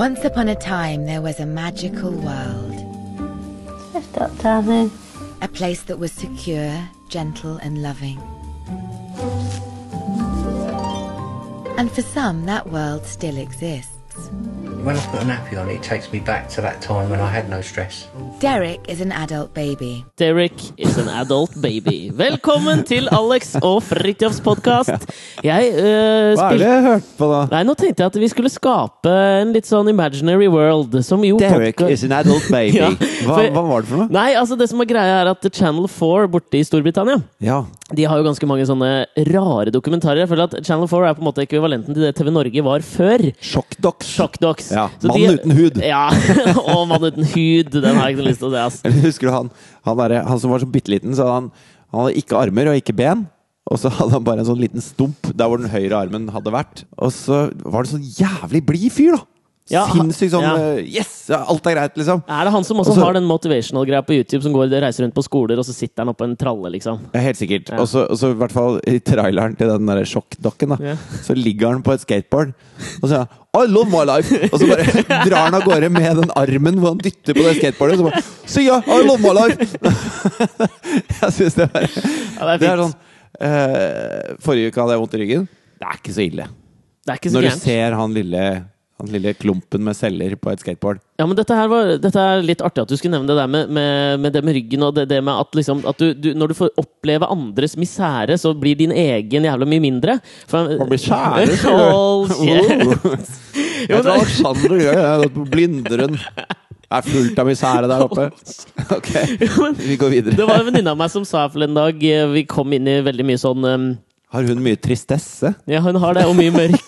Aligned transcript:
Once 0.00 0.24
upon 0.24 0.48
a 0.48 0.54
time, 0.54 1.04
there 1.04 1.20
was 1.20 1.40
a 1.40 1.44
magical 1.44 2.10
world. 2.10 2.74
Lift 3.92 4.16
up, 4.16 4.34
darling. 4.38 4.90
A 5.42 5.48
place 5.48 5.82
that 5.82 5.98
was 5.98 6.10
secure, 6.10 6.88
gentle, 7.10 7.58
and 7.58 7.82
loving. 7.82 8.18
And 11.76 11.92
for 11.92 12.00
some, 12.00 12.46
that 12.46 12.70
world 12.70 13.04
still 13.04 13.36
exists. 13.36 13.99
When 14.82 14.96
I 14.96 15.00
put 15.12 15.20
a 15.20 15.24
nappy 15.26 15.60
on, 15.60 15.68
it 15.68 15.82
takes 15.82 16.10
me 16.12 16.20
back 16.20 16.48
to 16.54 16.62
that 16.62 16.80
time 16.80 17.10
when 17.10 17.20
I 17.20 17.26
had 17.28 17.50
no 17.50 17.60
stress. 17.60 18.06
Derek 18.40 18.80
is 18.88 19.00
an 19.02 19.12
adult 19.12 19.52
baby. 19.52 20.04
Derek 20.16 20.54
is 20.78 20.96
an 20.96 21.08
adult 21.20 21.50
baby. 21.60 22.08
Velkommen 22.16 22.84
til 22.88 23.08
Alex 23.12 23.56
og 23.60 23.82
Fridtjofs 23.84 24.40
podkast. 24.40 25.04
Jeg 25.44 25.72
uh, 25.74 26.32
Hva 26.38 26.46
er 26.54 26.56
det 26.62 26.68
jeg 26.70 26.84
hørte 26.86 27.12
på, 27.18 27.28
da? 27.28 27.40
Nei, 27.52 27.60
nå 27.68 27.74
tenkte 27.76 28.06
jeg 28.06 28.12
at 28.14 28.16
vi 28.22 28.30
skulle 28.32 28.52
skape 28.54 29.12
en 29.42 29.52
litt 29.52 29.68
sånn 29.68 29.90
imaginary 29.92 30.48
world, 30.48 30.96
som 31.04 31.20
jo 31.28 31.36
Derek 31.42 31.84
is 31.90 32.06
an 32.08 32.16
adult 32.22 32.48
baby. 32.54 32.80
Ja, 32.80 32.88
hva, 32.96 33.36
for- 33.36 33.52
hva 33.58 33.66
var 33.74 33.84
det 33.84 33.92
for 33.92 34.04
noe? 34.04 34.08
Nei, 34.16 34.30
altså 34.40 34.56
det 34.60 34.70
som 34.72 34.80
er 34.80 34.88
greia 34.94 35.20
er 35.26 35.32
at 35.34 35.50
Channel 35.52 35.90
4 35.92 36.30
borte 36.32 36.56
i 36.56 36.64
Storbritannia 36.64 37.20
Ja. 37.44 37.60
De 37.90 38.04
har 38.06 38.20
jo 38.20 38.24
ganske 38.30 38.46
mange 38.46 38.62
sånne 38.68 38.88
rare 39.28 39.72
dokumentarer. 39.74 40.22
Jeg 40.22 40.30
føler 40.30 40.46
at 40.46 40.60
Channel 40.64 40.86
4 40.88 41.08
er 41.10 41.16
på 41.18 41.24
en 41.24 41.26
måte 41.26 41.42
ekvivalenten 41.44 41.96
til 41.96 42.04
det 42.06 42.12
TV 42.16 42.30
Norge 42.32 42.62
var 42.62 42.84
før. 42.86 43.24
Shockdocs. 43.42 44.12
Shockdocs. 44.14 44.69
Ja, 44.70 44.86
Mann 45.10 45.36
uten 45.36 45.54
hud. 45.56 45.80
Ja, 45.84 46.04
og 46.74 46.86
Mann 46.90 47.04
uten 47.10 47.26
hud. 47.32 47.74
Den 47.74 47.98
har 47.98 48.08
jeg 48.08 48.18
ikke 48.18 48.28
lyst 48.28 48.42
til 48.42 48.50
å 48.50 48.54
se. 48.54 48.62
ass. 48.68 49.02
Husker 49.04 49.30
du 49.30 49.34
han, 49.34 49.52
han, 49.88 50.00
der, 50.02 50.16
han 50.28 50.40
som 50.42 50.54
var 50.54 50.62
så 50.62 50.70
bitte 50.70 50.92
liten? 50.94 51.14
Så 51.18 51.26
han, 51.28 51.50
han 51.90 52.04
hadde 52.04 52.22
ikke 52.22 52.38
armer 52.38 52.72
og 52.72 52.80
ikke 52.80 52.96
ben. 52.96 53.26
Og 53.70 53.78
så 53.78 53.90
hadde 53.92 54.14
han 54.16 54.24
bare 54.26 54.42
en 54.42 54.48
sånn 54.48 54.62
liten 54.62 54.82
stump 54.82 55.28
der 55.36 55.50
hvor 55.50 55.60
den 55.60 55.70
høyre 55.70 55.98
armen 55.98 56.30
hadde 56.34 56.54
vært. 56.54 56.84
Og 56.98 57.12
så 57.14 57.44
var 57.62 57.84
det 57.86 57.92
sånn 57.92 58.06
jævlig 58.06 58.64
blid 58.66 58.88
fyr, 58.94 59.18
da! 59.18 59.26
Ja, 59.70 59.84
Sinnssykt 59.86 60.32
sånn 60.32 60.42
ja. 60.42 60.52
eh, 60.58 60.78
Yes! 60.98 61.12
Alt 61.30 61.66
er 61.70 61.76
greit, 61.76 61.98
liksom. 62.00 62.24
Er 62.26 62.48
det 62.48 62.52
han 62.56 62.64
som 62.66 62.80
også 62.82 62.96
også 62.96 63.04
har 63.04 63.14
den 63.14 63.26
motivational-greia 63.28 64.02
på 64.06 64.16
YouTube, 64.16 64.42
som 64.42 64.54
går 64.54 64.72
reiser 64.82 65.04
rundt 65.06 65.14
på 65.14 65.22
skoler, 65.22 65.60
og 65.62 65.66
så 65.68 65.74
sitter 65.76 66.02
han 66.02 66.10
oppå 66.10 66.26
en 66.26 66.34
tralle, 66.38 66.72
liksom? 66.74 66.98
Ja, 67.14 67.22
helt 67.22 67.38
sikkert. 67.38 67.70
Ja. 67.70 67.78
Og 67.82 67.86
så 67.90 68.32
i 68.32 68.38
hvert 68.40 68.54
fall 68.54 68.80
i 68.90 68.96
traileren 69.04 69.54
til 69.58 69.70
den 69.70 69.86
der 69.86 70.02
sjokkdokken, 70.10 70.74
da. 70.74 70.96
Så 71.22 71.36
ligger 71.38 71.76
han 71.76 71.84
på 71.86 71.94
et 71.94 72.02
skateboard, 72.02 72.50
og 72.98 73.04
så 73.04 73.12
sier 73.12 73.22
han 73.26 73.36
I 73.60 73.70
love 73.70 73.90
my 73.90 74.02
life! 74.06 74.40
Og 74.50 74.58
så 74.58 74.66
bare 74.70 75.04
drar 75.28 75.46
han 75.48 75.58
av 75.58 75.64
gårde 75.66 75.90
med 75.94 76.18
den 76.22 76.34
armen 76.38 76.82
hvor 76.82 76.94
han 76.94 77.02
dytter 77.02 77.38
på 77.38 77.46
det 77.46 77.54
skateboardet. 77.60 77.98
Og 77.98 78.02
så 78.02 78.10
bare 78.10 78.50
See 78.50 78.66
ya! 78.66 78.80
I 78.86 79.06
love 79.06 79.22
my 79.22 79.34
life! 79.38 79.70
Jeg 81.20 81.32
syns 81.36 81.58
det 81.58 81.66
var 81.70 81.86
Ja, 81.86 82.46
det 82.46 82.52
er 82.54 82.60
Det 82.60 82.68
er 82.70 82.82
sånn 82.84 82.94
uh, 83.42 84.36
Forrige 84.42 84.70
uke 84.70 84.82
hadde 84.82 84.96
jeg 84.96 85.02
vondt 85.02 85.16
i 85.16 85.22
ryggen. 85.24 85.48
Det 85.80 85.88
er 85.88 85.98
ikke 86.00 86.14
så 86.14 86.24
ille. 86.24 86.46
Det 87.00 87.12
er 87.12 87.20
ikke 87.20 87.30
så 87.32 87.38
Når 87.38 87.46
du 87.46 87.62
ser 87.62 87.96
han 88.00 88.14
lille, 88.16 88.44
han 89.00 89.10
lille 89.12 89.32
klumpen 89.36 89.82
med 89.86 89.96
celler 89.98 90.36
på 90.40 90.52
et 90.52 90.62
skateboard. 90.62 91.00
Ja, 91.20 91.26
men 91.28 91.36
dette, 91.38 91.56
her 91.56 91.68
var, 91.72 91.90
dette 92.00 92.20
er 92.22 92.44
litt 92.46 92.62
artig 92.64 92.84
at 92.84 92.92
du 92.92 92.96
skulle 93.00 93.16
nevne 93.16 93.28
det 93.32 93.36
der 93.40 93.50
med, 93.50 93.72
med, 93.76 94.20
med 94.24 94.32
det 94.36 94.42
med 94.46 94.56
ryggen, 94.56 94.84
og 94.86 94.94
det, 94.96 95.08
det 95.10 95.18
med 95.24 95.34
at, 95.42 95.56
liksom, 95.58 95.82
at 95.88 95.98
du, 96.00 96.12
du, 96.14 96.30
når 96.38 96.52
du 96.52 96.56
får 96.60 96.70
oppleve 96.80 97.28
andres 97.32 97.76
misere, 97.80 98.36
så 98.40 98.52
blir 98.56 98.78
din 98.78 98.92
egen 98.94 99.48
jævla 99.48 99.68
mye 99.68 99.82
mindre. 99.84 100.18
For, 100.50 100.70
sier 101.04 101.50
du. 101.50 101.56
Hold 101.66 102.34
kjeft! 102.38 103.36
Jo, 103.80 103.96
Jeg 103.96 104.02
tror 104.04 104.10
men- 104.12 104.20
Alexander 104.20 104.74
gjør. 104.76 104.98
Jeg 105.00 105.06
har 105.08 105.30
på 105.34 105.44
Blinderen. 105.50 106.18
Det 106.20 106.98
er 106.98 107.06
fullt 107.06 107.38
av 107.40 107.46
misere 107.48 107.88
der 107.90 108.02
oppe. 108.04 108.26
Ok, 108.98 109.10
vi 109.78 109.96
går 109.98 110.10
videre. 110.12 110.36
Det 110.36 110.46
var 110.48 110.60
en 110.60 110.66
venninne 110.68 110.92
av 110.92 110.98
meg 111.00 111.10
som 111.12 111.24
sa 111.26 111.44
for 111.50 111.62
en 111.64 111.76
dag 111.76 112.00
eh, 112.04 112.24
Vi 112.34 112.42
kom 112.50 112.72
inn 112.76 112.88
i 112.90 112.96
veldig 113.06 113.26
mye 113.28 113.38
sånn 113.40 113.66
um, 113.66 113.84
Har 114.34 114.48
hun 114.48 114.60
mye 114.64 114.78
tristesse? 114.82 115.52
Ja, 115.70 115.80
hun 115.84 115.98
har 116.02 116.18
det, 116.18 116.26
og 116.28 116.34
mye 116.38 116.50
mørk. 116.54 116.84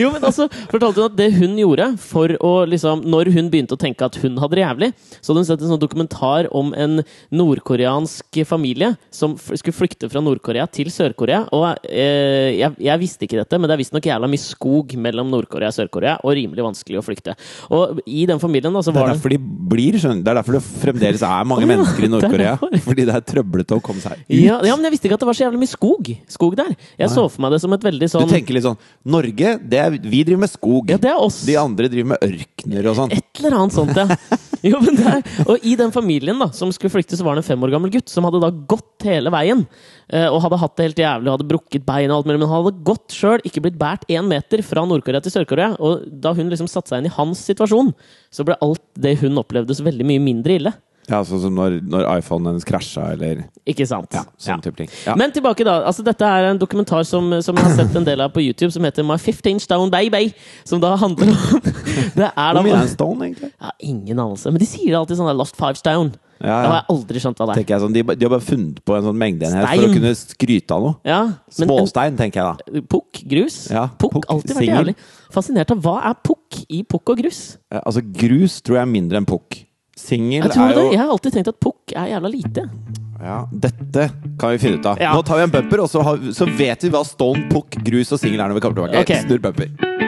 Jo, 0.00 0.10
men 0.14 0.24
altså, 0.24 0.48
fortalte 0.70 1.00
hun 1.00 1.08
at 1.08 1.16
det 1.18 1.28
hun 1.38 1.56
gjorde 1.58 1.88
for 2.02 2.32
å 2.44 2.52
liksom 2.68 3.04
Når 3.08 3.30
hun 3.34 3.48
begynte 3.52 3.76
å 3.76 3.80
tenke 3.80 4.06
at 4.06 4.18
hun 4.22 4.38
hadde 4.40 4.58
det 4.58 4.64
jævlig, 4.64 4.90
så 5.20 5.32
hadde 5.32 5.42
hun 5.42 5.48
sett 5.48 5.64
en 5.64 5.72
sånn 5.72 5.82
dokumentar 5.82 6.48
om 6.56 6.72
en 6.76 7.02
nordkoreansk 7.34 8.40
familie 8.48 8.92
som 9.14 9.36
skulle 9.38 9.76
flykte 9.76 10.08
fra 10.10 10.22
Nord-Korea 10.24 10.66
til 10.70 10.90
Sør-Korea. 10.92 11.44
Og 11.54 11.86
eh, 11.88 12.58
jeg, 12.58 12.76
jeg 12.84 13.02
visste 13.02 13.26
ikke 13.26 13.40
dette, 13.40 13.58
men 13.58 13.70
det 13.70 13.76
er 13.76 13.82
visstnok 13.82 14.08
jævla 14.08 14.30
mye 14.30 14.42
skog 14.42 14.94
mellom 15.00 15.30
Nord-Korea 15.32 15.72
og 15.72 15.76
Sør-Korea, 15.78 16.16
og 16.22 16.36
rimelig 16.38 16.66
vanskelig 16.66 17.00
å 17.00 17.04
flykte. 17.06 17.36
Og 17.74 18.00
i 18.06 18.26
den 18.28 18.40
familien, 18.42 18.74
da, 18.74 18.82
så 18.84 18.94
var 18.94 19.08
Det 19.08 19.14
er 19.14 19.18
derfor 19.18 19.34
de 19.34 19.40
blir 19.74 19.98
skjønner. 20.00 20.24
Det 20.24 20.32
er 20.32 20.40
derfor 20.40 20.58
det 20.58 20.64
fremdeles 20.84 21.24
er 21.26 21.48
mange 21.48 21.68
mennesker 21.68 22.06
i 22.06 22.12
Nord-Korea. 22.12 22.56
Fordi 22.88 23.06
det 23.08 23.14
er 23.14 23.24
trøblete 23.26 23.78
å 23.78 23.84
komme 23.84 24.02
seg 24.02 24.18
ut. 24.18 24.34
ja, 24.34 24.58
ja, 24.66 24.76
men 24.76 24.88
jeg 24.88 24.96
visste 24.96 25.08
ikke 25.08 25.18
at 25.18 25.24
det 25.24 25.30
var 25.30 25.38
så 25.38 25.46
jævlig 25.46 25.62
mye 25.62 25.72
skog, 25.72 26.12
skog 26.30 26.56
der. 26.58 26.74
Jeg 27.00 27.12
så 27.12 27.24
for 27.28 27.44
meg 27.44 27.54
det 27.54 27.60
som 27.64 27.74
et 27.76 27.84
veldig 27.88 28.08
Du 28.08 28.12
sånn 28.14 28.30
tenker 28.30 28.56
litt 28.56 28.66
sånn 28.66 28.78
Norge, 29.08 29.37
det 29.70 29.78
er, 29.80 29.94
vi 30.02 30.20
driver 30.26 30.42
med 30.42 30.50
skog. 30.52 30.90
Ja, 30.90 30.98
det 31.00 31.10
er 31.12 31.20
oss. 31.22 31.40
De 31.46 31.54
andre 31.60 31.88
driver 31.92 32.10
med 32.14 32.24
ørkener 32.26 32.88
og 32.90 32.96
sånn. 32.98 33.12
Et 33.14 33.40
eller 33.42 33.56
annet 33.60 33.76
sånt, 33.76 33.96
ja. 33.96 34.06
Jo, 34.66 34.80
men 34.82 34.96
det 34.98 35.04
er, 35.06 35.20
og 35.46 35.62
i 35.62 35.76
den 35.78 35.92
familien 35.94 36.40
da, 36.42 36.48
som 36.50 36.72
skulle 36.74 36.90
flykte, 36.90 37.14
så 37.14 37.22
var 37.22 37.36
det 37.38 37.44
en 37.44 37.46
fem 37.46 37.62
år 37.62 37.70
gammel 37.76 37.92
gutt 37.94 38.10
som 38.10 38.26
hadde 38.26 38.40
da 38.42 38.48
gått 38.50 39.04
hele 39.06 39.30
veien. 39.30 39.60
eh, 40.10 40.26
Og 40.26 40.40
hadde 40.42 40.58
hatt 40.58 40.74
det 40.80 40.88
helt 40.88 41.02
jævlig, 41.04 41.30
hadde 41.30 41.46
brukket 41.52 41.84
bein 41.86 42.10
og 42.10 42.16
alt 42.16 42.26
mulig. 42.26 42.40
Men 42.42 42.50
han 42.50 42.64
hadde 42.64 42.82
gått 42.88 43.14
sjøl, 43.14 43.38
ikke 43.46 43.62
blitt 43.62 43.78
båret 43.78 44.02
én 44.10 44.26
meter 44.26 44.64
fra 44.66 44.82
Nord-Korea 44.82 45.22
til 45.22 45.36
Sør-Korea. 45.36 45.76
Og 45.78 46.08
da 46.10 46.34
hun 46.34 46.50
liksom 46.50 46.66
satte 46.66 46.90
seg 46.90 47.04
inn 47.04 47.10
i 47.12 47.14
hans 47.14 47.44
situasjon, 47.46 47.92
så 48.34 48.48
ble 48.48 48.58
alt 48.66 48.82
det 48.98 49.14
hun 49.22 49.38
opplevde, 49.38 49.78
så 49.78 49.86
veldig 49.86 50.08
mye 50.10 50.24
mindre 50.26 50.58
ille. 50.58 50.74
Ja, 51.08 51.22
Sånn 51.24 51.40
som 51.40 51.54
når, 51.56 51.78
når 51.88 52.04
iPhonen 52.18 52.50
hennes 52.52 52.66
krasja, 52.68 53.06
eller 53.14 53.44
Ikke 53.66 53.86
sant? 53.88 54.12
ja, 54.12 54.24
sånn 54.36 54.58
Ja. 54.58 54.60
type 54.60 54.76
ting. 54.76 54.88
Ja. 55.06 55.14
Men 55.16 55.32
tilbake, 55.32 55.64
da. 55.64 55.78
altså 55.88 56.04
Dette 56.04 56.22
er 56.28 56.50
en 56.50 56.58
dokumentar 56.60 57.04
som, 57.08 57.30
som 57.42 57.56
jeg 57.56 57.64
har 57.64 57.76
sett 57.78 57.96
en 57.96 58.04
del 58.04 58.20
av 58.20 58.30
på 58.34 58.42
YouTube, 58.44 58.70
som 58.72 58.84
heter 58.84 59.02
My 59.04 59.16
15 59.16 59.60
Stone 59.64 59.90
Baby. 59.90 60.34
Som 60.64 60.80
da 60.80 60.94
handler 60.96 61.28
om 61.32 61.60
Det 62.18 62.28
er 62.28 62.32
da 62.36 62.52
Hvor 62.60 62.62
mye 62.66 62.76
er 62.76 62.82
en 62.82 62.88
stone, 62.92 63.20
egentlig? 63.30 63.52
Ja, 63.60 63.70
ingen 63.80 64.18
anelse. 64.18 64.50
Men 64.52 64.58
de 64.60 64.66
sier 64.68 64.96
alltid 64.98 65.16
sånn 65.16 65.30
der 65.30 65.38
Lost 65.38 65.56
Five 65.56 65.76
Stone. 65.80 66.12
Ja, 66.38 66.60
Det 66.62 66.68
har 66.70 66.76
jeg 66.76 66.86
aldri 66.94 67.18
skjønt 67.24 67.40
hva 67.40 67.46
det 67.50 67.62
er. 67.66 67.80
Sånn, 67.82 67.92
de, 67.96 68.02
de 68.14 68.26
har 68.28 68.30
bare 68.30 68.44
funnet 68.46 68.76
på 68.86 68.94
en 68.94 69.02
sånn 69.08 69.16
mengdeenhet 69.18 69.64
for 69.66 69.88
å 69.88 69.94
kunne 69.96 70.12
skryte 70.14 70.76
av 70.76 70.84
noe. 70.84 70.94
Ja, 71.08 71.20
Småstein, 71.50 72.14
tenker 72.20 72.38
jeg 72.44 72.46
da. 72.46 72.82
Pukk, 72.86 73.22
grus. 73.26 73.56
Ja, 73.74 73.88
pukk, 73.98 74.12
puk, 74.20 74.28
alltid 74.30 74.54
vært 74.54 74.68
jævlig. 74.70 74.94
Fascinert 75.34 75.72
av 75.74 75.80
hva 75.82 75.96
er 76.12 76.14
pukk 76.22 76.60
i 76.70 76.84
pukk 76.86 77.10
og 77.16 77.24
grus? 77.24 77.40
Eh, 77.72 77.80
Altså, 77.82 78.04
grus 78.06 78.60
tror 78.62 78.78
jeg 78.78 78.84
er 78.86 78.92
mindre 78.92 79.18
enn 79.18 79.26
pukk. 79.26 79.64
Singel 79.98 80.46
er 80.46 80.74
det. 80.76 80.86
jeg 80.94 81.00
har 81.00 81.10
alltid 81.10 81.38
tenkt 81.38 81.52
at 81.52 81.60
pukk 81.60 81.94
er 81.96 82.12
jævla 82.14 82.30
lite. 82.32 82.68
Ja, 83.18 83.38
dette 83.50 84.10
kan 84.38 84.54
vi 84.54 84.60
finne 84.62 84.78
ut 84.78 84.86
av. 84.86 85.00
Ja. 85.02 85.10
Nå 85.16 85.24
tar 85.26 85.40
vi 85.40 85.48
en 85.48 85.50
bumper, 85.50 85.82
og 85.82 85.90
så, 85.90 86.04
har, 86.06 86.20
så 86.34 86.46
vet 86.58 86.86
vi 86.86 86.92
hva 86.94 87.02
stone, 87.06 87.48
pukk, 87.50 87.80
grus 87.82 88.14
og 88.14 88.22
singel 88.22 88.38
er 88.38 88.52
når 88.52 88.60
vi 88.60 88.66
kommer 88.66 88.78
tilbake. 88.78 89.02
Okay. 89.02 89.26
Snurr 89.26 89.42
bumper. 89.42 90.06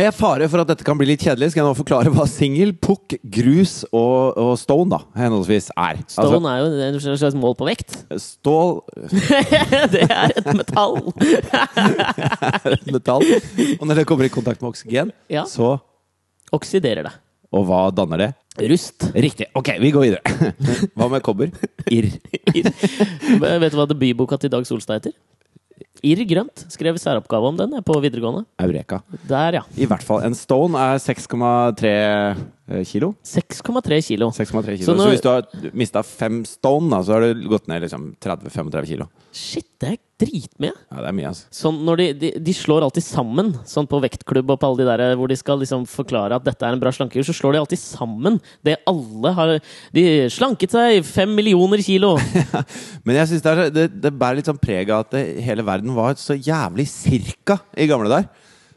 Med 0.00 0.14
fare 0.16 0.46
for 0.48 0.62
at 0.62 0.70
dette 0.70 0.84
kan 0.86 0.96
bli 0.96 1.10
litt 1.10 1.20
kjedelig, 1.26 1.50
skal 1.52 1.60
jeg 1.60 1.66
nå 1.68 1.76
forklare 1.76 2.10
hva 2.14 2.24
singel, 2.30 2.70
pukk, 2.72 3.18
grus 3.34 3.82
og, 3.90 4.38
og 4.40 4.52
stone 4.56 4.88
da, 4.94 5.00
henholdsvis 5.18 5.68
er. 5.74 5.98
Stone 6.08 6.48
er 6.48 6.62
jo 6.62 6.86
en 6.86 7.18
slags 7.20 7.36
mål 7.36 7.56
på 7.58 7.66
vekt. 7.68 7.98
Altså, 8.08 8.38
stål 8.38 8.78
det 9.92 10.06
er 10.06 10.32
et 10.40 10.48
metall! 10.56 10.96
er 12.64 12.78
et 12.78 12.88
metall, 12.94 13.26
og 13.76 13.84
når 13.90 14.00
det 14.00 14.06
kommer 14.08 14.24
i 14.24 14.32
kontakt 14.32 14.64
med 14.64 14.72
oksygen, 14.72 15.12
Ja. 15.28 15.44
så 15.50 15.76
Oksiderer 16.50 17.04
det. 17.06 17.12
Og 17.54 17.66
hva 17.68 17.82
danner 17.94 18.18
det? 18.24 18.30
Rust. 18.70 19.04
Riktig. 19.14 19.50
Ok, 19.54 19.68
vi 19.82 19.92
går 19.94 20.08
videre. 20.08 20.54
Hva 20.98 21.06
med 21.12 21.22
kobber? 21.22 21.52
Irr. 21.86 22.08
Vet 22.50 23.70
du 23.70 23.78
hva 23.78 23.86
debutboka 23.90 24.38
til 24.42 24.50
Dag 24.50 24.66
Solstad 24.66 24.98
heter? 24.98 25.14
Irr 26.06 26.24
grønt. 26.28 26.64
Skrev 26.72 26.98
særoppgave 27.00 27.50
om 27.52 27.58
den 27.58 27.76
på 27.84 27.98
videregående. 28.00 28.46
Eureka. 28.62 29.00
Der, 29.28 29.60
ja. 29.60 29.62
I 29.76 29.88
hvert 29.90 30.04
fall. 30.06 30.24
En 30.26 30.36
stone 30.38 30.78
er 30.78 31.00
6,3 31.02 31.90
eh, 31.90 32.40
kilo. 32.86 33.14
6,3 33.26 34.00
kilo. 34.06 34.30
6,3 34.34 34.76
kilo. 34.78 34.86
Så 34.86 34.96
Så, 34.96 35.08
hvis 35.10 35.24
du 35.24 35.30
har 35.30 35.72
mista 35.72 36.02
fem 36.06 36.44
stone, 36.48 36.90
da, 36.92 37.02
så 37.04 37.16
har 37.16 37.26
du 37.26 37.48
gått 37.50 37.68
ned 37.70 37.82
liksom 37.86 38.12
30-35 38.22 38.88
kilo. 38.92 39.08
Shit, 39.32 39.66
det 39.80 39.92
er 39.94 39.98
dritmye! 40.20 40.72
Ja, 40.90 41.00
det 41.00 41.08
er 41.08 41.16
mye, 41.16 41.30
altså. 41.30 41.46
Sånn 41.54 41.78
når 41.86 42.00
de, 42.00 42.06
de, 42.20 42.30
de 42.44 42.54
slår 42.56 42.84
alltid 42.86 43.04
sammen, 43.06 43.52
sånn 43.68 43.88
på 43.90 44.00
vektklubb 44.04 44.52
og 44.52 44.60
på 44.60 44.68
alle 44.68 44.82
de 44.82 44.88
der 44.90 45.14
hvor 45.18 45.30
de 45.30 45.38
skal 45.38 45.62
liksom 45.62 45.86
forklare 45.88 46.36
at 46.36 46.44
dette 46.46 46.66
er 46.66 46.76
en 46.76 46.82
bra 46.82 46.92
slankekur, 46.94 47.24
så 47.26 47.36
slår 47.36 47.56
de 47.56 47.62
alltid 47.62 47.80
sammen 47.80 48.36
det 48.66 48.76
alle 48.90 49.32
har 49.36 49.54
De 49.96 50.04
slanket 50.32 50.74
seg 50.74 51.00
fem 51.06 51.32
millioner 51.36 51.82
kilo! 51.84 52.16
Men 53.06 53.20
jeg 53.22 53.32
synes 53.32 53.46
det, 53.46 53.70
det, 53.76 53.86
det 54.02 54.14
bærer 54.14 54.40
litt 54.40 54.50
sånn 54.50 54.60
preg 54.60 54.92
av 54.92 55.06
at 55.06 55.16
det, 55.16 55.24
hele 55.46 55.64
verden 55.66 55.96
var 55.96 56.18
så 56.20 56.36
jævlig 56.36 56.88
cirka 56.90 57.60
i 57.78 57.88
gamle 57.90 58.12
der. 58.12 58.28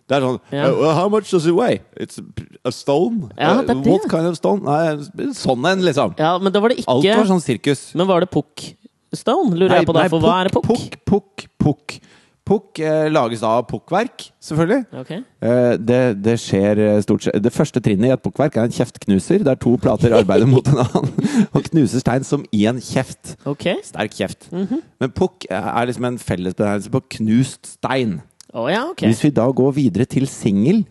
Det 0.10 0.18
er 0.18 0.22
sånn 0.26 0.40
Ja. 0.52 0.66
"Uh, 0.70 0.94
How 0.98 1.08
much 1.10 1.32
does 1.32 1.46
it 1.48 1.56
weigh? 1.56 1.80
It's 1.98 2.20
a 2.66 2.72
stone? 2.72 3.30
Ja, 3.38 3.62
det 3.62 3.70
er 3.70 3.76
Uh, 3.76 3.84
What 3.88 4.02
det. 4.04 4.12
kind 4.12 4.28
of 4.28 4.36
stone? 4.36 4.62
Nei, 4.64 5.30
sånn 5.34 5.66
en, 5.72 5.82
liksom. 5.82 6.16
Ja, 6.20 6.38
men 6.40 6.52
da 6.52 6.60
var 6.60 6.70
det 6.70 6.84
Alt 6.88 7.04
var 7.06 7.26
sånn 7.26 7.42
sirkus. 7.42 7.94
Men 7.96 8.08
var 8.08 8.20
det 8.20 8.30
pukk 8.32 8.76
stone? 9.14 9.56
Lurer 9.56 9.80
jeg 9.80 9.86
på 9.88 9.94
nei, 9.94 10.04
derfor. 10.04 10.20
Hva 10.20 10.42
er 10.42 10.50
det 10.50 10.54
pukk? 10.54 10.68
Pukk, 10.68 10.98
pukk, 11.06 11.48
pukk. 11.60 12.00
Pukk 12.46 12.80
eh, 12.84 13.08
lages 13.08 13.40
da 13.40 13.48
av 13.62 13.68
pukkverk, 13.70 14.26
selvfølgelig. 14.44 14.86
Okay. 15.00 15.22
Eh, 15.42 15.78
det, 15.80 16.00
det 16.26 16.34
skjer 16.44 16.78
eh, 16.78 16.98
stort 17.00 17.24
sett 17.24 17.38
Det 17.42 17.54
første 17.56 17.80
trinnet 17.80 18.10
i 18.10 18.12
et 18.12 18.22
pukkverk 18.22 18.58
er 18.60 18.66
en 18.68 18.74
kjeftknuser, 18.76 19.46
der 19.48 19.56
to 19.56 19.78
plater 19.80 20.12
arbeider 20.12 20.46
mot 20.46 20.68
en 20.68 20.82
annen 20.84 21.14
og 21.56 21.64
knuser 21.70 22.04
stein 22.04 22.26
som 22.28 22.44
i 22.52 22.66
en 22.68 22.82
kjeft. 22.84 23.38
Okay. 23.48 23.78
Sterk 23.88 24.12
kjeft. 24.12 24.50
Men 24.52 25.14
pukk 25.16 25.48
er 25.50 25.88
liksom 25.88 26.04
en 26.04 26.20
fellesbetegnelse 26.20 26.92
på 26.92 27.02
knust 27.16 27.78
stein. 27.78 28.18
Å 28.54 28.68
ja, 28.70 28.84
okay. 28.92 29.10
Hvis 29.10 29.24
vi 29.26 29.32
da 29.34 29.48
går 29.50 29.72
videre 29.80 30.06
til 30.06 30.28
singel, 30.30 30.84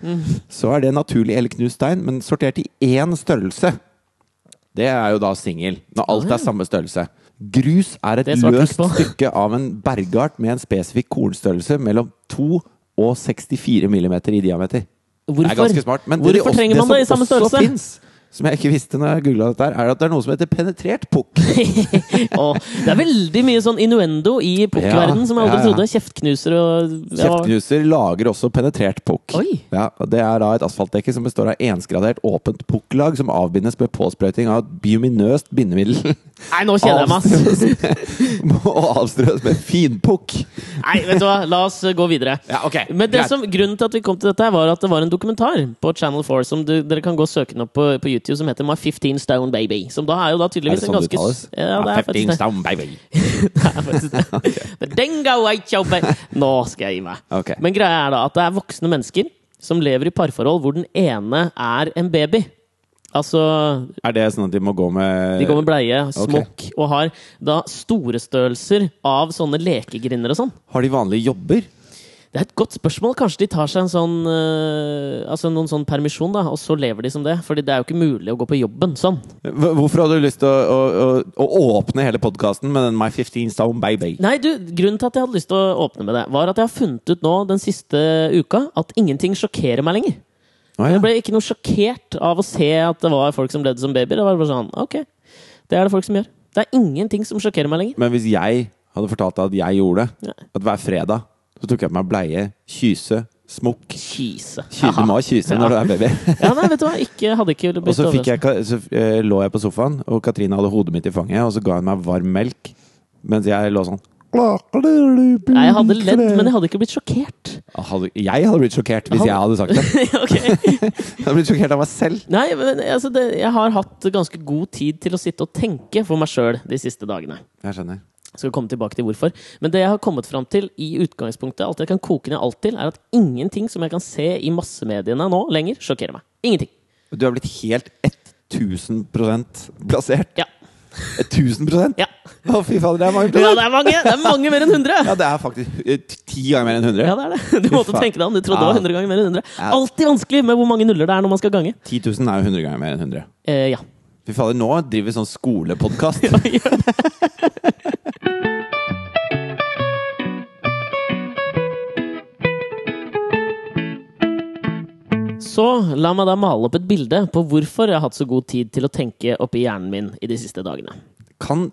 så 0.51 0.73
er 0.75 0.87
det 0.87 0.95
naturlig 0.97 1.37
eller 1.39 1.53
knust 1.53 1.79
stein, 1.79 2.03
men 2.03 2.19
sortert 2.25 2.59
i 2.59 2.67
én 2.99 3.15
størrelse. 3.19 3.71
Det 4.75 4.89
er 4.89 5.13
jo 5.15 5.21
da 5.23 5.31
singel, 5.39 5.79
når 5.95 6.09
alt 6.11 6.33
er 6.33 6.41
samme 6.43 6.67
størrelse. 6.67 7.07
Grus 7.53 7.97
er 8.03 8.23
et 8.23 8.31
er 8.35 8.43
løst 8.55 8.79
stykke 8.79 9.31
av 9.35 9.55
en 9.55 9.69
bergart 9.83 10.39
med 10.43 10.57
en 10.57 10.63
spesifikk 10.63 11.09
kornstørrelse 11.13 11.79
mellom 11.83 12.11
2 12.33 12.61
og 13.03 13.13
64 13.19 13.91
millimeter 13.91 14.35
i 14.37 14.43
diameter. 14.45 14.85
Hvorfor, 15.27 15.43
Det 15.43 15.51
er 15.53 15.63
ganske 15.63 15.83
smart. 15.83 16.07
Men 16.07 16.21
hvorfor 16.21 16.51
det, 16.51 16.57
trenger 16.57 16.77
man 16.77 16.89
det 16.89 17.01
i 17.03 17.05
samme 17.09 17.27
størrelse? 17.27 17.59
finnes, 17.59 18.01
som 18.33 18.49
jeg 18.49 18.57
ikke 18.57 18.71
visste 18.73 18.97
når 19.01 19.11
jeg 19.19 19.25
googla 19.27 19.51
dette, 19.53 19.67
er 19.69 19.91
at 19.93 20.01
det 20.01 20.07
er 20.07 20.13
noe 20.15 20.25
som 20.25 20.33
heter 20.33 20.49
penetrert 20.49 21.05
pukk. 21.13 21.43
oh, 22.41 22.57
det 22.57 22.89
er 22.89 22.97
veldig 22.97 23.43
mye 23.45 23.61
sånn 23.65 23.81
innuendo 23.83 24.39
i 24.41 24.55
pukkverdenen 24.73 25.25
Ja, 25.25 25.29
som 25.29 25.41
jeg 25.41 25.51
aldri 25.51 25.59
ja, 25.59 25.61
ja. 25.61 25.67
trodde. 25.69 25.89
Kjeftknuser 25.93 26.57
og. 26.57 26.95
Kjeftknuser 27.13 27.85
lager 27.93 28.33
også 28.33 28.49
penetrert 28.55 29.03
pukk. 29.09 29.37
Ja, 29.75 29.91
det 30.09 30.23
er 30.25 30.41
da 30.41 30.53
et 30.57 30.65
asfaltdekke 30.65 31.13
som 31.13 31.27
består 31.29 31.53
av 31.53 31.61
ensgradert 31.61 32.23
åpent 32.25 32.65
pukklag 32.71 33.21
som 33.21 33.33
avbindes 33.33 33.77
med 33.81 33.93
påsprøyting 33.93 34.49
av 34.49 34.65
et 34.65 34.73
biominøst 34.87 35.53
bindemiddel. 35.53 36.15
Nei, 36.51 36.63
nå 36.67 36.75
kjenner 36.81 37.05
jeg 37.05 37.11
meg, 37.13 37.27
ass! 37.53 38.63
Og 38.67 38.79
avstrøs 39.03 39.45
med 39.45 39.61
finpukk. 39.63 40.39
Nei, 40.83 40.97
vet 41.07 41.21
du 41.21 41.27
hva, 41.27 41.43
la 41.49 41.63
oss 41.69 41.79
gå 41.85 42.09
videre. 42.11 42.39
Ja, 42.49 42.65
ok. 42.67 42.81
Men 42.91 43.13
det 43.13 43.27
som, 43.31 43.45
Grunnen 43.53 43.77
til 43.79 43.89
at 43.89 43.97
vi 43.97 44.03
kom 44.05 44.19
til 44.19 44.31
dette, 44.31 44.43
her 44.43 44.55
var 44.55 44.73
at 44.73 44.83
det 44.83 44.91
var 44.91 45.05
en 45.05 45.13
dokumentar 45.13 45.61
på 45.83 45.93
Channel 45.99 46.25
4 46.27 46.49
som 46.49 46.65
du, 46.67 46.75
dere 46.87 47.05
kan 47.05 47.19
gå 47.19 47.27
og 47.27 47.31
søke 47.31 47.55
den 47.55 47.67
opp 47.67 47.75
på, 47.77 47.87
på 48.03 48.11
YouTube, 48.11 48.22
som 48.39 48.49
heter 48.51 48.65
My 48.69 48.77
15 48.79 49.19
Stone 49.23 49.51
Baby. 49.55 49.81
Som 49.91 50.07
da 50.09 50.17
er 50.27 50.33
jo 50.35 50.39
da 50.41 50.47
Er 50.49 50.55
tydeligvis 50.55 50.81
det 50.85 50.89
en 50.89 50.95
sånn 50.95 51.03
det 51.03 51.11
ganske 51.11 51.19
uttales? 51.19 51.43
Ja, 51.59 51.83
det 51.87 51.93
er 51.93 52.07
faktisk 52.07 52.31
det. 52.31 52.39
Stone, 52.39 52.63
baby. 52.63 52.87
det, 53.43 53.67
er 53.67 53.87
faktisk 53.89 54.17
det. 54.17 54.55
The 54.83 54.89
dingo 54.97 55.37
ate 55.51 55.77
your 55.77 55.85
ba- 55.91 56.17
Nå 56.39 56.53
skal 56.71 56.89
jeg 56.91 57.01
gi 57.01 57.05
meg. 57.11 57.23
Ok. 57.43 57.55
Men 57.65 57.77
greia 57.77 58.07
er 58.07 58.15
da 58.17 58.25
at 58.31 58.35
det 58.39 58.47
er 58.47 58.57
voksne 58.63 58.91
mennesker 58.93 59.31
som 59.63 59.83
lever 59.83 60.11
i 60.11 60.15
parforhold 60.15 60.63
hvor 60.65 60.75
den 60.79 60.87
ene 60.99 61.49
er 61.55 61.93
en 61.99 62.09
baby. 62.11 62.45
Altså 63.13 63.39
Er 64.01 64.15
det 64.17 64.25
sånn 64.33 64.47
at 64.49 64.55
de 64.55 64.61
må 64.65 64.73
gå 64.73 64.87
med 64.91 65.43
De 65.43 65.45
går 65.45 65.59
med 65.61 65.67
bleie, 65.69 65.99
smokk, 66.17 66.65
og 66.81 66.87
har 66.89 67.11
da 67.45 67.59
store 67.69 68.17
størrelser 68.23 68.87
av 69.05 69.35
sånne 69.37 69.61
lekegrinder 69.61 70.33
og 70.33 70.39
sånn. 70.39 70.53
Har 70.73 70.81
de 70.87 70.91
vanlige 70.95 71.29
jobber? 71.29 71.61
Det 72.33 72.41
er 72.41 72.47
et 72.47 72.55
godt 72.57 72.73
spørsmål. 72.73 73.13
Kanskje 73.13 73.43
de 73.43 73.49
tar 73.53 73.69
seg 73.69 73.83
en 73.83 73.91
sånn 73.93 74.13
øh, 74.25 75.29
Altså 75.29 75.51
noen 75.53 75.67
sånn 75.69 75.83
permisjon, 75.85 76.33
da, 76.33 76.47
og 76.49 76.57
så 76.57 76.73
lever 76.81 77.05
de 77.05 77.11
som 77.13 77.25
det. 77.27 77.35
Fordi 77.45 77.61
det 77.61 77.75
er 77.75 77.83
jo 77.83 77.85
ikke 77.85 77.99
mulig 78.01 78.33
å 78.33 78.39
gå 78.41 78.47
på 78.49 78.57
jobben 78.57 78.95
sånn. 78.97 79.19
Hvorfor 79.45 80.07
hadde 80.07 80.17
du 80.17 80.25
lyst 80.25 80.41
til 80.41 80.49
å, 80.49 80.55
å, 80.73 81.09
å, 81.21 81.45
å 81.45 81.61
åpne 81.77 82.07
hele 82.07 82.21
podkasten 82.23 82.73
med 82.73 82.87
den 82.89 82.97
My 82.97 83.11
15 83.13 83.53
Stone 83.53 83.85
Baby? 83.85 84.15
Nei, 84.25 84.39
du, 84.41 84.49
grunnen 84.73 84.97
til 84.97 85.11
at 85.11 85.19
jeg 85.19 85.27
hadde 85.27 85.37
lyst 85.37 85.51
til 85.53 85.61
å 85.61 85.85
åpne 85.85 86.09
med 86.09 86.17
det, 86.17 86.25
var 86.33 86.49
at 86.49 86.63
jeg 86.63 86.71
har 86.71 86.73
funnet 86.73 87.13
ut 87.13 87.27
nå 87.27 87.35
den 87.51 87.61
siste 87.61 88.01
uka 88.33 88.65
at 88.81 88.95
ingenting 88.97 89.37
sjokkerer 89.37 89.85
meg 89.85 89.99
lenger. 89.99 90.17
Ah, 90.79 90.87
ja. 90.89 90.95
Jeg 90.97 91.03
ble 91.05 91.13
ikke 91.21 91.35
noe 91.35 91.45
sjokkert 91.45 92.17
av 92.17 92.41
å 92.41 92.47
se 92.47 92.71
at 92.81 93.05
det 93.05 93.11
var 93.13 93.35
folk 93.37 93.53
som 93.53 93.65
levde 93.67 93.85
som 93.85 93.93
babyer. 93.93 94.17
Det 94.17 94.25
var 94.25 94.41
bare 94.41 94.49
sånn, 94.49 94.73
ok, 94.73 95.03
det 95.69 95.77
er 95.77 95.85
det 95.85 95.93
folk 95.93 96.09
som 96.09 96.17
gjør. 96.17 96.33
Det 96.57 96.65
er 96.65 96.81
ingenting 96.81 97.29
som 97.29 97.41
sjokkerer 97.41 97.69
meg 97.69 97.83
lenger. 97.83 98.01
Men 98.01 98.13
hvis 98.17 98.25
jeg 98.33 98.65
hadde 98.97 99.13
fortalt 99.13 99.37
deg 99.37 99.53
at 99.53 99.61
jeg 99.61 99.83
gjorde 99.83 100.09
det, 100.09 100.33
at 100.49 100.65
hver 100.65 100.81
fredag 100.81 101.29
så 101.63 101.69
tok 101.71 101.85
jeg 101.85 101.93
på 101.93 101.95
meg 101.95 102.09
bleie, 102.11 102.41
kyse, 102.67 103.21
smokk 103.53 103.85
Kyse. 103.95 104.65
kyse. 104.67 104.91
Du 104.97 105.05
må 105.07 105.15
ha 105.15 105.23
kyse 105.23 105.59
når 105.59 105.71
du 105.71 105.77
er 105.79 105.91
baby. 105.93 106.09
Ja, 106.43 106.51
nei, 106.59 106.65
vet 106.73 106.81
du 106.81 106.87
hva, 106.89 106.95
ikke, 107.05 107.37
hadde 107.39 107.55
ikke 107.55 107.71
blitt 107.77 107.93
Og 107.93 107.99
så, 108.01 108.11
jeg, 108.19 108.65
så 108.67 108.81
uh, 108.83 109.19
lå 109.23 109.43
jeg 109.45 109.55
på 109.55 109.61
sofaen, 109.63 110.01
og 110.09 110.23
Katrine 110.27 110.59
hadde 110.59 110.73
hodet 110.73 110.97
mitt 110.97 111.07
i 111.07 111.15
fanget, 111.15 111.45
og 111.45 111.53
så 111.55 111.63
ga 111.63 111.79
hun 111.79 111.87
meg 111.87 112.03
varm 112.03 112.33
melk 112.35 112.73
mens 113.23 113.47
jeg 113.47 113.71
lå 113.71 113.85
sånn. 113.87 114.01
Nei, 114.33 115.67
jeg 115.69 115.75
hadde 115.77 115.95
ledd, 115.99 116.21
men 116.39 116.49
jeg 116.49 116.55
hadde 116.55 116.69
ikke 116.71 116.79
blitt 116.81 116.95
sjokkert. 116.97 117.51
Hadde, 117.77 118.09
jeg 118.17 118.47
hadde 118.49 118.61
blitt 118.63 118.75
sjokkert 118.75 119.11
hvis 119.13 119.25
jeg 119.29 119.37
hadde 119.37 119.59
sagt 119.61 119.77
det. 119.77 119.83
Jeg 120.83 121.27
hadde 121.27 121.35
blitt 121.37 121.51
sjokkert 121.53 121.75
av 121.77 121.83
meg 121.83 121.91
selv. 121.91 122.25
Nei, 122.33 122.47
men 122.59 122.81
altså, 122.81 123.13
det, 123.13 123.27
jeg 123.39 123.53
har 123.55 123.75
hatt 123.77 124.09
ganske 124.17 124.41
god 124.43 124.73
tid 124.75 124.99
til 125.05 125.15
å 125.15 125.21
sitte 125.21 125.45
og 125.47 125.53
tenke 125.55 126.03
for 126.09 126.19
meg 126.19 126.33
sjøl 126.33 126.59
de 126.67 126.81
siste 126.81 127.07
dagene. 127.09 127.43
Jeg 127.63 127.77
skjønner. 127.77 128.01
Skal 128.39 128.53
komme 128.55 128.71
tilbake 128.71 128.97
til 128.97 129.05
hvorfor. 129.05 129.33
Men 129.61 129.73
det 129.75 129.83
jeg 129.83 129.93
har 129.93 130.01
kommet 130.01 130.29
fram 130.29 130.47
til 130.49 130.71
i 130.81 130.95
utgangspunktet, 131.05 131.67
alt 131.67 131.83
jeg 131.85 131.91
kan 131.91 132.01
koke 132.01 132.33
ned 132.33 132.41
alt 132.41 132.61
til, 132.65 132.79
er 132.81 132.93
at 132.95 133.01
ingenting 133.13 133.69
som 133.69 133.85
jeg 133.85 133.93
kan 133.93 134.01
se 134.01 134.29
i 134.41 134.53
massemediene 134.55 135.29
nå 135.29 135.43
lenger, 135.53 135.77
sjokkerer 135.85 136.17
meg. 136.17 136.25
Ingenting. 136.43 136.73
Du 137.13 137.27
har 137.27 137.35
blitt 137.35 137.51
helt 137.61 137.93
1000 138.53 139.05
plassert. 139.13 140.33
Ja. 140.41 140.49
1000% 140.93 141.95
Ja. 142.01 142.07
Å, 142.43 142.61
fy 142.67 142.79
fader, 142.83 142.99
det 143.01 143.07
er 143.07 143.15
mange 143.15 143.31
ja, 143.41 143.53
det 143.57 143.63
er 143.63 143.71
mange! 143.73 143.93
Det 143.93 144.11
er 144.13 144.21
mange 144.21 144.51
mer 144.53 144.65
enn 144.65 144.73
100! 144.75 145.07
Ja, 145.07 145.15
det 145.19 145.27
er 145.29 145.39
faktisk 145.41 145.79
eh, 145.87 146.01
ti 146.29 146.43
ganger 146.51 146.67
mer 146.69 146.79
enn 146.81 146.89
100. 146.91 147.07
Ja, 147.07 147.15
det 147.17 147.25
er 147.25 147.33
det. 147.33 147.63
Du 147.65 147.69
måtte 147.75 147.95
tenke 147.97 148.19
deg 148.19 148.27
om. 148.27 148.37
Du 148.37 148.43
trodde 148.45 148.61
det 148.61 148.69
var 148.69 148.81
100 148.81 148.97
ganger 148.97 149.11
mer 149.11 149.23
enn 149.23 149.31
100. 149.31 149.55
Ja. 149.57 149.71
Alltid 149.79 150.11
vanskelig 150.11 150.43
med 150.51 150.59
hvor 150.61 150.69
mange 150.69 150.87
nuller 150.89 151.09
det 151.09 151.17
er 151.17 151.25
når 151.25 151.33
man 151.33 151.41
skal 151.41 151.55
gange. 151.55 151.75
10 151.89 152.03
000 152.11 152.29
er 152.29 152.43
jo 152.43 152.51
100 152.51 152.67
ganger 152.67 152.83
mer 152.83 152.97
enn 152.97 153.05
100. 153.07 153.25
Eh, 153.49 153.65
ja. 153.73 153.81
Fy 154.27 154.37
fader, 154.37 154.59
nå 154.59 154.71
driver 154.91 155.11
vi 155.11 155.17
sånn 155.17 155.31
skolepodkast. 155.33 156.29
Så 165.43 165.65
la 165.99 166.13
meg 166.17 166.29
da 166.29 166.37
male 166.39 166.69
opp 166.69 166.77
et 166.79 166.85
bilde 166.89 167.25
på 167.35 167.43
hvorfor 167.51 167.91
jeg 167.91 167.99
har 167.99 168.05
hatt 168.07 168.17
så 168.17 168.25
god 168.29 168.47
tid 168.49 168.71
til 168.73 168.87
å 168.87 168.93
tenke 168.93 169.35
oppi 169.43 169.65
hjernen 169.67 169.91
min 169.93 170.09
i 170.23 170.29
de 170.31 170.39
siste 170.41 170.63
dagene. 170.65 170.95
Kan 171.43 171.67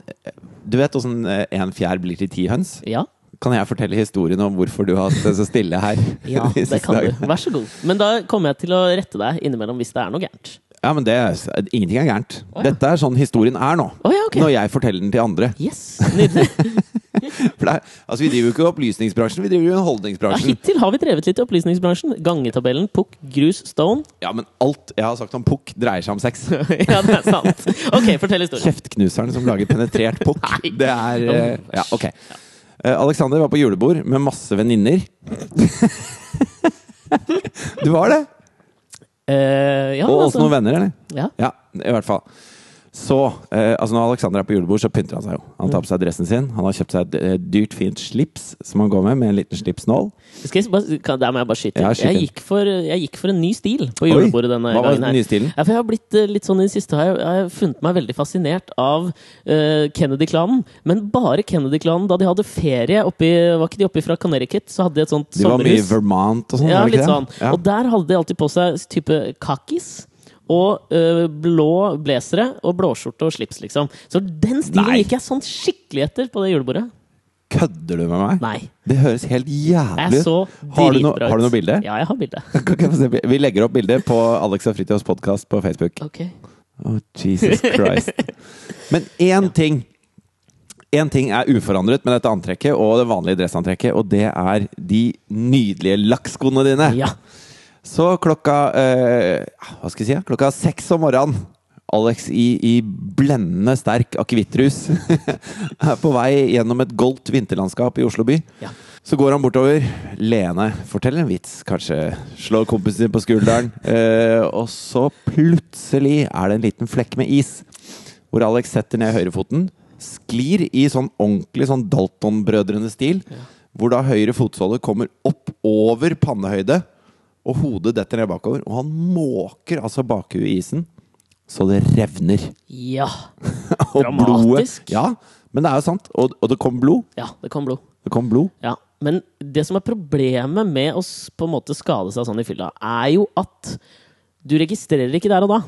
Du 0.70 0.78
vet 0.82 0.96
åssen 0.98 1.22
en 1.30 1.72
fjær 1.76 2.02
blir 2.02 2.18
til 2.20 2.30
ti 2.34 2.48
høns? 2.50 2.80
Ja, 2.90 3.06
Kan 3.40 3.54
jeg 3.56 3.68
fortelle 3.70 3.96
historien 3.96 4.42
om 4.44 4.58
hvorfor 4.58 4.84
du 4.84 4.98
har 4.98 5.08
hatt 5.08 5.22
det 5.24 5.32
så 5.38 5.46
stille 5.48 5.78
her? 5.80 6.00
ja 6.28 6.50
de 6.56 6.66
det 6.68 6.82
kan 6.84 6.98
kan 6.98 7.06
du. 7.06 7.28
Vær 7.30 7.40
så 7.40 7.54
god. 7.54 7.70
Men 7.88 8.02
da 8.02 8.10
kommer 8.28 8.52
jeg 8.52 8.66
til 8.66 8.74
å 8.76 8.82
rette 9.00 9.22
deg 9.22 9.40
innimellom 9.48 9.80
hvis 9.80 9.94
det 9.96 10.02
er 10.04 10.12
noe 10.12 10.20
gærent. 10.26 10.58
Ja, 10.80 10.94
men 10.96 11.04
det 11.04 11.16
Ingenting 11.76 11.98
er 12.00 12.08
gærent. 12.08 12.40
Oh, 12.54 12.62
ja. 12.62 12.70
Dette 12.70 12.88
er 12.88 13.00
sånn 13.02 13.18
historien 13.20 13.58
er 13.60 13.80
nå. 13.80 13.90
Oh, 14.06 14.14
ja, 14.16 14.24
okay. 14.30 14.42
Når 14.44 14.54
jeg 14.54 14.72
forteller 14.72 15.04
den 15.04 15.12
til 15.12 15.24
andre. 15.24 15.52
Yes, 15.60 16.00
Nydelig. 16.16 16.48
For 17.60 17.68
det 17.68 17.74
altså, 18.08 18.22
Vi 18.24 18.30
driver 18.32 18.46
jo 18.48 18.54
ikke 18.54 18.64
i 18.64 18.68
opplysningsbransjen, 18.70 19.44
vi 19.44 19.50
driver 19.52 19.66
jo 19.66 19.74
i 20.08 20.14
Ja, 20.22 20.38
hittil 20.44 20.80
har 20.80 20.94
vi 20.94 21.00
drevet 21.02 21.28
litt 21.28 21.42
i 21.42 21.44
opplysningsbransjen. 21.44 22.16
Gangetabellen, 22.24 22.88
pukk, 22.96 23.18
grus, 23.34 23.62
stone. 23.68 24.06
Ja, 24.24 24.32
men 24.36 24.48
alt 24.64 24.94
jeg 24.96 25.06
har 25.06 25.18
sagt 25.20 25.36
om 25.36 25.44
pukk, 25.44 25.74
dreier 25.76 26.06
seg 26.06 26.16
om 26.16 26.22
sex. 26.24 26.48
ja, 26.94 27.02
det 27.04 27.18
er 27.18 27.26
sant. 27.28 27.66
Ok, 27.92 28.14
fortell 28.22 28.46
historien. 28.46 28.70
Kjeftknuseren 28.70 29.36
som 29.36 29.48
lager 29.50 29.68
penetrert 29.70 30.24
pukk. 30.24 30.46
Det 30.80 30.88
er 30.88 31.26
uh, 31.28 31.74
Ja, 31.76 31.84
ok. 31.96 32.08
Eh, 32.10 32.96
Alexander 32.96 33.42
var 33.42 33.52
på 33.52 33.60
julebord 33.60 34.06
med 34.06 34.22
masse 34.24 34.56
venninner. 34.56 35.02
du 37.84 37.90
var 37.92 38.14
det? 38.14 38.22
Eh, 39.30 39.98
ja, 40.00 40.08
Og 40.08 40.24
altså, 40.24 40.40
også 40.40 40.42
noen 40.42 40.56
venner, 40.58 40.80
eller? 40.80 40.94
Ja. 41.16 41.28
Ja, 41.42 41.52
i 41.78 41.94
hvert 41.94 42.08
fall. 42.08 42.24
Så, 43.00 43.18
eh, 43.56 43.76
altså 43.80 43.96
Når 43.96 44.10
Alexander 44.10 44.42
er 44.42 44.48
på 44.48 44.56
julebord, 44.56 44.82
så 44.84 44.90
pynter 44.92 45.18
han 45.18 45.24
seg 45.24 45.38
jo. 45.38 45.42
Han 45.62 45.72
tar 45.72 45.84
på 45.84 45.90
seg 45.90 46.02
dressen 46.02 46.28
sin. 46.28 46.50
Han 46.58 46.66
har 46.68 46.76
kjøpt 46.76 46.96
seg 46.96 47.08
et 47.08 47.16
eh, 47.20 47.36
dyrt, 47.40 47.76
fint 47.78 48.02
slips 48.02 48.52
som 48.66 48.84
han 48.84 48.92
går 48.92 49.06
med, 49.08 49.20
med 49.22 49.32
en 49.32 49.38
liten 49.40 49.60
slipsnål. 49.60 50.10
Skal 50.42 50.60
jeg, 50.60 50.72
bare, 50.74 51.00
kan, 51.06 51.20
der 51.22 51.32
må 51.34 51.42
jeg 51.42 51.50
bare 51.50 51.62
skyte. 51.62 51.86
Ja, 51.86 51.94
jeg, 51.96 52.26
gikk 52.26 52.44
for, 52.44 52.68
jeg 52.68 53.06
gikk 53.06 53.20
for 53.22 53.32
en 53.32 53.40
ny 53.40 53.54
stil 53.56 53.88
på 54.00 54.10
julebordet 54.10 54.52
denne 54.52 54.74
Hva 54.76 54.84
var 54.84 55.00
den 55.00 55.16
nye 55.16 55.28
stilen? 55.28 55.54
Ja, 55.54 55.64
for 55.64 55.74
jeg 55.74 55.80
har 55.80 55.88
blitt 55.88 56.18
eh, 56.20 56.28
litt 56.30 56.50
sånn 56.50 56.60
i 56.60 56.68
det 56.68 56.74
siste 56.76 57.00
har 57.00 57.12
jeg, 57.12 57.22
jeg 57.22 57.44
har 57.46 57.54
funnet 57.56 57.88
meg 57.88 57.96
veldig 58.02 58.18
fascinert 58.18 58.76
av 58.80 59.08
uh, 59.10 59.86
Kennedy-klanen. 59.96 60.62
Men 60.90 61.06
bare 61.14 61.46
Kennedy-klanen 61.48 62.10
da 62.12 62.20
de 62.20 62.28
hadde 62.28 62.46
ferie 62.48 63.06
oppi 63.08 63.30
Var 63.30 63.66
ikke 63.70 63.80
de 63.80 63.88
oppe 63.88 64.04
fra 64.04 64.20
Connecticut? 64.20 64.68
Så 64.72 64.86
hadde 64.86 65.00
de 65.00 65.08
et 65.08 65.14
sånt 65.14 65.32
sommerhus. 65.32 65.40
De 65.40 65.54
var 65.56 65.66
mye 65.66 65.80
i. 65.80 65.88
Vermont 65.90 66.56
og 66.56 66.62
sånn? 66.62 66.72
Ja, 66.72 66.84
litt 66.90 67.08
sånn. 67.08 67.30
Ja. 67.40 67.54
Og 67.56 67.64
der 67.64 67.90
hadde 67.94 68.12
de 68.12 68.20
alltid 68.20 68.40
på 68.40 68.52
seg 68.52 68.80
type 68.92 69.20
kakis. 69.42 69.90
Og 70.50 70.94
øh, 70.96 71.26
blå 71.30 71.98
blazere 72.02 72.52
og 72.66 72.78
blåskjorte 72.80 73.28
og 73.28 73.36
slips, 73.36 73.60
liksom. 73.62 73.90
Så 74.10 74.22
den 74.22 74.64
stilen 74.66 74.90
Nei. 74.90 75.04
gikk 75.04 75.18
jeg 75.18 75.26
sånn 75.26 75.44
skikkelig 75.46 76.08
etter 76.08 76.32
på 76.34 76.46
det 76.46 76.56
julebordet. 76.56 76.88
Kødder 77.50 77.98
du 77.98 78.06
med 78.06 78.20
meg? 78.22 78.42
Nei. 78.44 78.58
Det 78.86 78.98
høres 79.02 79.24
helt 79.30 79.48
jævlig 79.50 80.20
ut. 80.22 80.58
Har 80.78 80.94
du, 80.94 81.00
no, 81.02 81.14
dritbra 81.16 81.30
har 81.32 81.40
du 81.42 81.46
noe 81.48 81.54
bilde? 81.54 81.78
Ja, 81.86 81.96
jeg 81.98 82.10
har 82.10 82.20
bilde. 82.20 83.22
Vi 83.32 83.40
legger 83.42 83.66
opp 83.66 83.74
bilde 83.74 83.98
på 84.06 84.18
Alex 84.38 84.70
og 84.70 84.78
Fritjofs 84.78 85.06
podkast 85.08 85.50
på 85.50 85.62
Facebook. 85.66 85.98
Ok. 86.06 86.28
Å, 86.86 87.00
Jesus 87.18 87.64
Christ. 87.64 88.14
Men 88.94 89.08
én 89.18 89.50
ting 89.62 89.82
Én 90.90 91.10
ting 91.14 91.28
er 91.30 91.46
uforandret 91.54 92.02
med 92.02 92.16
dette 92.16 92.30
antrekket 92.34 92.74
og 92.74 92.96
det 92.98 93.04
vanlige 93.12 93.38
dressantrekket, 93.44 93.92
og 93.94 94.08
det 94.10 94.24
er 94.26 94.64
de 94.74 95.02
nydelige 95.30 96.00
lakkskoene 96.02 96.64
dine. 96.66 96.88
Ja. 96.98 97.12
Så 97.86 98.12
klokka 98.22 98.58
eh, 98.76 99.46
Hva 99.80 99.92
skal 99.92 100.06
jeg 100.06 100.12
si? 100.12 100.26
Klokka 100.28 100.52
seks 100.54 100.92
om 100.96 101.06
morgenen 101.06 101.48
Alex 101.94 102.28
i, 102.30 102.60
i 102.62 102.74
blendende 102.84 103.74
sterk 103.80 104.14
akevittrus 104.22 104.92
er 105.90 105.96
på 105.98 106.12
vei 106.14 106.54
gjennom 106.54 106.84
et 106.84 106.94
goldt 106.98 107.32
vinterlandskap 107.34 107.98
i 107.98 108.06
Oslo 108.06 108.26
by. 108.28 108.38
Ja. 108.62 108.70
Så 109.06 109.18
går 109.18 109.34
han 109.34 109.42
bortover. 109.42 109.82
Lene 110.22 110.68
forteller 110.90 111.24
en 111.24 111.32
vits, 111.32 111.64
kanskje 111.66 112.12
slår 112.38 112.68
kompisen 112.70 113.08
sin 113.08 113.14
på 113.14 113.24
skulderen. 113.24 113.72
Eh, 113.82 114.44
og 114.46 114.70
så 114.70 115.08
plutselig 115.26 116.28
er 116.28 116.52
det 116.52 116.60
en 116.60 116.68
liten 116.68 116.92
flekk 116.92 117.18
med 117.18 117.32
is, 117.40 117.64
hvor 118.30 118.46
Alex 118.46 118.76
setter 118.76 119.02
ned 119.02 119.16
høyrefoten, 119.16 119.70
sklir 120.00 120.68
i 120.70 120.86
sånn 120.92 121.10
ordentlig 121.18 121.72
sånn 121.72 121.88
Dalton-brødrene-stil, 121.92 123.24
hvor 123.74 123.92
da 123.94 124.04
høyre 124.06 124.36
fotsåle 124.36 124.78
kommer 124.84 125.10
opp 125.26 125.50
over 125.66 126.14
pannehøyde, 126.20 126.84
og 127.48 127.60
hodet 127.64 127.96
detter 127.98 128.22
ned 128.22 128.30
bakover. 128.32 128.64
Og 128.68 128.82
han 128.82 128.90
måker 129.16 129.82
altså 129.84 130.04
bakhuet 130.06 130.48
i 130.48 130.58
isen, 130.60 130.86
så 131.50 131.66
det 131.70 131.80
revner. 131.98 132.44
Ja. 132.68 133.08
Og 133.96 134.04
Dramatisk. 134.04 134.84
blodet 134.86 134.94
Ja, 134.94 135.06
men 135.56 135.66
det 135.66 135.72
er 135.72 135.80
jo 135.80 135.86
sant. 135.88 136.10
Og, 136.14 136.36
og 136.38 136.52
det 136.52 136.60
kom 136.62 136.78
blod. 136.82 137.08
ja, 137.18 137.32
det 137.42 137.50
kom 137.50 137.66
blod. 137.66 137.82
Det 138.06 138.12
kom 138.14 138.30
blod. 138.30 138.52
Ja, 138.64 138.76
Men 139.02 139.22
det 139.40 139.64
som 139.66 139.80
er 139.80 139.84
problemet 139.86 140.68
med 140.68 140.94
å 140.94 141.02
på 141.02 141.48
en 141.48 141.54
måte 141.56 141.74
skade 141.78 142.12
seg 142.14 142.28
sånn 142.28 142.42
i 142.42 142.46
fylla, 142.46 142.70
er 142.78 143.16
jo 143.16 143.26
at 143.40 143.74
du 144.46 144.58
registrerer 144.62 145.16
ikke 145.18 145.32
der 145.32 145.46
og 145.48 145.56
da. 145.56 145.60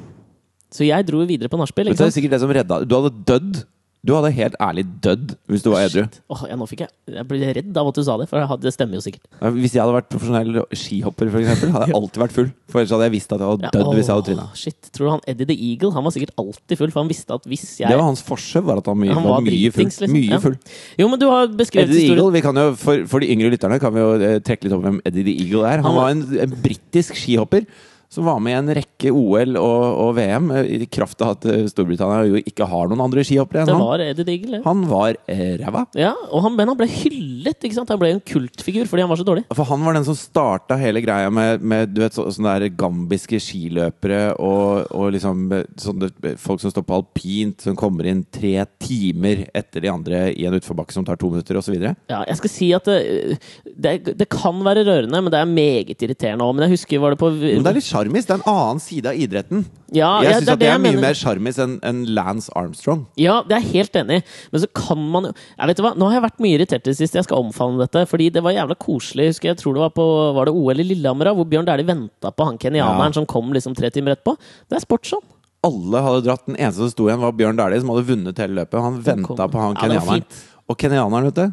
Så 0.71 0.85
jeg 0.87 1.07
dro 1.07 1.23
videre 1.27 1.49
på 1.51 1.59
nachspiel. 1.59 1.89
Du 1.91 2.95
hadde 2.95 3.15
dødd. 3.27 3.63
Du 4.01 4.15
hadde 4.17 4.31
helt 4.34 4.55
ærlig 4.58 4.81
dødd 5.05 5.36
hvis 5.46 5.62
du 5.62 5.67
var 5.70 5.84
edru. 5.86 6.08
Shit. 6.08 6.15
Ja, 6.50 6.55
nå 6.58 6.65
fikk 6.65 6.79
jeg 6.81 6.89
Jeg 7.13 7.25
ble 7.29 7.38
redd 7.53 7.75
av 7.77 7.89
at 7.91 7.98
du 8.00 8.01
sa 8.08 8.15
det, 8.17 8.25
for 8.31 8.58
det 8.58 8.72
stemmer 8.74 8.98
jo 8.98 9.01
sikkert. 9.05 9.22
Hvis 9.53 9.75
jeg 9.75 9.84
hadde 9.84 9.93
vært 9.93 10.08
profesjonell 10.10 10.63
skihopper, 10.74 11.29
for 11.29 11.43
eksempel, 11.43 11.70
hadde 11.75 11.89
jeg 11.91 11.98
alltid 12.00 12.22
vært 12.24 12.34
full. 12.34 12.48
For 12.74 12.81
ellers 12.81 12.96
hadde 12.96 13.05
jeg 13.05 13.13
visst 13.13 13.36
at 13.36 13.43
jeg 13.43 13.51
hadde 13.51 13.67
Ja, 13.67 13.72
dødd 13.75 13.91
hvis 14.00 14.10
jeg 14.10 14.15
hadde 14.17 14.25
tryna. 14.31 14.48
Shit. 14.58 14.89
Tror 14.98 15.05
du 15.05 15.12
han 15.13 15.22
Eddie 15.29 15.46
the 15.51 15.58
Eagle 15.70 15.91
Han 15.93 16.08
var 16.08 16.15
sikkert 16.17 16.34
alltid 16.41 16.81
full, 16.81 16.89
for 16.96 17.03
han 17.03 17.12
visste 17.13 17.38
at 17.38 17.46
hvis 17.51 17.67
jeg 17.84 17.93
Det 17.93 18.00
var 18.01 18.08
hans 18.10 18.25
forskjell, 18.25 18.65
var 18.72 18.81
at 18.81 18.89
han, 18.89 18.98
mye, 19.03 19.13
Han 19.13 19.24
var, 19.29 19.36
var 19.38 19.46
mye 19.46 19.72
full. 19.77 19.86
liksom. 19.86 20.15
Mye 20.17 20.34
Ja. 20.34 20.41
full. 20.48 20.58
Jo, 20.98 21.08
men 21.13 21.20
du 21.22 21.27
har 21.29 21.53
beskrevet 21.62 21.86
Eddie 21.86 21.93
the 21.93 22.01
historien 22.08 22.25
Eagle, 22.25 22.34
vi 22.39 22.41
kan 22.50 22.55
jo, 22.63 22.67
for, 22.81 23.05
for 23.13 23.22
de 23.22 23.29
yngre 23.36 23.53
lytterne 23.53 23.77
kan 23.86 23.93
vi 23.93 24.01
jo 24.01 24.10
eh, 24.17 24.39
trekke 24.41 24.65
litt 24.65 24.74
om 24.79 24.81
hvem 24.88 25.00
Eddie 25.05 25.29
the 25.29 25.38
Eagle 25.46 25.62
er. 25.70 25.77
Han 25.86 25.91
Han 25.91 25.96
var- 26.01 26.10
var 26.10 26.17
en, 26.17 26.25
en 26.50 26.58
britisk 26.65 27.13
skihopper 27.22 27.70
som 28.11 28.25
var 28.27 28.41
med 28.43 28.51
i 28.51 28.57
en 28.59 28.71
rekke 28.75 29.11
OL 29.15 29.55
og, 29.55 29.83
og 30.03 30.09
VM, 30.17 30.49
eh, 30.59 30.71
i 30.83 30.87
kraft 30.91 31.21
av 31.23 31.37
at 31.37 31.45
eh, 31.47 31.61
Storbritannia 31.71 32.25
jo 32.27 32.41
ikke 32.41 32.65
har 32.67 32.89
noen 32.91 33.03
andre 33.05 33.23
skihoppere 33.23 33.61
enn 33.63 33.69
Det 33.69 33.75
han. 33.77 33.83
var 33.87 34.03
Eddie 34.03 34.27
Diggle. 34.27 34.57
Ja. 34.59 34.63
Han 34.65 34.81
var 34.89 35.15
eh, 35.31 35.53
ræva. 35.61 35.85
ja 35.95 36.09
og 36.27 36.43
han, 36.43 36.57
men 36.57 36.67
han 36.73 36.75
ble 36.79 36.89
hyllet, 36.91 37.55
ikke 37.63 37.77
sant? 37.77 37.93
Han 37.93 38.01
ble 38.01 38.09
en 38.17 38.23
kultfigur 38.27 38.89
fordi 38.91 39.05
han 39.05 39.11
var 39.13 39.21
så 39.21 39.27
dårlig. 39.27 39.45
For 39.55 39.67
han 39.69 39.85
var 39.87 39.95
den 39.95 40.07
som 40.09 40.17
starta 40.19 40.75
hele 40.81 40.99
greia 41.05 41.29
med, 41.31 41.63
med 41.63 41.93
du 41.95 42.01
vet, 42.03 42.17
så, 42.17 42.25
sånne 42.35 42.57
der 42.59 42.75
gambiske 42.81 43.39
skiløpere 43.41 44.19
og, 44.43 44.91
og 44.91 45.13
liksom 45.15 45.47
sånne 45.79 46.11
folk 46.41 46.59
som 46.65 46.73
står 46.75 46.85
på 46.87 46.97
alpint, 46.99 47.63
som 47.63 47.79
kommer 47.79 48.11
inn 48.11 48.25
tre 48.27 48.57
timer 48.83 49.45
etter 49.55 49.85
de 49.87 49.91
andre 49.93 50.21
i 50.35 50.45
en 50.49 50.59
utforbakke 50.59 50.91
som 50.95 51.07
tar 51.07 51.19
to 51.21 51.31
minutter, 51.31 51.61
osv. 51.61 51.79
Ja, 51.79 52.21
jeg 52.27 52.41
skal 52.41 52.53
si 52.57 52.69
at 52.75 52.91
det, 52.91 53.39
det, 53.71 53.95
det 54.19 54.27
kan 54.31 54.59
være 54.67 54.83
rørende, 54.87 55.23
men 55.23 55.31
det 55.31 55.39
er 55.39 55.49
meget 55.55 56.03
irriterende 56.03 56.43
òg. 56.43 56.57
Men 56.57 56.67
jeg 56.67 56.75
husker 56.75 57.01
var 57.07 57.15
det 57.15 57.21
på 57.23 57.31
Men 57.39 57.63
det 57.63 57.71
er 57.71 57.79
litt 57.79 57.87
sjarmis. 58.01 58.25
Det 58.27 58.34
er 58.34 58.39
en 58.41 58.50
annen 58.51 58.79
side 58.81 59.05
av 59.12 59.15
idretten. 59.22 59.65
Ja, 59.93 60.10
jeg 60.24 60.31
ja, 60.31 60.38
syns 60.39 60.48
det 60.50 60.55
det 60.62 60.67
er 60.72 60.77
mye 60.79 60.91
mener. 60.91 61.01
mer 61.03 61.17
sjarmis 61.20 61.58
enn 61.62 61.74
en 61.84 62.00
Lance 62.15 62.51
Armstrong. 62.55 63.05
Ja, 63.20 63.41
det 63.48 63.58
er 63.58 63.65
helt 63.74 63.96
enig. 64.01 64.22
Men 64.51 64.62
så 64.63 64.67
kan 64.74 64.98
man 65.12 65.27
jo 65.29 65.31
Jeg 65.34 65.67
vet 65.72 65.81
hva, 65.84 65.91
Nå 65.98 66.08
har 66.10 66.17
jeg 66.20 66.24
vært 66.25 66.39
mye 66.43 66.55
irritert 66.58 66.86
i 66.88 66.91
det 66.91 66.98
siste. 66.98 67.17
Jeg 67.20 67.27
skal 67.27 67.43
omfavne 67.43 67.79
dette. 67.84 68.05
Fordi 68.10 68.29
det 68.31 68.43
var 68.43 68.51
jævla 68.55 68.75
koselig. 68.79 69.25
Jeg 69.27 69.34
husker 69.36 69.50
jeg 69.51 69.58
tror 69.62 69.74
det 69.77 69.84
var 69.86 69.93
på 69.96 70.08
Var 70.38 70.46
det 70.46 70.53
OL 70.55 70.79
i 70.79 70.88
Lillehammer, 70.91 71.31
hvor 71.36 71.46
Bjørn 71.51 71.65
Dæhlie 71.67 71.88
venta 71.88 72.31
på 72.31 72.46
han 72.48 72.58
kenyaneren 72.58 73.12
Ja. 73.12 73.17
som 73.20 73.25
kom 73.25 73.51
liksom 73.53 73.75
tre 73.75 73.89
timer 73.89 74.15
etterpå? 74.15 74.38
Det 74.70 74.77
er 74.79 74.86
sportsånd. 74.86 75.24
Alle 75.63 76.01
hadde 76.01 76.24
dratt. 76.25 76.46
Den 76.48 76.55
eneste 76.58 76.81
som 76.81 76.89
sto 76.89 77.05
igjen, 77.10 77.20
var 77.22 77.31
Bjørn 77.38 77.55
Dæhlie, 77.60 77.79
som 77.84 77.89
hadde 77.93 78.08
vunnet 78.08 78.38
hele 78.41 78.55
løpet. 78.63 78.81
Han 78.81 79.01
venta 79.01 79.48
på 79.48 79.60
han 79.62 79.75
kenyaneren. 79.75 80.24
Ja, 80.25 80.63
Og 80.70 80.77
kenyaneren, 80.77 81.29
vet 81.31 81.36
du 81.36 81.51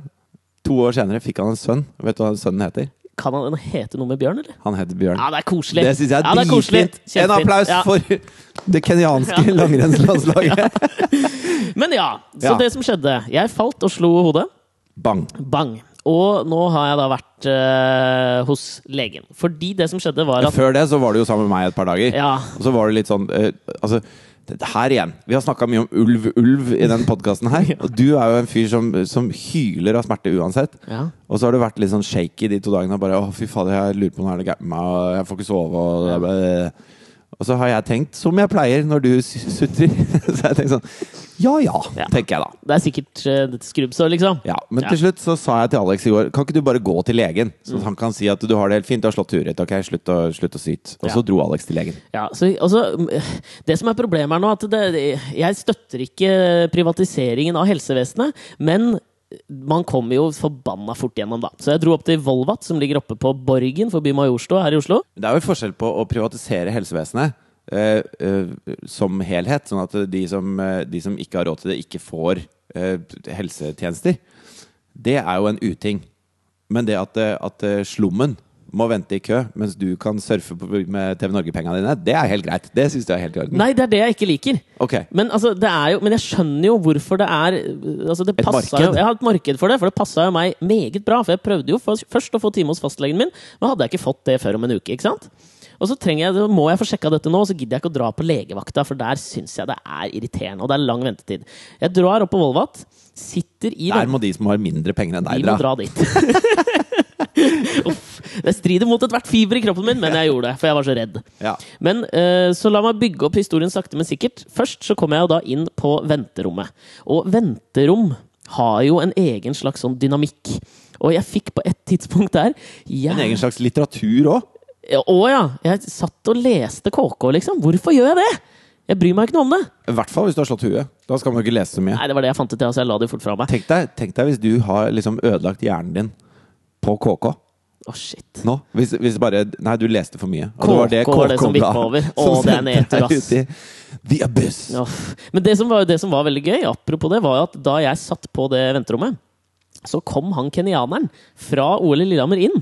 To 0.68 0.74
år 0.84 0.92
senere 0.92 1.20
fikk 1.22 1.38
han 1.40 1.52
en 1.54 1.56
sønn. 1.56 1.84
Vet 2.02 2.16
du 2.18 2.22
hva 2.24 2.32
sønnen 2.36 2.60
heter? 2.66 2.88
Kan 3.18 3.34
han 3.34 3.56
hete 3.58 3.98
noe 3.98 4.06
med 4.12 4.20
Bjørn, 4.20 4.38
eller? 4.44 4.54
Han 4.64 4.76
heter 4.78 4.98
Bjørn. 4.98 5.18
Ja, 5.18 5.30
det 5.34 5.40
er 5.42 5.46
koselig. 5.48 5.82
Det 5.88 5.96
syns 5.98 6.12
jeg 6.12 6.20
er 6.20 6.28
ja, 6.28 6.34
det 6.38 6.44
er 6.44 6.52
dritfint. 6.52 7.00
En 7.24 7.34
applaus 7.34 7.72
Ja. 7.72 7.80
for 7.82 7.98
det 8.76 8.82
kenyanske 8.86 9.42
Ja. 9.48 9.56
langrennslandslaget. 9.58 10.78
Men 11.80 11.92
ja, 11.94 12.08
så 12.40 12.54
det 12.58 12.70
som 12.74 12.82
skjedde 12.86 13.18
Jeg 13.32 13.50
falt 13.54 13.82
og 13.86 13.90
slo 13.92 14.12
hodet. 14.28 14.46
Bang. 14.98 15.26
Bang. 15.38 15.76
Og 16.08 16.46
nå 16.48 16.58
har 16.72 16.86
jeg 16.92 16.98
da 17.02 17.06
vært 17.12 17.46
eh, 17.52 18.38
hos 18.48 18.62
legen. 18.88 19.26
Fordi 19.36 19.74
det 19.76 19.90
som 19.92 20.00
skjedde, 20.00 20.24
var 20.26 20.46
at 20.48 20.54
Før 20.56 20.72
det 20.74 20.86
så 20.88 20.98
var 21.02 21.12
du 21.12 21.20
jo 21.20 21.26
sammen 21.28 21.44
med 21.44 21.52
meg 21.52 21.68
et 21.68 21.76
par 21.76 21.90
dager. 21.90 22.14
Ja. 22.16 22.30
Og 22.56 22.64
så 22.64 22.72
var 22.74 22.88
det 22.88 22.96
litt 23.02 23.10
sånn 23.10 23.26
eh, 23.34 23.50
Altså, 23.82 24.00
her 24.74 24.94
igjen. 24.94 25.12
Vi 25.28 25.34
har 25.36 25.42
snakka 25.44 25.66
mye 25.68 25.82
om 25.84 25.88
ulv, 25.92 26.28
ulv 26.40 26.72
i 26.76 26.86
den 26.90 27.04
podkasten 27.08 27.50
her. 27.52 27.68
Og 27.84 27.92
du 27.94 28.06
er 28.16 28.32
jo 28.32 28.38
en 28.42 28.48
fyr 28.50 28.68
som, 28.72 28.88
som 29.08 29.28
hyler 29.30 29.98
av 30.00 30.06
smerte 30.08 30.32
uansett. 30.36 30.74
ja. 30.88 31.06
Og 31.28 31.36
så 31.38 31.44
har 31.44 31.52
du 31.52 31.58
vært 31.60 31.76
litt 31.82 31.90
sånn 31.92 32.04
shaky 32.06 32.48
de 32.48 32.58
to 32.64 32.72
dagene. 32.72 32.96
og 32.96 33.02
Bare, 33.02 33.18
å 33.20 33.32
fy 33.36 33.44
fader, 33.50 33.74
jeg 33.76 33.98
lurer 34.00 34.14
på 34.16 34.22
om 34.24 34.30
det 34.30 34.38
er 34.38 34.46
gærent 34.54 34.62
med 34.64 34.70
meg, 34.72 34.86
og 34.88 35.16
jeg 35.18 35.26
får 35.28 35.36
ikke 35.38 35.48
sove. 35.50 35.82
Og, 35.82 36.06
ble- 36.24 36.70
og 37.38 37.46
så 37.46 37.54
har 37.56 37.68
jeg 37.70 37.84
tenkt, 37.86 38.14
som 38.18 38.36
jeg 38.40 38.50
pleier 38.50 38.82
når 38.84 39.00
du 39.04 39.10
sutrer, 39.22 39.92
så 40.36 40.50
jeg 40.50 40.56
tenker 40.58 40.72
sånn 40.76 40.86
Ja 41.38 41.52
ja, 41.62 41.78
Ja. 41.94 42.06
tenker 42.10 42.34
jeg 42.34 42.42
da. 42.42 42.48
Det 42.66 42.74
er 42.74 42.80
sikkert 42.82 43.20
uh, 43.30 43.52
skrubbsår, 43.62 44.08
liksom. 44.10 44.40
Ja, 44.44 44.56
Men 44.74 44.82
Ja. 44.82 44.88
til 44.90 44.98
slutt 45.04 45.20
så 45.22 45.36
sa 45.38 45.60
jeg 45.62 45.70
til 45.70 45.78
Alex 45.78 46.06
i 46.08 46.10
går 46.10 46.32
Kan 46.34 46.44
ikke 46.48 46.56
du 46.56 46.62
bare 46.66 46.80
gå 46.82 46.96
til 47.06 47.14
legen? 47.20 47.52
Så 47.62 47.78
Mm. 47.78 47.84
han 47.84 47.94
kan 48.00 48.12
si 48.12 48.26
at 48.28 48.40
du 48.42 48.56
har 48.58 48.68
det 48.68 48.80
helt 48.80 48.86
fint, 48.90 49.02
du 49.02 49.06
har 49.06 49.14
slått 49.14 49.30
huet 49.36 49.46
ditt. 49.46 49.60
Ok, 49.62 49.70
slutt 49.86 50.10
å, 50.10 50.16
slutt 50.34 50.56
å 50.58 50.58
syte. 50.58 50.96
Og 50.98 51.06
Ja. 51.08 51.14
så 51.14 51.22
dro 51.24 51.38
Alex 51.46 51.64
til 51.68 51.76
legen. 51.78 51.94
Ja, 52.12 52.26
så, 52.34 52.50
altså, 52.58 52.96
mm, 52.98 53.06
det 53.70 53.78
som 53.78 53.88
er 53.88 53.94
problemet 53.94 54.34
er 54.34 54.40
nå, 54.42 54.50
at 54.50 54.66
det, 54.68 55.20
jeg 55.38 55.54
støtter 55.62 56.02
ikke 56.08 56.72
privatiseringen 56.74 57.54
av 57.56 57.66
helsevesenet, 57.70 58.34
men 58.58 58.98
man 59.48 59.84
kommer 59.84 60.16
jo 60.16 60.28
forbanna 60.32 60.94
fort 60.96 61.18
gjennom, 61.18 61.42
da. 61.42 61.50
Så 61.60 61.74
jeg 61.74 61.82
dro 61.82 61.92
opp 61.94 62.06
til 62.06 62.20
Volvat, 62.24 62.64
som 62.64 62.80
ligger 62.80 63.00
oppe 63.02 63.16
på 63.18 63.34
Borgen 63.36 63.92
forbi 63.92 64.14
Majorstua 64.16 64.62
her 64.64 64.76
i 64.76 64.80
Oslo. 64.80 65.02
Det 65.16 65.28
er 65.28 65.36
jo 65.36 65.44
forskjell 65.44 65.74
på 65.76 65.90
å 66.00 66.06
privatisere 66.08 66.72
helsevesenet 66.72 67.36
eh, 67.72 68.00
eh, 68.24 68.78
som 68.88 69.20
helhet, 69.24 69.68
sånn 69.68 69.84
at 69.84 69.96
de 70.08 70.24
som, 70.30 70.54
eh, 70.64 70.82
de 70.88 71.02
som 71.04 71.18
ikke 71.20 71.42
har 71.42 71.50
råd 71.50 71.62
til 71.62 71.74
det, 71.74 71.80
ikke 71.84 72.00
får 72.02 72.42
eh, 72.74 72.96
helsetjenester. 73.36 74.16
Det 74.96 75.18
er 75.20 75.34
jo 75.36 75.50
en 75.52 75.60
uting. 75.62 76.02
Men 76.72 76.88
det 76.88 76.96
at, 77.00 77.20
eh, 77.20 77.36
at 77.36 77.64
slummen 77.88 78.38
må 78.72 78.88
vente 78.90 79.16
i 79.16 79.20
kø 79.24 79.40
mens 79.58 79.74
du 79.78 79.86
kan 80.00 80.18
surfe 80.20 80.56
på, 80.58 80.68
med 80.90 81.20
TV 81.20 81.32
Norge-pengene 81.34 81.80
dine, 81.80 81.94
det 82.04 82.14
er 82.16 82.28
helt 82.30 82.44
greit. 82.46 82.68
Det 82.76 82.88
syns 82.92 83.08
du 83.08 83.14
er 83.16 83.22
helt 83.22 83.38
i 83.38 83.42
orden. 83.44 83.58
Nei, 83.60 83.70
det 83.76 83.86
er 83.86 83.92
det 83.92 84.00
jeg 84.02 84.16
ikke 84.16 84.28
liker. 84.28 84.60
Okay. 84.84 85.06
Men, 85.10 85.32
altså, 85.34 85.54
det 85.56 85.70
er 85.70 85.94
jo, 85.94 86.02
men 86.04 86.16
jeg 86.16 86.24
skjønner 86.26 86.68
jo 86.70 86.78
hvorfor 86.84 87.20
det 87.22 87.28
er 87.28 87.58
altså, 88.08 88.26
det 88.28 88.36
Et 88.36 88.44
marked. 88.44 88.76
Jo, 88.84 88.92
jeg 88.96 89.06
har 89.08 89.16
et 89.16 89.28
marked 89.30 89.60
for 89.60 89.72
det, 89.72 89.78
for 89.80 89.90
det 89.90 89.96
passa 89.98 90.28
jo 90.28 90.34
meg 90.36 90.58
meget 90.60 91.00
bra. 91.06 91.22
For 91.24 91.34
jeg 91.36 91.44
prøvde 91.44 91.74
jo 91.74 91.80
først 91.82 92.08
først 92.12 92.36
å 92.36 92.42
få 92.42 92.52
time 92.54 92.74
hos 92.74 92.82
fastlegen 92.82 93.18
min, 93.20 93.32
men 93.60 93.72
hadde 93.72 93.86
jeg 93.86 93.94
ikke 93.94 94.04
fått 94.04 94.24
det 94.28 94.38
før 94.42 94.58
om 94.58 94.68
en 94.68 94.76
uke. 94.76 94.92
ikke 94.94 95.08
sant? 95.08 95.30
Og 95.78 95.86
så 95.86 95.94
jeg, 96.10 96.34
må 96.50 96.64
jeg 96.72 96.78
få 96.80 96.86
sjekka 96.90 97.10
dette 97.14 97.30
nå, 97.30 97.40
og 97.44 97.48
så 97.50 97.54
gidder 97.54 97.76
jeg 97.76 97.84
ikke 97.84 97.92
å 97.92 97.98
dra 98.00 98.08
på 98.10 98.26
legevakta, 98.26 98.82
for 98.86 98.98
der 98.98 99.20
syns 99.22 99.54
jeg 99.60 99.68
det 99.70 99.76
er 99.78 100.08
irriterende, 100.10 100.64
og 100.64 100.70
det 100.72 100.74
er 100.78 100.86
lang 100.88 101.04
ventetid. 101.06 101.44
Jeg 101.78 101.94
drar 101.94 102.24
opp 102.24 102.32
på 102.34 102.40
Volvat, 102.40 102.82
sitter 103.18 103.74
i 103.74 103.92
Der 103.94 104.10
må 104.10 104.18
de 104.22 104.32
som 104.34 104.50
har 104.50 104.58
mindre 104.62 104.94
penger 104.94 105.20
enn 105.20 105.28
deg, 105.28 105.38
De 105.38 105.46
deg, 105.46 105.54
må 105.54 105.62
dra. 105.62 105.74
dra 105.74 105.78
dit. 105.78 107.06
Uff. 107.90 108.18
Det 108.44 108.54
strider 108.56 108.88
mot 108.88 109.02
ethvert 109.02 109.28
fiber 109.30 109.58
i 109.58 109.62
kroppen 109.64 109.86
min, 109.88 110.00
men 110.00 110.14
jeg 110.18 110.30
gjorde 110.30 110.50
det, 110.50 110.58
for 110.60 110.70
jeg 110.70 110.78
var 110.78 110.86
så 110.86 110.96
redd. 110.98 111.18
Ja. 111.42 111.54
Men 111.84 112.04
uh, 112.12 112.50
så 112.56 112.72
la 112.72 112.82
meg 112.84 113.00
bygge 113.00 113.28
opp 113.28 113.38
historien 113.38 113.72
sakte, 113.72 113.98
men 113.98 114.08
sikkert. 114.08 114.44
Først 114.54 114.86
så 114.86 114.96
kom 114.98 115.14
jeg 115.14 115.24
jo 115.24 115.32
da 115.34 115.40
inn 115.44 115.66
på 115.78 115.96
venterommet. 116.08 116.74
Og 117.10 117.28
venterom 117.32 118.12
har 118.58 118.82
jo 118.86 119.00
en 119.02 119.14
egen 119.18 119.56
slags 119.56 119.82
sånn 119.84 119.98
dynamikk. 120.00 120.54
Og 120.98 121.12
jeg 121.14 121.26
fikk 121.26 121.50
på 121.56 121.64
et 121.68 121.78
tidspunkt 121.86 122.34
der 122.34 122.54
jeg, 122.88 123.12
En 123.12 123.26
egen 123.26 123.38
slags 123.40 123.60
litteratur 123.62 124.32
òg. 124.36 124.54
Å 124.88 125.16
ja! 125.28 125.42
Jeg 125.66 125.90
satt 125.92 126.30
og 126.32 126.38
leste 126.40 126.90
KK, 126.94 127.28
liksom. 127.36 127.58
Hvorfor 127.60 127.92
gjør 127.92 128.14
jeg 128.14 128.20
det? 128.22 128.30
Jeg 128.88 128.96
bryr 128.96 129.12
meg 129.12 129.28
ikke 129.28 129.36
noe 129.36 129.44
om 129.44 129.50
det. 129.52 129.60
I 129.92 129.94
hvert 129.98 130.12
fall 130.12 130.24
hvis 130.24 130.36
du 130.36 130.40
har 130.40 130.48
slått 130.48 130.64
huet. 130.64 130.88
Da 131.04 131.18
skal 131.20 131.34
man 131.34 131.42
jo 131.42 131.44
ikke 131.44 131.58
lese 131.58 131.76
så 131.76 131.82
mye. 131.84 131.98
Nei, 131.98 132.06
det 132.08 132.16
var 132.16 132.24
det 132.24 132.30
jeg 132.30 132.38
fant 132.38 132.54
ut, 132.54 132.62
så 132.64 132.80
jeg 132.80 132.88
la 132.88 132.96
det 133.02 133.10
fort 133.12 133.24
fra 133.26 133.34
meg. 133.36 133.50
Tenk 133.52 133.68
deg, 133.68 133.90
tenk 134.00 134.16
deg 134.16 134.30
hvis 134.30 134.40
du 134.40 134.48
har 134.64 134.88
liksom 134.94 135.20
ødelagt 135.20 135.64
hjernen 135.66 135.92
din 135.98 136.08
på 136.88 136.96
KK. 137.04 137.30
Å, 137.88 137.94
shit. 137.96 138.42
Nå, 138.44 138.58
hvis, 138.76 138.92
hvis 139.00 139.16
bare 139.20 139.44
Nei, 139.64 139.76
du 139.80 139.86
leste 139.88 140.18
for 140.20 140.28
mye. 140.30 140.50
Og 140.58 140.66
KK 140.66 140.74
var 140.76 140.90
det 140.92 141.04
som 141.06 141.14
KK-bladet 141.14 141.54
vippet 141.54 141.78
over. 141.84 142.08
Å, 142.24 142.26
det 142.44 142.56
er 142.56 142.66
nedtur, 142.66 143.06
ass. 143.06 143.30
The 144.08 144.18
Abyss. 144.26 144.58
Uff. 144.76 144.98
Men 145.32 145.46
det 145.46 145.54
som, 145.60 145.70
var, 145.70 145.86
det 145.88 145.96
som 146.02 146.12
var 146.12 146.26
veldig 146.28 146.42
gøy, 146.44 146.66
apropos 146.68 147.12
det, 147.12 147.22
var 147.24 147.46
at 147.46 147.56
da 147.64 147.78
jeg 147.84 148.00
satt 148.02 148.28
på 148.36 148.48
det 148.52 148.60
venterommet, 148.76 149.16
så 149.86 150.00
kom 150.04 150.34
han 150.36 150.50
kenyaneren 150.52 151.06
fra 151.38 151.70
OL 151.78 152.02
i 152.02 152.08
Lillehammer 152.10 152.40
inn. 152.48 152.58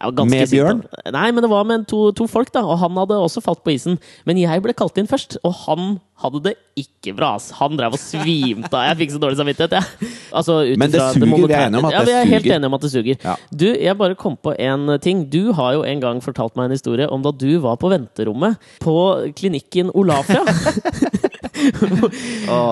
Med 0.00 0.48
Bjørn? 0.48 0.80
av- 1.06 1.12
Nei, 1.12 1.30
men 1.30 1.42
det 1.44 1.50
var 1.50 1.64
med 1.68 1.86
to, 1.86 2.10
to 2.16 2.26
folk, 2.26 2.50
da. 2.52 2.62
Og 2.64 2.78
han 2.80 2.94
hadde 2.96 3.18
også 3.20 3.42
falt 3.44 3.62
på 3.64 3.74
isen. 3.74 3.98
Men 4.24 4.36
jeg 4.40 4.62
ble 4.64 4.72
kalt 4.72 4.96
inn 4.96 5.06
først, 5.06 5.36
og 5.44 5.52
han 5.66 6.00
hadde 6.22 6.42
det 6.44 6.54
ikke 6.76 7.14
bra. 7.16 7.34
ass. 7.36 7.50
Han 7.60 7.76
drev 7.76 7.92
og 7.96 8.00
svimte 8.00 8.72
av. 8.72 8.86
Jeg 8.90 8.98
fikk 9.02 9.12
så 9.14 9.20
dårlig 9.20 9.36
samvittighet, 9.40 9.70
jeg. 9.76 10.10
Altså, 10.32 10.56
Men 10.78 10.90
det 10.90 11.00
suger. 11.00 11.26
suger, 11.26 11.46
vi 11.48 11.52
er 11.54 11.66
enige 11.68 11.78
om 11.78 11.84
at 11.88 11.92
ja, 11.92 11.98
det 12.00 12.06
vi 12.06 12.12
er 12.16 12.24
helt 12.32 12.44
suger. 12.44 12.56
enige 12.56 12.66
om 12.70 12.74
at 12.74 12.80
det 12.86 12.90
suger. 12.92 13.16
Ja. 13.24 13.34
Du, 13.52 13.66
jeg 13.74 13.98
bare 13.98 14.14
kom 14.14 14.36
på 14.36 14.54
en 14.58 14.98
ting. 15.00 15.24
Du 15.30 15.52
har 15.52 15.72
jo 15.74 15.82
en 15.84 16.00
gang 16.00 16.20
fortalt 16.24 16.56
meg 16.56 16.64
en 16.70 16.76
historie 16.76 17.08
om 17.08 17.22
da 17.22 17.30
du 17.32 17.58
var 17.60 17.76
på 17.76 17.90
venterommet 17.92 18.56
på 18.80 18.96
klinikken 19.36 19.90
Olafia. 19.94 20.44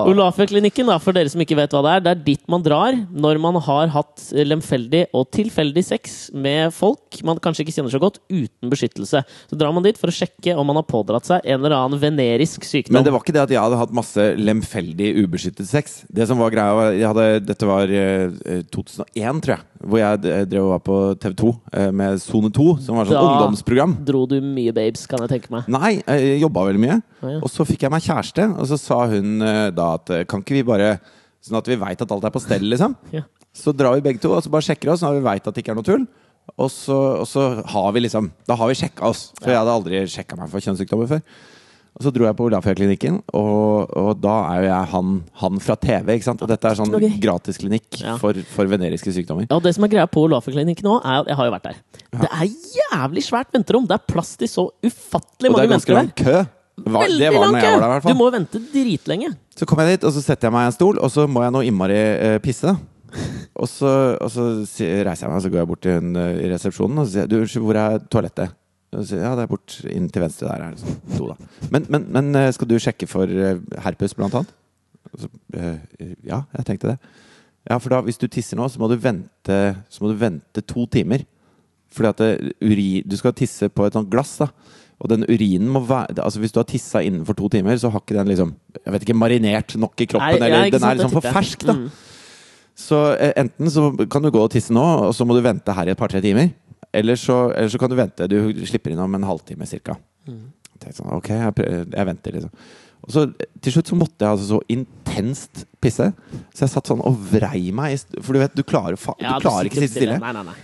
Olafia-klinikken, 0.09 0.87
da, 0.89 0.97
for 1.01 1.15
dere 1.15 1.29
som 1.31 1.41
ikke 1.43 1.57
vet 1.59 1.73
hva 1.75 1.81
det 1.85 1.93
er, 1.97 2.03
det 2.05 2.11
er 2.13 2.21
dit 2.25 2.43
man 2.51 2.63
drar 2.65 2.97
når 3.09 3.39
man 3.41 3.57
har 3.65 3.91
hatt 3.93 4.25
lemfeldig 4.35 5.05
og 5.15 5.29
tilfeldig 5.35 5.83
sex 5.85 6.17
med 6.33 6.73
folk 6.75 7.19
man 7.25 7.39
kanskje 7.41 7.65
ikke 7.65 7.75
kjenner 7.77 7.93
så 7.93 8.01
godt, 8.01 8.19
uten 8.31 8.71
beskyttelse. 8.71 9.21
Så 9.49 9.57
drar 9.59 9.73
man 9.75 9.85
dit 9.85 9.97
for 9.99 10.11
å 10.11 10.15
sjekke 10.15 10.53
om 10.59 10.67
man 10.69 10.79
har 10.79 10.87
pådratt 10.89 11.27
seg 11.29 11.45
en 11.45 11.59
eller 11.59 11.75
annen 11.77 12.01
venerisk 12.01 12.65
sykdom. 12.67 12.95
Men 12.97 13.05
det 13.07 13.13
var 13.15 13.23
ikke 13.23 13.35
det 13.35 13.43
at 13.45 13.53
jeg 13.53 13.61
hadde 13.63 13.79
hatt 13.81 13.95
masse 13.97 14.27
lemfeldig 14.39 15.11
ubeskyttet 15.23 15.69
sex. 15.69 15.99
Det 16.09 16.27
som 16.29 16.39
var 16.41 16.53
greia 16.53 16.75
var, 16.77 16.91
jeg 16.95 17.09
hadde, 17.09 17.27
Dette 17.49 17.67
var 17.69 17.91
eh, 17.93 18.63
2001, 18.71 19.43
tror 19.45 19.55
jeg. 19.57 19.65
Hvor 19.79 20.01
jeg 20.01 20.21
eh, 20.27 20.45
drev 20.51 20.65
og 20.67 20.73
var 20.75 20.81
på 20.85 20.97
TV 21.23 21.35
2 21.39 21.51
eh, 21.79 21.91
med 21.95 22.21
Sone 22.23 22.51
2, 22.55 22.67
som 22.85 22.99
var 22.99 23.09
sånn 23.09 23.17
Da- 23.19 23.25
ungdomsprogram. 23.33 23.97
Dro 24.07 24.25
du 24.29 24.37
mye 24.43 24.73
babes, 24.75 25.05
kan 25.09 25.23
jeg 25.25 25.33
tenke 25.35 25.53
meg. 25.53 25.69
Nei, 25.71 25.93
jeg 26.03 26.41
jobba 26.43 26.65
veldig 26.69 26.83
mye. 26.83 26.99
Ah, 27.19 27.33
ja. 27.35 27.39
Og 27.43 27.51
så 27.51 27.65
fikk 27.67 27.83
jeg 27.87 27.91
meg 27.93 28.03
kjæreste, 28.05 28.45
og 28.59 28.67
så 28.69 28.78
sa 28.81 29.03
hun 29.11 29.41
eh, 29.45 29.67
da 29.75 29.91
at 29.99 30.09
eh, 30.15 30.23
kan 30.29 30.43
ikke 30.45 30.57
vi 30.61 30.65
bare 30.67 30.93
Sånn 31.39 31.55
at 31.55 31.69
vi 31.71 31.77
veit 31.79 32.01
at 32.03 32.09
alt 32.11 32.25
er 32.27 32.33
på 32.35 32.41
stell, 32.43 32.65
liksom. 32.67 32.97
Ja. 33.15 33.21
Så 33.55 33.71
drar 33.71 33.93
vi 33.95 34.01
begge 34.03 34.19
to 34.19 34.33
og 34.35 34.41
så 34.43 34.51
bare 34.51 34.65
sjekker 34.67 34.89
oss, 34.91 34.99
sånn 34.99 35.13
at 35.13 35.21
vi 35.21 35.23
veit 35.23 35.45
at 35.47 35.55
det 35.55 35.61
ikke 35.63 35.71
er 35.71 35.77
noe 35.77 35.87
tull. 35.87 36.03
Og 36.59 36.67
så, 36.73 36.97
og 37.21 37.23
så 37.29 37.45
har 37.71 37.93
vi 37.95 38.01
liksom 38.03 38.27
Da 38.49 38.57
har 38.59 38.67
vi 38.67 38.75
sjekka 38.75 39.07
oss. 39.07 39.29
For 39.39 39.53
jeg 39.53 39.61
hadde 39.61 39.71
aldri 39.77 40.01
sjekka 40.11 40.35
meg 40.35 40.51
for 40.51 40.65
kjønnssykdommer 40.65 41.07
før. 41.13 41.23
Og 41.99 42.03
så 42.05 42.11
dro 42.15 42.27
jeg 42.27 42.35
på 42.37 42.45
Olafia-klinikken, 42.49 43.15
og, 43.35 43.89
og 43.97 44.19
da 44.21 44.35
er 44.51 44.59
jo 44.61 44.67
jeg 44.69 44.89
han, 44.91 45.15
han 45.41 45.63
fra 45.63 45.75
TV. 45.79 46.13
ikke 46.15 46.27
sant? 46.27 46.43
Og 46.45 46.51
dette 46.51 46.69
er 46.69 46.77
sånn 46.77 46.93
gratisklinikk 47.23 47.97
Ja. 48.03 48.13
for, 48.21 48.37
for 48.53 48.69
veneriske 48.71 49.11
sykdommer. 49.15 49.47
Ja, 49.49 49.57
og 49.57 49.63
det 49.65 49.73
som 49.75 49.87
er 49.87 49.91
greia 49.95 50.05
på 50.11 50.27
Olafia-klinikken 50.27 50.87
nå, 50.87 50.99
er 51.01 51.23
at 51.23 51.31
jeg 51.31 51.39
har 51.39 51.49
jo 51.49 51.55
vært 51.55 51.67
der. 51.71 51.81
Det 52.19 52.29
er 52.29 52.45
jævlig 52.77 53.23
svært 53.25 53.51
venterom! 53.55 53.87
Det 53.89 53.97
er 53.97 54.05
plass 54.11 54.35
til 54.39 54.51
så 54.51 54.67
ufattelig 54.85 55.51
Og 55.51 55.57
det 55.59 55.65
er 55.65 55.73
ganske 55.73 55.95
mennesker 55.95 55.99
lang 55.99 56.13
kø. 56.19 56.37
Var, 56.85 57.03
Veldig 57.05 57.19
det 57.19 57.33
var 57.35 57.45
lang 57.45 57.57
kø! 57.61 57.73
der. 57.81 58.05
Du 58.05 58.17
må 58.17 58.29
vente 58.33 58.61
dritlenge. 58.73 59.33
Så 59.57 59.67
kommer 59.69 59.87
jeg 59.87 59.99
dit, 59.99 60.07
og 60.07 60.15
så 60.15 60.23
setter 60.23 60.49
jeg 60.49 60.55
meg 60.55 60.67
i 60.67 60.71
en 60.71 60.75
stol, 60.77 61.01
og 61.01 61.11
så 61.13 61.25
må 61.29 61.43
jeg 61.45 61.55
nå 61.55 61.65
innmari 61.67 61.99
uh, 61.99 62.37
pisse. 62.43 62.73
Og 63.59 63.67
så, 63.67 63.91
og 64.21 64.29
så 64.31 64.45
reiser 64.69 65.25
jeg 65.25 65.31
meg, 65.31 65.37
og 65.39 65.43
så 65.43 65.51
går 65.51 65.61
jeg 65.61 65.69
bort 65.71 65.81
til 65.83 65.97
hun 65.97 66.15
uh, 66.15 66.31
i 66.37 66.49
resepsjonen 66.51 67.01
og 67.01 67.07
så 67.07 67.13
sier 67.13 67.25
jeg, 67.25 67.31
du, 67.31 67.37
unnskyld, 67.41 67.65
hvor 67.67 67.79
er 67.81 68.03
toalettet? 68.11 68.55
Og 68.93 69.01
så 69.01 69.07
sier 69.11 69.25
ja, 69.25 69.33
det 69.37 69.45
er 69.45 69.51
bort 69.51 69.75
inn 69.89 70.07
til 70.09 70.23
venstre 70.23 70.49
der. 70.49 70.65
Er 70.65 70.75
det 70.75 70.83
sånn, 70.83 70.99
do, 71.13 71.29
da. 71.29 71.67
Men, 71.73 71.85
men, 71.93 72.05
men 72.15 72.29
eh, 72.39 72.51
skal 72.55 72.69
du 72.69 72.77
sjekke 72.81 73.09
for 73.09 73.29
eh, 73.29 73.59
herpes, 73.85 74.15
blant 74.17 74.37
annet? 74.39 74.53
Så, 75.17 75.29
uh, 75.57 75.75
ja, 76.25 76.43
jeg 76.57 76.65
tenkte 76.67 76.93
det. 76.93 76.97
Ja, 77.69 77.77
for 77.77 77.93
da, 77.93 77.99
hvis 78.05 78.17
du 78.21 78.25
tisser 78.31 78.57
nå, 78.57 78.65
så 78.71 78.81
må 78.81 78.89
du 78.89 78.95
vente, 79.01 79.59
så 79.91 80.01
må 80.01 80.09
du 80.09 80.17
vente 80.17 80.63
to 80.65 80.87
timer. 80.89 81.25
Fordi 81.93 82.09
at 82.09 82.21
det, 82.21 82.53
uri, 82.65 82.89
du 83.05 83.17
skal 83.17 83.35
tisse 83.37 83.69
på 83.73 83.85
et 83.85 83.97
sånt 83.97 84.09
glass, 84.11 84.37
da. 84.41 84.49
Og 84.99 85.07
den 85.07 85.23
urinen 85.29 85.69
må 85.71 85.79
være 85.87 86.19
Altså 86.19 86.41
Hvis 86.43 86.51
du 86.51 86.59
har 86.59 86.67
tissa 86.67 86.99
innenfor 87.05 87.37
to 87.39 87.47
timer, 87.53 87.77
så 87.79 87.91
har 87.93 88.03
ikke 88.03 88.17
den 88.17 88.31
liksom 88.33 88.53
Jeg 88.83 88.93
vet 88.93 89.05
ikke, 89.07 89.17
marinert 89.17 89.75
nok 89.79 90.01
i 90.03 90.07
kroppen. 90.11 90.39
Nei, 90.41 90.49
eller 90.49 90.73
den 90.75 90.87
er 90.87 90.99
liksom 90.99 91.13
for 91.15 91.35
fersk, 91.37 91.63
da. 91.69 91.77
Mm. 91.77 91.89
Så 92.79 92.99
eh, 93.15 93.33
enten 93.39 93.71
så 93.71 93.89
kan 94.11 94.23
du 94.23 94.31
gå 94.31 94.41
og 94.43 94.51
tisse 94.53 94.73
nå, 94.75 94.83
og 95.09 95.15
så 95.15 95.27
må 95.27 95.35
du 95.35 95.43
vente 95.43 95.73
her 95.75 95.89
i 95.89 95.93
et 95.93 95.99
par-tre 95.99 96.21
timer. 96.23 96.53
Eller 96.95 97.19
så, 97.19 97.49
eller 97.51 97.71
så 97.71 97.79
kan 97.81 97.91
du 97.91 97.97
vente. 97.99 98.27
Du 98.31 98.37
slipper 98.65 98.93
inn 98.93 99.01
om 99.03 99.17
en 99.17 99.27
halvtime 99.27 99.67
ca. 99.67 99.97
Mm. 100.29 100.45
Sånn, 100.79 101.09
ok, 101.11 101.27
jeg, 101.35 101.55
prøver, 101.57 101.89
jeg 101.91 102.07
venter, 102.07 102.37
liksom. 102.37 102.53
Og 103.03 103.11
så 103.15 103.25
Til 103.63 103.73
slutt 103.73 103.91
så 103.91 103.97
måtte 103.99 104.23
jeg 104.23 104.35
altså 104.35 104.47
så 104.47 104.59
intenst 104.71 105.65
pisse. 105.83 106.07
Så 106.55 106.65
jeg 106.65 106.71
satt 106.71 106.89
sånn 106.91 107.03
og 107.03 107.19
vrei 107.31 107.69
meg. 107.75 107.99
For 108.23 108.35
du 108.35 108.41
vet, 108.41 108.55
du 108.55 108.63
klarer, 108.63 108.99
fa 108.99 109.15
Ja, 109.19 109.35
du 109.35 109.47
klarer 109.47 109.67
ikke 109.67 109.83
sitte 109.83 109.97
stille. 109.97 110.19
Nei, 110.23 110.33
nei, 110.35 110.45
nei. 110.47 110.57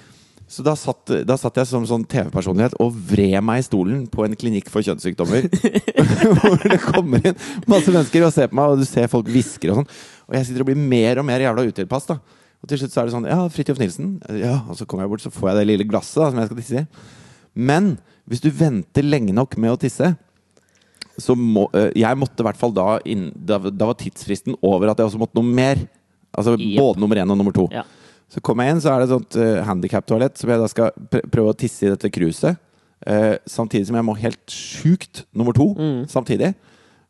Så 0.56 0.64
da 0.64 0.72
satt, 0.80 1.12
da 1.28 1.36
satt 1.36 1.58
jeg 1.60 1.68
som 1.68 1.84
sånn 1.88 2.06
TV-personlighet 2.08 2.78
og 2.80 2.94
vred 3.10 3.36
meg 3.44 3.60
i 3.60 3.66
stolen 3.66 4.06
på 4.08 4.24
en 4.24 4.38
klinikk 4.40 4.70
for 4.72 4.86
kjønnssykdommer. 4.86 5.50
hvor 6.40 6.62
det 6.64 6.80
kommer 6.80 7.20
inn 7.28 7.36
masse 7.68 7.92
mennesker 7.92 8.24
og 8.24 8.32
ser 8.32 8.48
på 8.48 8.56
meg, 8.56 8.72
og 8.72 8.80
du 8.80 8.88
ser 8.88 9.12
folk 9.12 9.28
hvisker 9.28 9.74
og 9.74 9.82
sånn. 9.82 9.90
Og 10.30 10.38
jeg 10.38 10.48
sitter 10.48 10.64
og 10.64 10.70
blir 10.70 10.80
mer 10.80 11.20
og 11.20 11.28
mer 11.28 11.44
jævla 11.44 11.66
utilpass. 11.68 12.08
da 12.08 12.22
Og 12.64 12.72
til 12.72 12.80
slutt 12.80 12.96
så 12.96 13.02
er 13.02 13.10
det 13.10 13.16
sånn 13.18 13.28
Ja, 13.28 13.42
Fridtjof 13.52 13.82
Nilsen. 13.82 14.14
Ja, 14.40 14.62
Og 14.70 14.80
så 14.80 14.88
kommer 14.88 15.04
jeg 15.04 15.12
bort, 15.12 15.26
så 15.26 15.34
får 15.34 15.52
jeg 15.52 15.60
det 15.60 15.66
lille 15.74 15.90
glasset 15.90 16.22
da 16.24 16.30
som 16.32 16.40
jeg 16.40 16.52
skal 16.52 16.62
tisse 16.62 16.86
i. 16.86 16.88
Men 17.56 17.92
hvis 18.24 18.46
du 18.46 18.48
venter 18.56 19.04
lenge 19.04 19.36
nok 19.36 19.60
med 19.60 19.76
å 19.76 19.82
tisse 19.82 20.14
så 21.20 21.36
må, 21.36 21.70
øh, 21.76 21.92
Jeg 21.96 22.18
måtte 22.20 22.44
i 22.44 22.48
hvert 22.48 22.60
fall 22.60 22.74
da 22.76 22.98
inn, 23.08 23.30
da, 23.36 23.60
da 23.60 23.92
var 23.92 24.00
tidsfristen 24.00 24.56
over 24.62 24.92
at 24.92 25.00
jeg 25.00 25.12
også 25.12 25.20
måtte 25.20 25.36
noe 25.36 25.48
mer. 25.48 25.84
Altså 26.36 26.56
yep. 26.56 26.80
både 26.80 27.00
nummer 27.04 27.20
én 27.20 27.32
og 27.32 27.40
nummer 27.40 27.56
to. 27.56 27.68
Ja. 27.72 27.84
Så 28.32 28.42
kommer 28.42 28.66
jeg 28.66 28.76
inn, 28.76 28.82
så 28.84 28.92
er 28.94 29.02
det 29.04 29.08
et 29.10 29.14
sånt 29.16 29.38
uh, 29.40 29.64
handikap-toalett 29.68 30.40
som 30.42 30.50
jeg 30.50 30.60
da 30.60 30.68
skal 30.72 30.92
pr 31.12 31.22
prøve 31.32 31.54
å 31.54 31.58
tisse 31.58 31.86
i 31.86 31.92
dette 31.94 32.10
kruset. 32.12 32.58
Uh, 33.06 33.36
samtidig 33.46 33.86
som 33.90 33.96
jeg 34.00 34.06
må 34.08 34.16
helt 34.18 34.46
sjukt 34.52 35.26
nummer 35.36 35.54
to 35.56 35.68
Mm. 35.78 36.08
samtidig. 36.10 36.54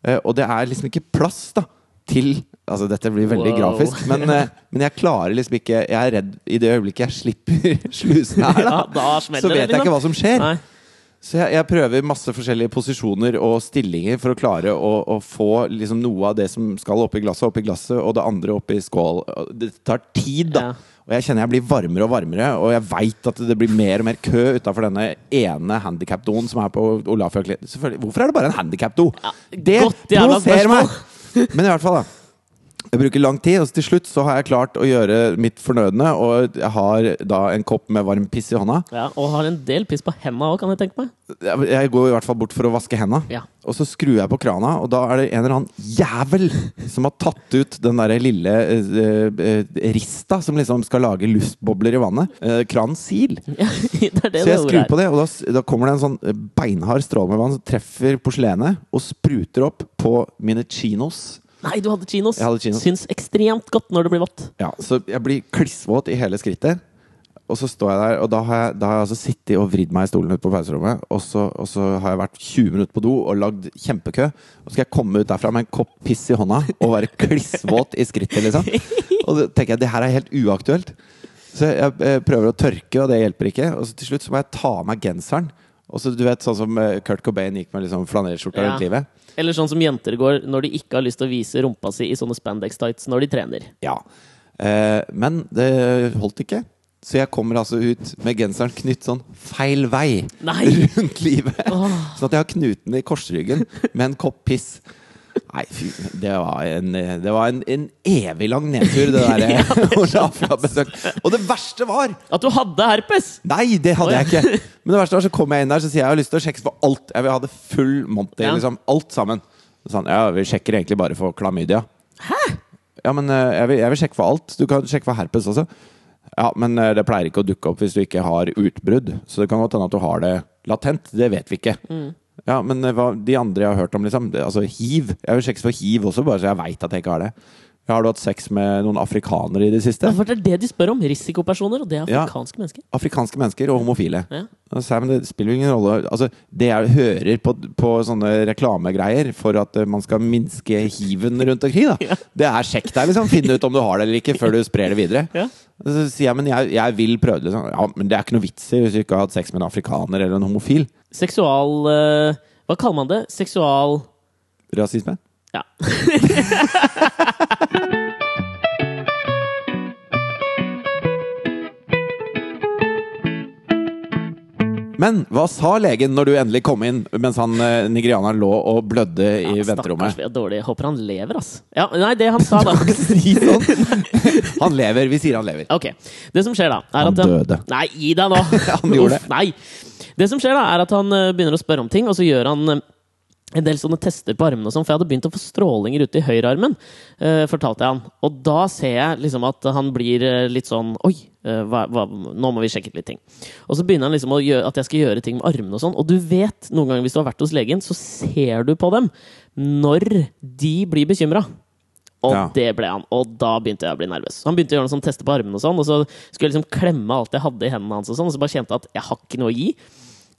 Uh, 0.05 0.19
og 0.25 0.35
det 0.35 0.43
er 0.45 0.67
liksom 0.67 0.89
ikke 0.91 1.05
plass 1.15 1.53
da 1.55 1.63
til 2.09 2.43
Altså, 2.65 2.87
dette 2.89 3.11
blir 3.13 3.27
veldig 3.29 3.51
Wow. 3.53 3.59
grafisk, 3.77 4.07
men, 4.09 4.23
uh, 4.25 4.47
men 4.73 4.81
jeg 4.81 4.95
klarer 4.97 5.35
liksom 5.37 5.53
ikke 5.59 5.83
Jeg 5.85 5.93
er 5.99 6.11
redd 6.15 6.31
i 6.49 6.57
det 6.57 6.71
øyeblikket 6.73 7.03
jeg 7.05 7.13
slipper 7.13 7.75
slusen 8.01 8.41
her, 8.43 8.57
da. 8.57 8.71
Ja, 8.71 8.79
da 8.93 9.19
så 9.21 9.31
vet 9.31 9.43
det, 9.43 9.57
jeg 9.57 9.67
ikke 9.69 9.77
liksom. 9.83 9.93
hva 9.93 10.01
som 10.01 10.15
skjer. 10.17 10.39
Nei. 10.41 10.55
Så 11.25 11.37
jeg, 11.39 11.53
jeg 11.55 11.65
prøver 11.69 12.03
masse 12.05 12.33
forskjellige 12.37 12.69
posisjoner 12.73 13.37
og 13.41 13.55
stillinger 13.65 14.17
for 14.21 14.33
å 14.33 14.37
klare 14.37 14.73
å, 14.73 14.91
å 15.15 15.19
få 15.21 15.67
liksom 15.73 16.01
noe 16.03 16.27
av 16.29 16.35
det 16.37 16.49
som 16.51 16.73
skal 16.77 17.01
oppi 17.05 17.21
glasset, 17.23 17.47
oppi 17.47 17.63
glasset, 17.65 17.97
og 17.97 18.13
det 18.17 18.25
andre 18.25 18.53
oppi 18.57 18.77
skål. 18.81 19.23
Det 19.57 19.71
tar 19.85 20.01
tid, 20.13 20.51
da. 20.57 20.61
Ja. 20.61 20.73
Og 21.05 21.13
jeg 21.13 21.27
kjenner 21.27 21.43
jeg 21.45 21.51
blir 21.53 21.65
varmere 21.69 22.05
og 22.07 22.13
varmere, 22.15 22.45
og 22.57 22.71
jeg 22.73 22.81
veit 22.89 23.27
at 23.29 23.41
det 23.45 23.55
blir 23.61 23.69
mer 23.69 24.01
og 24.01 24.07
mer 24.07 24.17
kø 24.25 24.45
utafor 24.57 24.87
denne 24.87 25.11
ene 25.29 25.77
handikap-doen 25.83 26.49
som 26.49 26.63
er 26.63 26.71
på 26.73 26.85
Olafia 27.13 27.57
Hvorfor 28.01 28.23
er 28.23 28.31
det 28.31 28.37
bare 28.37 28.49
en 28.49 28.57
handikap-do? 28.57 29.11
det 29.53 29.83
godt 29.83 30.07
provoserer 30.09 30.71
meg! 30.71 30.95
Men 31.53 31.67
i 31.67 31.69
hvert 31.69 31.83
fall, 31.83 31.99
da. 32.01 32.24
Jeg 32.95 33.01
bruker 33.01 33.19
lang 33.19 33.37
tid, 33.43 33.59
og 33.59 33.71
til 33.75 33.83
slutt 33.83 34.07
så 34.07 34.23
har 34.23 34.37
jeg 34.39 34.47
klart 34.47 34.77
å 34.79 34.85
gjøre 34.87 35.35
mitt 35.41 35.59
fornødne. 35.59 36.13
Og 36.15 36.55
jeg 36.55 36.71
har 36.71 37.09
da 37.27 37.41
en 37.51 37.65
kopp 37.67 37.89
med 37.91 38.05
varm 38.07 38.23
piss 38.31 38.53
i 38.53 38.55
hånda. 38.55 38.77
Ja, 38.95 39.09
og 39.19 39.33
har 39.33 39.49
en 39.49 39.57
del 39.67 39.83
piss 39.89 40.05
på 40.05 40.13
henda 40.23 40.47
òg, 40.53 40.61
kan 40.61 40.71
jeg 40.71 40.79
tenke 40.85 41.03
meg. 41.03 41.11
Jeg 41.67 41.91
går 41.91 42.07
i 42.07 42.13
hvert 42.15 42.27
fall 42.27 42.37
bort 42.39 42.55
for 42.55 42.69
å 42.69 42.71
vaske 42.71 42.95
henda. 42.99 43.19
Ja. 43.33 43.43
Og 43.65 43.75
så 43.75 43.83
skrur 43.89 44.15
jeg 44.15 44.31
på 44.31 44.39
krana, 44.39 44.75
og 44.79 44.87
da 44.93 45.01
er 45.09 45.19
det 45.19 45.27
en 45.33 45.41
eller 45.41 45.55
annen 45.57 45.91
jævel 45.97 46.47
som 46.93 47.07
har 47.09 47.15
tatt 47.19 47.57
ut 47.57 47.77
den 47.83 47.99
der 47.99 48.13
lille 48.21 48.53
eh, 48.61 48.89
eh, 49.49 49.79
rista 49.97 50.39
som 50.45 50.55
liksom 50.55 50.85
skal 50.87 51.03
lage 51.03 51.27
luftbobler 51.27 51.97
i 51.97 52.01
vannet. 52.05 52.39
Eh, 52.39 52.61
kranen 52.69 52.95
sil. 52.95 53.35
Ja, 53.55 53.69
det 54.11 54.29
det 54.33 54.41
Så 54.43 54.51
jeg 54.51 54.63
skrur 54.65 54.87
på 54.89 54.97
det, 54.99 55.07
og 55.09 55.17
da, 55.21 55.25
da 55.57 55.63
kommer 55.65 55.89
det 55.89 55.95
en 55.95 56.03
sånn 56.03 56.17
eh, 56.21 56.35
beinhard 56.59 57.03
stråle 57.03 57.33
med 57.33 57.41
vann 57.41 57.55
som 57.55 57.63
treffer 57.65 58.19
porselenet 58.21 58.79
og 58.93 59.03
spruter 59.03 59.65
opp 59.67 59.85
på 59.99 60.19
mine 60.37 60.63
chinos. 60.69 61.41
Nei, 61.65 61.79
du 61.83 61.89
hadde 61.91 62.07
chinos. 62.09 62.37
Jeg 62.41 62.45
hadde 62.47 62.61
chinos. 62.63 62.81
Syns 62.85 63.05
ekstremt 63.11 63.71
godt 63.73 63.89
når 63.93 64.05
det 64.07 64.11
blir 64.15 64.21
vått. 64.25 64.49
Ja, 64.61 64.71
så 64.83 64.99
jeg 65.09 65.21
blir 65.25 65.41
klissvåt 65.55 66.11
i 66.13 66.17
hele 66.19 66.37
skrittet. 66.41 66.83
Og 67.45 67.59
så 67.59 67.67
står 67.69 67.91
jeg 67.91 67.99
der, 68.01 68.15
og 68.25 68.29
da 68.33 68.39
har 68.41 68.57
jeg, 68.63 68.75
da 68.81 68.87
har 68.89 68.95
jeg 68.97 69.03
altså 69.05 69.15
sittet 69.19 69.57
og 69.61 69.67
vridd 69.69 69.91
meg 69.93 70.07
i 70.07 70.09
stolen 70.09 70.31
ute 70.33 70.41
på 70.41 70.49
pauserommet. 70.49 71.03
Og 71.13 71.19
så, 71.21 71.43
og 71.53 71.67
så 71.69 71.91
har 72.01 72.15
jeg 72.15 72.21
vært 72.23 72.39
20 72.41 72.71
minutter 72.73 72.95
på 72.97 73.03
do 73.05 73.11
og 73.21 73.37
lagd 73.37 73.67
kjempekø. 73.83 74.25
Og 74.31 74.71
så 74.71 74.73
skal 74.73 74.81
jeg 74.81 74.93
komme 74.95 75.21
ut 75.21 75.29
derfra 75.29 75.51
med 75.53 75.67
en 75.67 75.69
kopp 75.77 75.91
piss 76.07 76.23
i 76.33 76.37
hånda 76.39 76.63
og 76.79 76.95
være 76.95 77.11
klissvåt 77.21 77.93
i 78.01 78.05
skrittet, 78.09 78.47
liksom. 78.47 78.65
Og 79.27 79.37
da 79.37 79.45
tenker 79.53 79.75
jeg 79.75 79.83
det 79.83 79.91
her 79.93 80.07
er 80.07 80.15
helt 80.15 80.33
uaktuelt. 80.41 80.89
Så 81.55 81.69
jeg, 81.69 81.93
jeg 82.01 82.23
prøver 82.27 82.49
å 82.49 82.55
tørke, 82.65 83.03
og 83.05 83.13
det 83.13 83.21
hjelper 83.21 83.51
ikke. 83.51 83.69
Og 83.77 83.85
så 83.91 83.93
til 84.01 84.09
slutt 84.09 84.25
så 84.25 84.33
må 84.33 84.41
jeg 84.41 84.49
ta 84.57 84.71
av 84.81 84.89
meg 84.89 85.05
genseren. 85.05 85.51
Og 85.85 86.01
så 86.01 86.15
du 86.17 86.25
vet, 86.25 86.41
sånn 86.43 86.57
som 86.57 86.81
eh, 86.81 86.97
Kurt 87.05 87.21
Cobain 87.23 87.61
gikk 87.61 87.69
med 87.77 87.85
liksom 87.85 88.09
flanellskjorta 88.09 88.57
Ja. 88.65 88.71
rundt 88.73 88.81
livet. 88.87 89.05
Eller 89.39 89.55
sånn 89.55 89.69
som 89.71 89.81
jenter 89.81 90.15
går 90.19 90.45
når 90.47 90.67
de 90.67 90.77
ikke 90.79 90.99
har 90.99 91.05
lyst 91.05 91.19
til 91.21 91.27
å 91.27 91.33
vise 91.33 91.63
rumpa 91.65 91.91
si 91.95 92.07
i 92.11 92.17
sånne 92.17 92.37
spandex 92.37 92.79
tights 92.81 93.09
når 93.11 93.25
de 93.25 93.31
trener. 93.35 93.67
Ja. 93.85 93.97
Eh, 94.59 95.01
men 95.11 95.43
det 95.53 95.69
holdt 96.19 96.43
ikke. 96.45 96.63
Så 97.05 97.19
jeg 97.19 97.29
kommer 97.29 97.59
altså 97.59 97.77
ut 97.77 98.15
med 98.25 98.39
genseren 98.39 98.73
knytt 98.73 99.05
sånn 99.05 99.19
feil 99.37 99.85
vei 99.91 100.23
Nei! 100.45 100.63
rundt 100.95 101.21
livet. 101.21 101.59
Sånn 101.67 102.29
at 102.29 102.33
jeg 102.33 102.41
har 102.41 102.53
knuten 102.55 102.97
i 102.97 103.03
korsryggen 103.05 103.65
med 103.91 104.07
en 104.07 104.17
kopp 104.17 104.41
piss. 104.49 104.79
Nei, 105.35 105.63
fy 105.71 105.89
Det 106.19 106.31
var 106.31 106.67
en, 106.67 106.95
det 107.23 107.31
var 107.35 107.51
en, 107.51 107.61
en 107.71 107.85
evig 108.07 108.47
lang 108.51 108.67
nedtur, 108.71 109.11
det 109.13 109.23
der 109.23 109.43
ja, 110.15 110.27
det 110.61 110.85
Og 111.21 111.31
det 111.33 111.41
verste 111.47 111.87
var 111.89 112.13
At 112.31 112.43
du 112.43 112.49
hadde 112.53 112.89
herpes! 112.91 113.29
Nei, 113.47 113.77
det 113.81 113.95
hadde 113.99 114.15
ja. 114.15 114.23
jeg 114.23 114.31
ikke. 114.31 114.61
Men 114.83 114.95
det 114.95 115.01
verste 115.01 115.17
var 115.17 115.25
så 115.27 115.33
kom 115.33 115.55
jeg 115.55 115.65
inn 115.65 115.73
der 115.73 115.83
Så 115.83 115.91
sier 115.91 116.01
jeg 116.01 116.05
jeg 116.05 116.13
har 116.13 116.21
lyst 116.21 116.33
til 116.33 116.39
å 116.39 116.45
sjekke 116.45 116.63
for 116.63 116.85
alt. 116.85 117.11
Jeg 117.11 117.25
vil 117.25 117.33
ha 117.33 117.41
det 117.43 117.51
full 117.51 117.95
monty. 118.07 118.45
Ja. 118.45 118.53
Liksom, 118.55 118.77
alt 118.91 119.15
sammen. 119.15 119.41
Sånn, 119.91 120.07
ja, 120.09 120.29
vi 120.33 120.45
sjekker 120.47 120.77
egentlig 120.77 120.97
bare 120.99 121.17
for 121.17 121.35
klamydia. 121.37 121.83
Hæ? 122.25 122.41
Ja, 123.05 123.13
men 123.13 123.29
eh, 123.29 123.55
jeg 123.59 123.69
vil, 123.69 123.79
jeg 123.81 123.93
vil 123.93 124.01
sjekke 124.01 124.17
for 124.17 124.33
alt. 124.33 124.55
Du 124.59 124.65
kan 124.69 124.85
sjekke 124.89 125.07
for 125.07 125.17
herpes 125.17 125.49
også. 125.51 125.65
Ja, 126.35 126.49
men 126.59 126.77
eh, 126.81 126.93
det 126.97 127.05
pleier 127.07 127.29
ikke 127.29 127.43
å 127.43 127.47
dukke 127.47 127.71
opp 127.71 127.83
hvis 127.83 127.95
du 127.95 128.01
ikke 128.03 128.23
har 128.25 128.51
utbrudd. 128.53 129.13
Så 129.29 129.43
det 129.43 129.49
kan 129.51 129.61
godt 129.61 129.77
hende 129.77 129.89
at 129.89 129.95
du 129.95 130.01
har 130.03 130.23
det 130.23 130.35
latent. 130.69 131.11
Det 131.13 131.29
vet 131.33 131.51
vi 131.51 131.59
ikke. 131.61 131.75
Ja, 132.47 132.61
men 132.61 132.83
eh, 132.83 132.91
hva, 132.95 133.11
de 133.15 133.37
andre 133.39 133.63
jeg 133.63 133.71
har 133.71 133.79
hørt 133.85 133.95
om, 133.95 134.03
liksom 134.03 134.31
det, 134.33 134.41
Altså 134.43 134.61
hiv. 134.65 135.13
Jeg 135.15 135.29
har 135.31 135.39
jo 135.39 135.45
sjekke 135.47 135.63
for 135.63 135.71
hiv 135.71 136.09
også, 136.11 136.25
bare 136.27 136.41
så 136.43 136.51
jeg 136.51 136.59
veit 136.59 136.83
at 136.83 136.91
jeg 136.91 137.03
ikke 137.05 137.13
har 137.15 137.23
det. 137.27 137.31
Har 137.87 138.01
du 138.01 138.09
hatt 138.09 138.17
sex 138.19 138.49
med 138.49 138.83
noen 138.87 138.97
afrikanere 138.97 139.67
i 139.67 139.73
det 139.73 139.83
siste? 139.85 140.09
For 140.17 140.25
det 140.25 140.39
er 140.39 140.41
det 140.41 140.59
de 140.63 140.67
spør 140.71 140.95
om. 140.95 141.01
Risikopersoner, 141.05 141.83
og 141.85 141.89
det 141.89 141.99
er 142.01 142.09
Ja. 142.09 142.23
afrikanske 142.25 142.57
mennesker. 142.57 142.81
Afrikanske 142.97 143.37
mennesker 143.37 143.69
og 143.69 143.79
homofile. 143.83 144.23
Ja. 144.33 144.43
Men 144.73 145.11
det 145.11 145.27
spiller 145.29 145.53
jo 145.53 145.57
ingen 145.59 145.71
rolle 145.71 146.09
Altså, 146.09 146.29
Det 146.49 146.67
jeg 146.71 146.89
hører 146.95 147.37
på, 147.43 147.53
på 147.77 147.91
sånne 148.07 148.31
reklamegreier 148.49 149.29
for 149.37 149.57
at 149.61 149.77
eh, 149.77 149.85
man 149.87 150.01
skal 150.03 150.23
minske 150.23 150.79
hiven 150.97 151.37
rundt 151.37 151.67
omkring, 151.67 151.91
da, 151.93 152.17
det 152.39 152.47
er 152.49 152.67
sjekk 152.67 152.89
deg, 152.89 153.11
liksom. 153.11 153.29
Finn 153.29 153.51
ut 153.51 153.67
om 153.67 153.75
du 153.75 153.79
har 153.81 153.99
det 153.99 154.07
eller 154.07 154.19
ikke, 154.21 154.37
før 154.39 154.55
du 154.55 154.59
sprer 154.65 154.93
det 154.93 154.99
videre. 154.99 155.27
Ja. 155.37 155.45
Så 155.85 156.07
sier 156.09 156.29
jeg 156.29 156.39
men 156.39 156.49
jeg, 156.49 156.73
jeg 156.75 156.97
vil 156.97 157.17
prøve 157.21 157.43
det. 157.43 157.51
Liksom. 157.51 157.69
Ja, 157.75 157.87
men 157.93 158.09
det 158.09 158.17
er 158.17 158.25
ikke 158.25 158.37
noe 158.37 158.47
vits 158.47 158.65
i 158.73 158.81
hvis 158.81 158.95
du 158.95 159.01
ikke 159.03 159.19
har 159.19 159.27
hatt 159.27 159.37
sex 159.37 159.53
med 159.53 159.61
en 159.61 159.69
afrikaner 159.69 160.25
eller 160.25 160.39
en 160.39 160.47
homofil. 160.47 160.87
Seksual 161.15 161.71
uh, 161.85 162.41
Hva 162.65 162.75
kaller 162.79 162.99
man 163.03 163.11
det? 163.11 163.21
Seksual 163.31 164.01
Rasisme. 164.75 165.15
Ja. 165.55 165.61
Men 175.01 175.23
hva 175.33 175.45
sa 175.51 175.75
legen 175.81 176.13
når 176.15 176.29
du 176.29 176.33
endelig 176.39 176.61
kom 176.67 176.83
inn 176.87 177.03
mens 177.21 177.37
han 177.41 177.53
eh, 177.61 177.87
nigerianeren 177.91 178.39
lå 178.41 178.49
og 178.73 178.81
blødde 178.91 179.25
i 179.25 179.43
Ja, 179.43 179.49
Stakkars, 179.51 179.69
venterommet? 179.71 180.17
vi 180.19 180.25
er 180.27 180.33
dårlige. 180.35 180.61
Jeg 180.61 180.67
håper 180.69 180.89
han 180.89 180.99
lever, 181.09 181.39
ass. 181.41 181.51
Ja, 181.75 181.87
nei, 181.93 182.13
det 182.19 182.29
han 182.35 182.43
sa, 182.45 182.61
da 182.65 182.75
Si 182.95 183.35
sånn! 183.37 183.65
Han 184.63 184.75
lever. 184.77 185.09
Vi 185.11 185.19
sier 185.21 185.35
han 185.37 185.45
lever. 185.47 185.67
Ok. 185.73 185.89
Det 186.33 186.43
som 186.45 186.55
skjer, 186.57 186.71
da, 186.71 186.79
er 186.95 187.09
Han 187.09 187.13
at 187.13 187.19
døde. 187.21 187.57
Nei, 187.71 187.85
gi 187.93 188.13
deg 188.17 188.31
nå! 188.31 188.39
Han 188.81 188.95
gjorde 188.95 189.19
Uff, 189.19 189.27
Nei. 189.31 189.45
Det 190.15 190.29
som 190.31 190.39
skjer, 190.39 190.55
da, 190.55 190.63
er 190.75 190.83
at 190.85 190.91
han 190.95 191.11
eh, 191.11 191.31
begynner 191.35 191.55
å 191.57 191.59
spørre 191.59 191.83
om 191.83 191.89
ting, 191.91 192.07
og 192.07 192.15
så 192.15 192.23
gjør 192.23 192.47
han 192.53 192.77
eh, 192.77 192.81
en 193.55 193.63
del 193.65 193.79
sånne 193.79 193.99
tester 194.01 194.35
på 194.37 194.45
armene 194.49 194.67
og 194.67 194.73
sånn, 194.75 194.83
for 194.85 194.93
jeg 194.93 194.99
hadde 194.99 195.07
begynt 195.09 195.27
å 195.29 195.31
få 195.33 195.39
strålinger 195.41 196.03
ute 196.05 196.19
i 196.19 196.25
høyrearmen, 196.27 196.75
eh, 197.19 197.45
fortalte 197.51 197.85
jeg 197.85 197.93
han. 197.93 198.01
Og 198.27 198.41
da 198.43 198.67
ser 198.71 198.95
jeg 198.97 199.23
liksom 199.23 199.47
at 199.47 199.69
han 199.75 199.91
blir 199.95 200.23
eh, 200.27 200.47
litt 200.51 200.67
sånn 200.67 200.93
Oi, 201.07 201.13
eh, 201.45 201.63
hva, 201.63 201.85
hva, 201.87 202.05
nå 202.05 202.51
må 202.51 202.63
vi 202.63 202.71
sjekke 202.73 202.93
litt 202.95 203.07
ting. 203.07 203.19
Og 203.69 203.79
så 203.79 203.85
begynner 203.87 204.09
han 204.09 204.15
liksom 204.17 204.35
gjøre, 204.35 204.65
at 204.67 204.79
jeg 204.81 204.89
skal 204.89 205.03
gjøre 205.05 205.23
ting 205.25 205.39
med 205.39 205.47
armene 205.47 205.77
og 205.77 205.83
sånn. 205.83 205.95
Og 205.95 206.07
du 206.09 206.17
vet 206.19 206.71
noen 206.71 206.91
ganger 206.91 207.05
hvis 207.07 207.15
du 207.15 207.21
har 207.23 207.29
vært 207.31 207.45
hos 207.45 207.55
legen, 207.55 207.83
så 207.83 207.95
ser 207.97 208.65
du 208.67 208.75
på 208.75 208.91
dem 208.93 209.11
når 209.55 210.27
de 210.41 210.75
blir 210.89 211.07
bekymra. 211.07 211.45
Og 212.25 212.33
Ja. 212.33 212.47
det 212.53 212.75
ble 212.75 212.87
han. 212.89 213.03
Og 213.13 213.37
da 213.37 213.59
begynte 213.59 213.85
jeg 213.85 213.93
å 213.93 213.99
bli 213.99 214.07
nervøs. 214.09 214.43
Han 214.45 214.55
begynte 214.55 214.73
å 214.73 214.79
gjøre 214.79 214.87
noen 214.87 214.95
sånn 214.97 215.05
tester 215.05 215.23
på 215.27 215.35
armene, 215.35 215.53
og 215.53 215.61
sånn, 215.61 215.77
og 215.77 215.85
så 215.85 215.99
skulle 216.33 216.49
jeg 216.49 216.55
liksom 216.55 216.69
klemme 216.73 217.13
alt 217.13 217.31
jeg 217.31 217.43
hadde 217.43 217.67
i 217.67 217.69
hendene 217.69 217.99
hans, 217.99 218.09
og 218.09 218.17
sånn, 218.17 218.25
og 218.25 218.33
så 218.33 218.41
bare 218.41 218.55
kjente 218.55 218.73
jeg 218.73 218.81
at 218.81 218.87
jeg 218.95 219.03
har 219.03 219.17
ikke 219.21 219.39
noe 219.39 219.51
å 219.51 219.55
gi. 219.55 219.75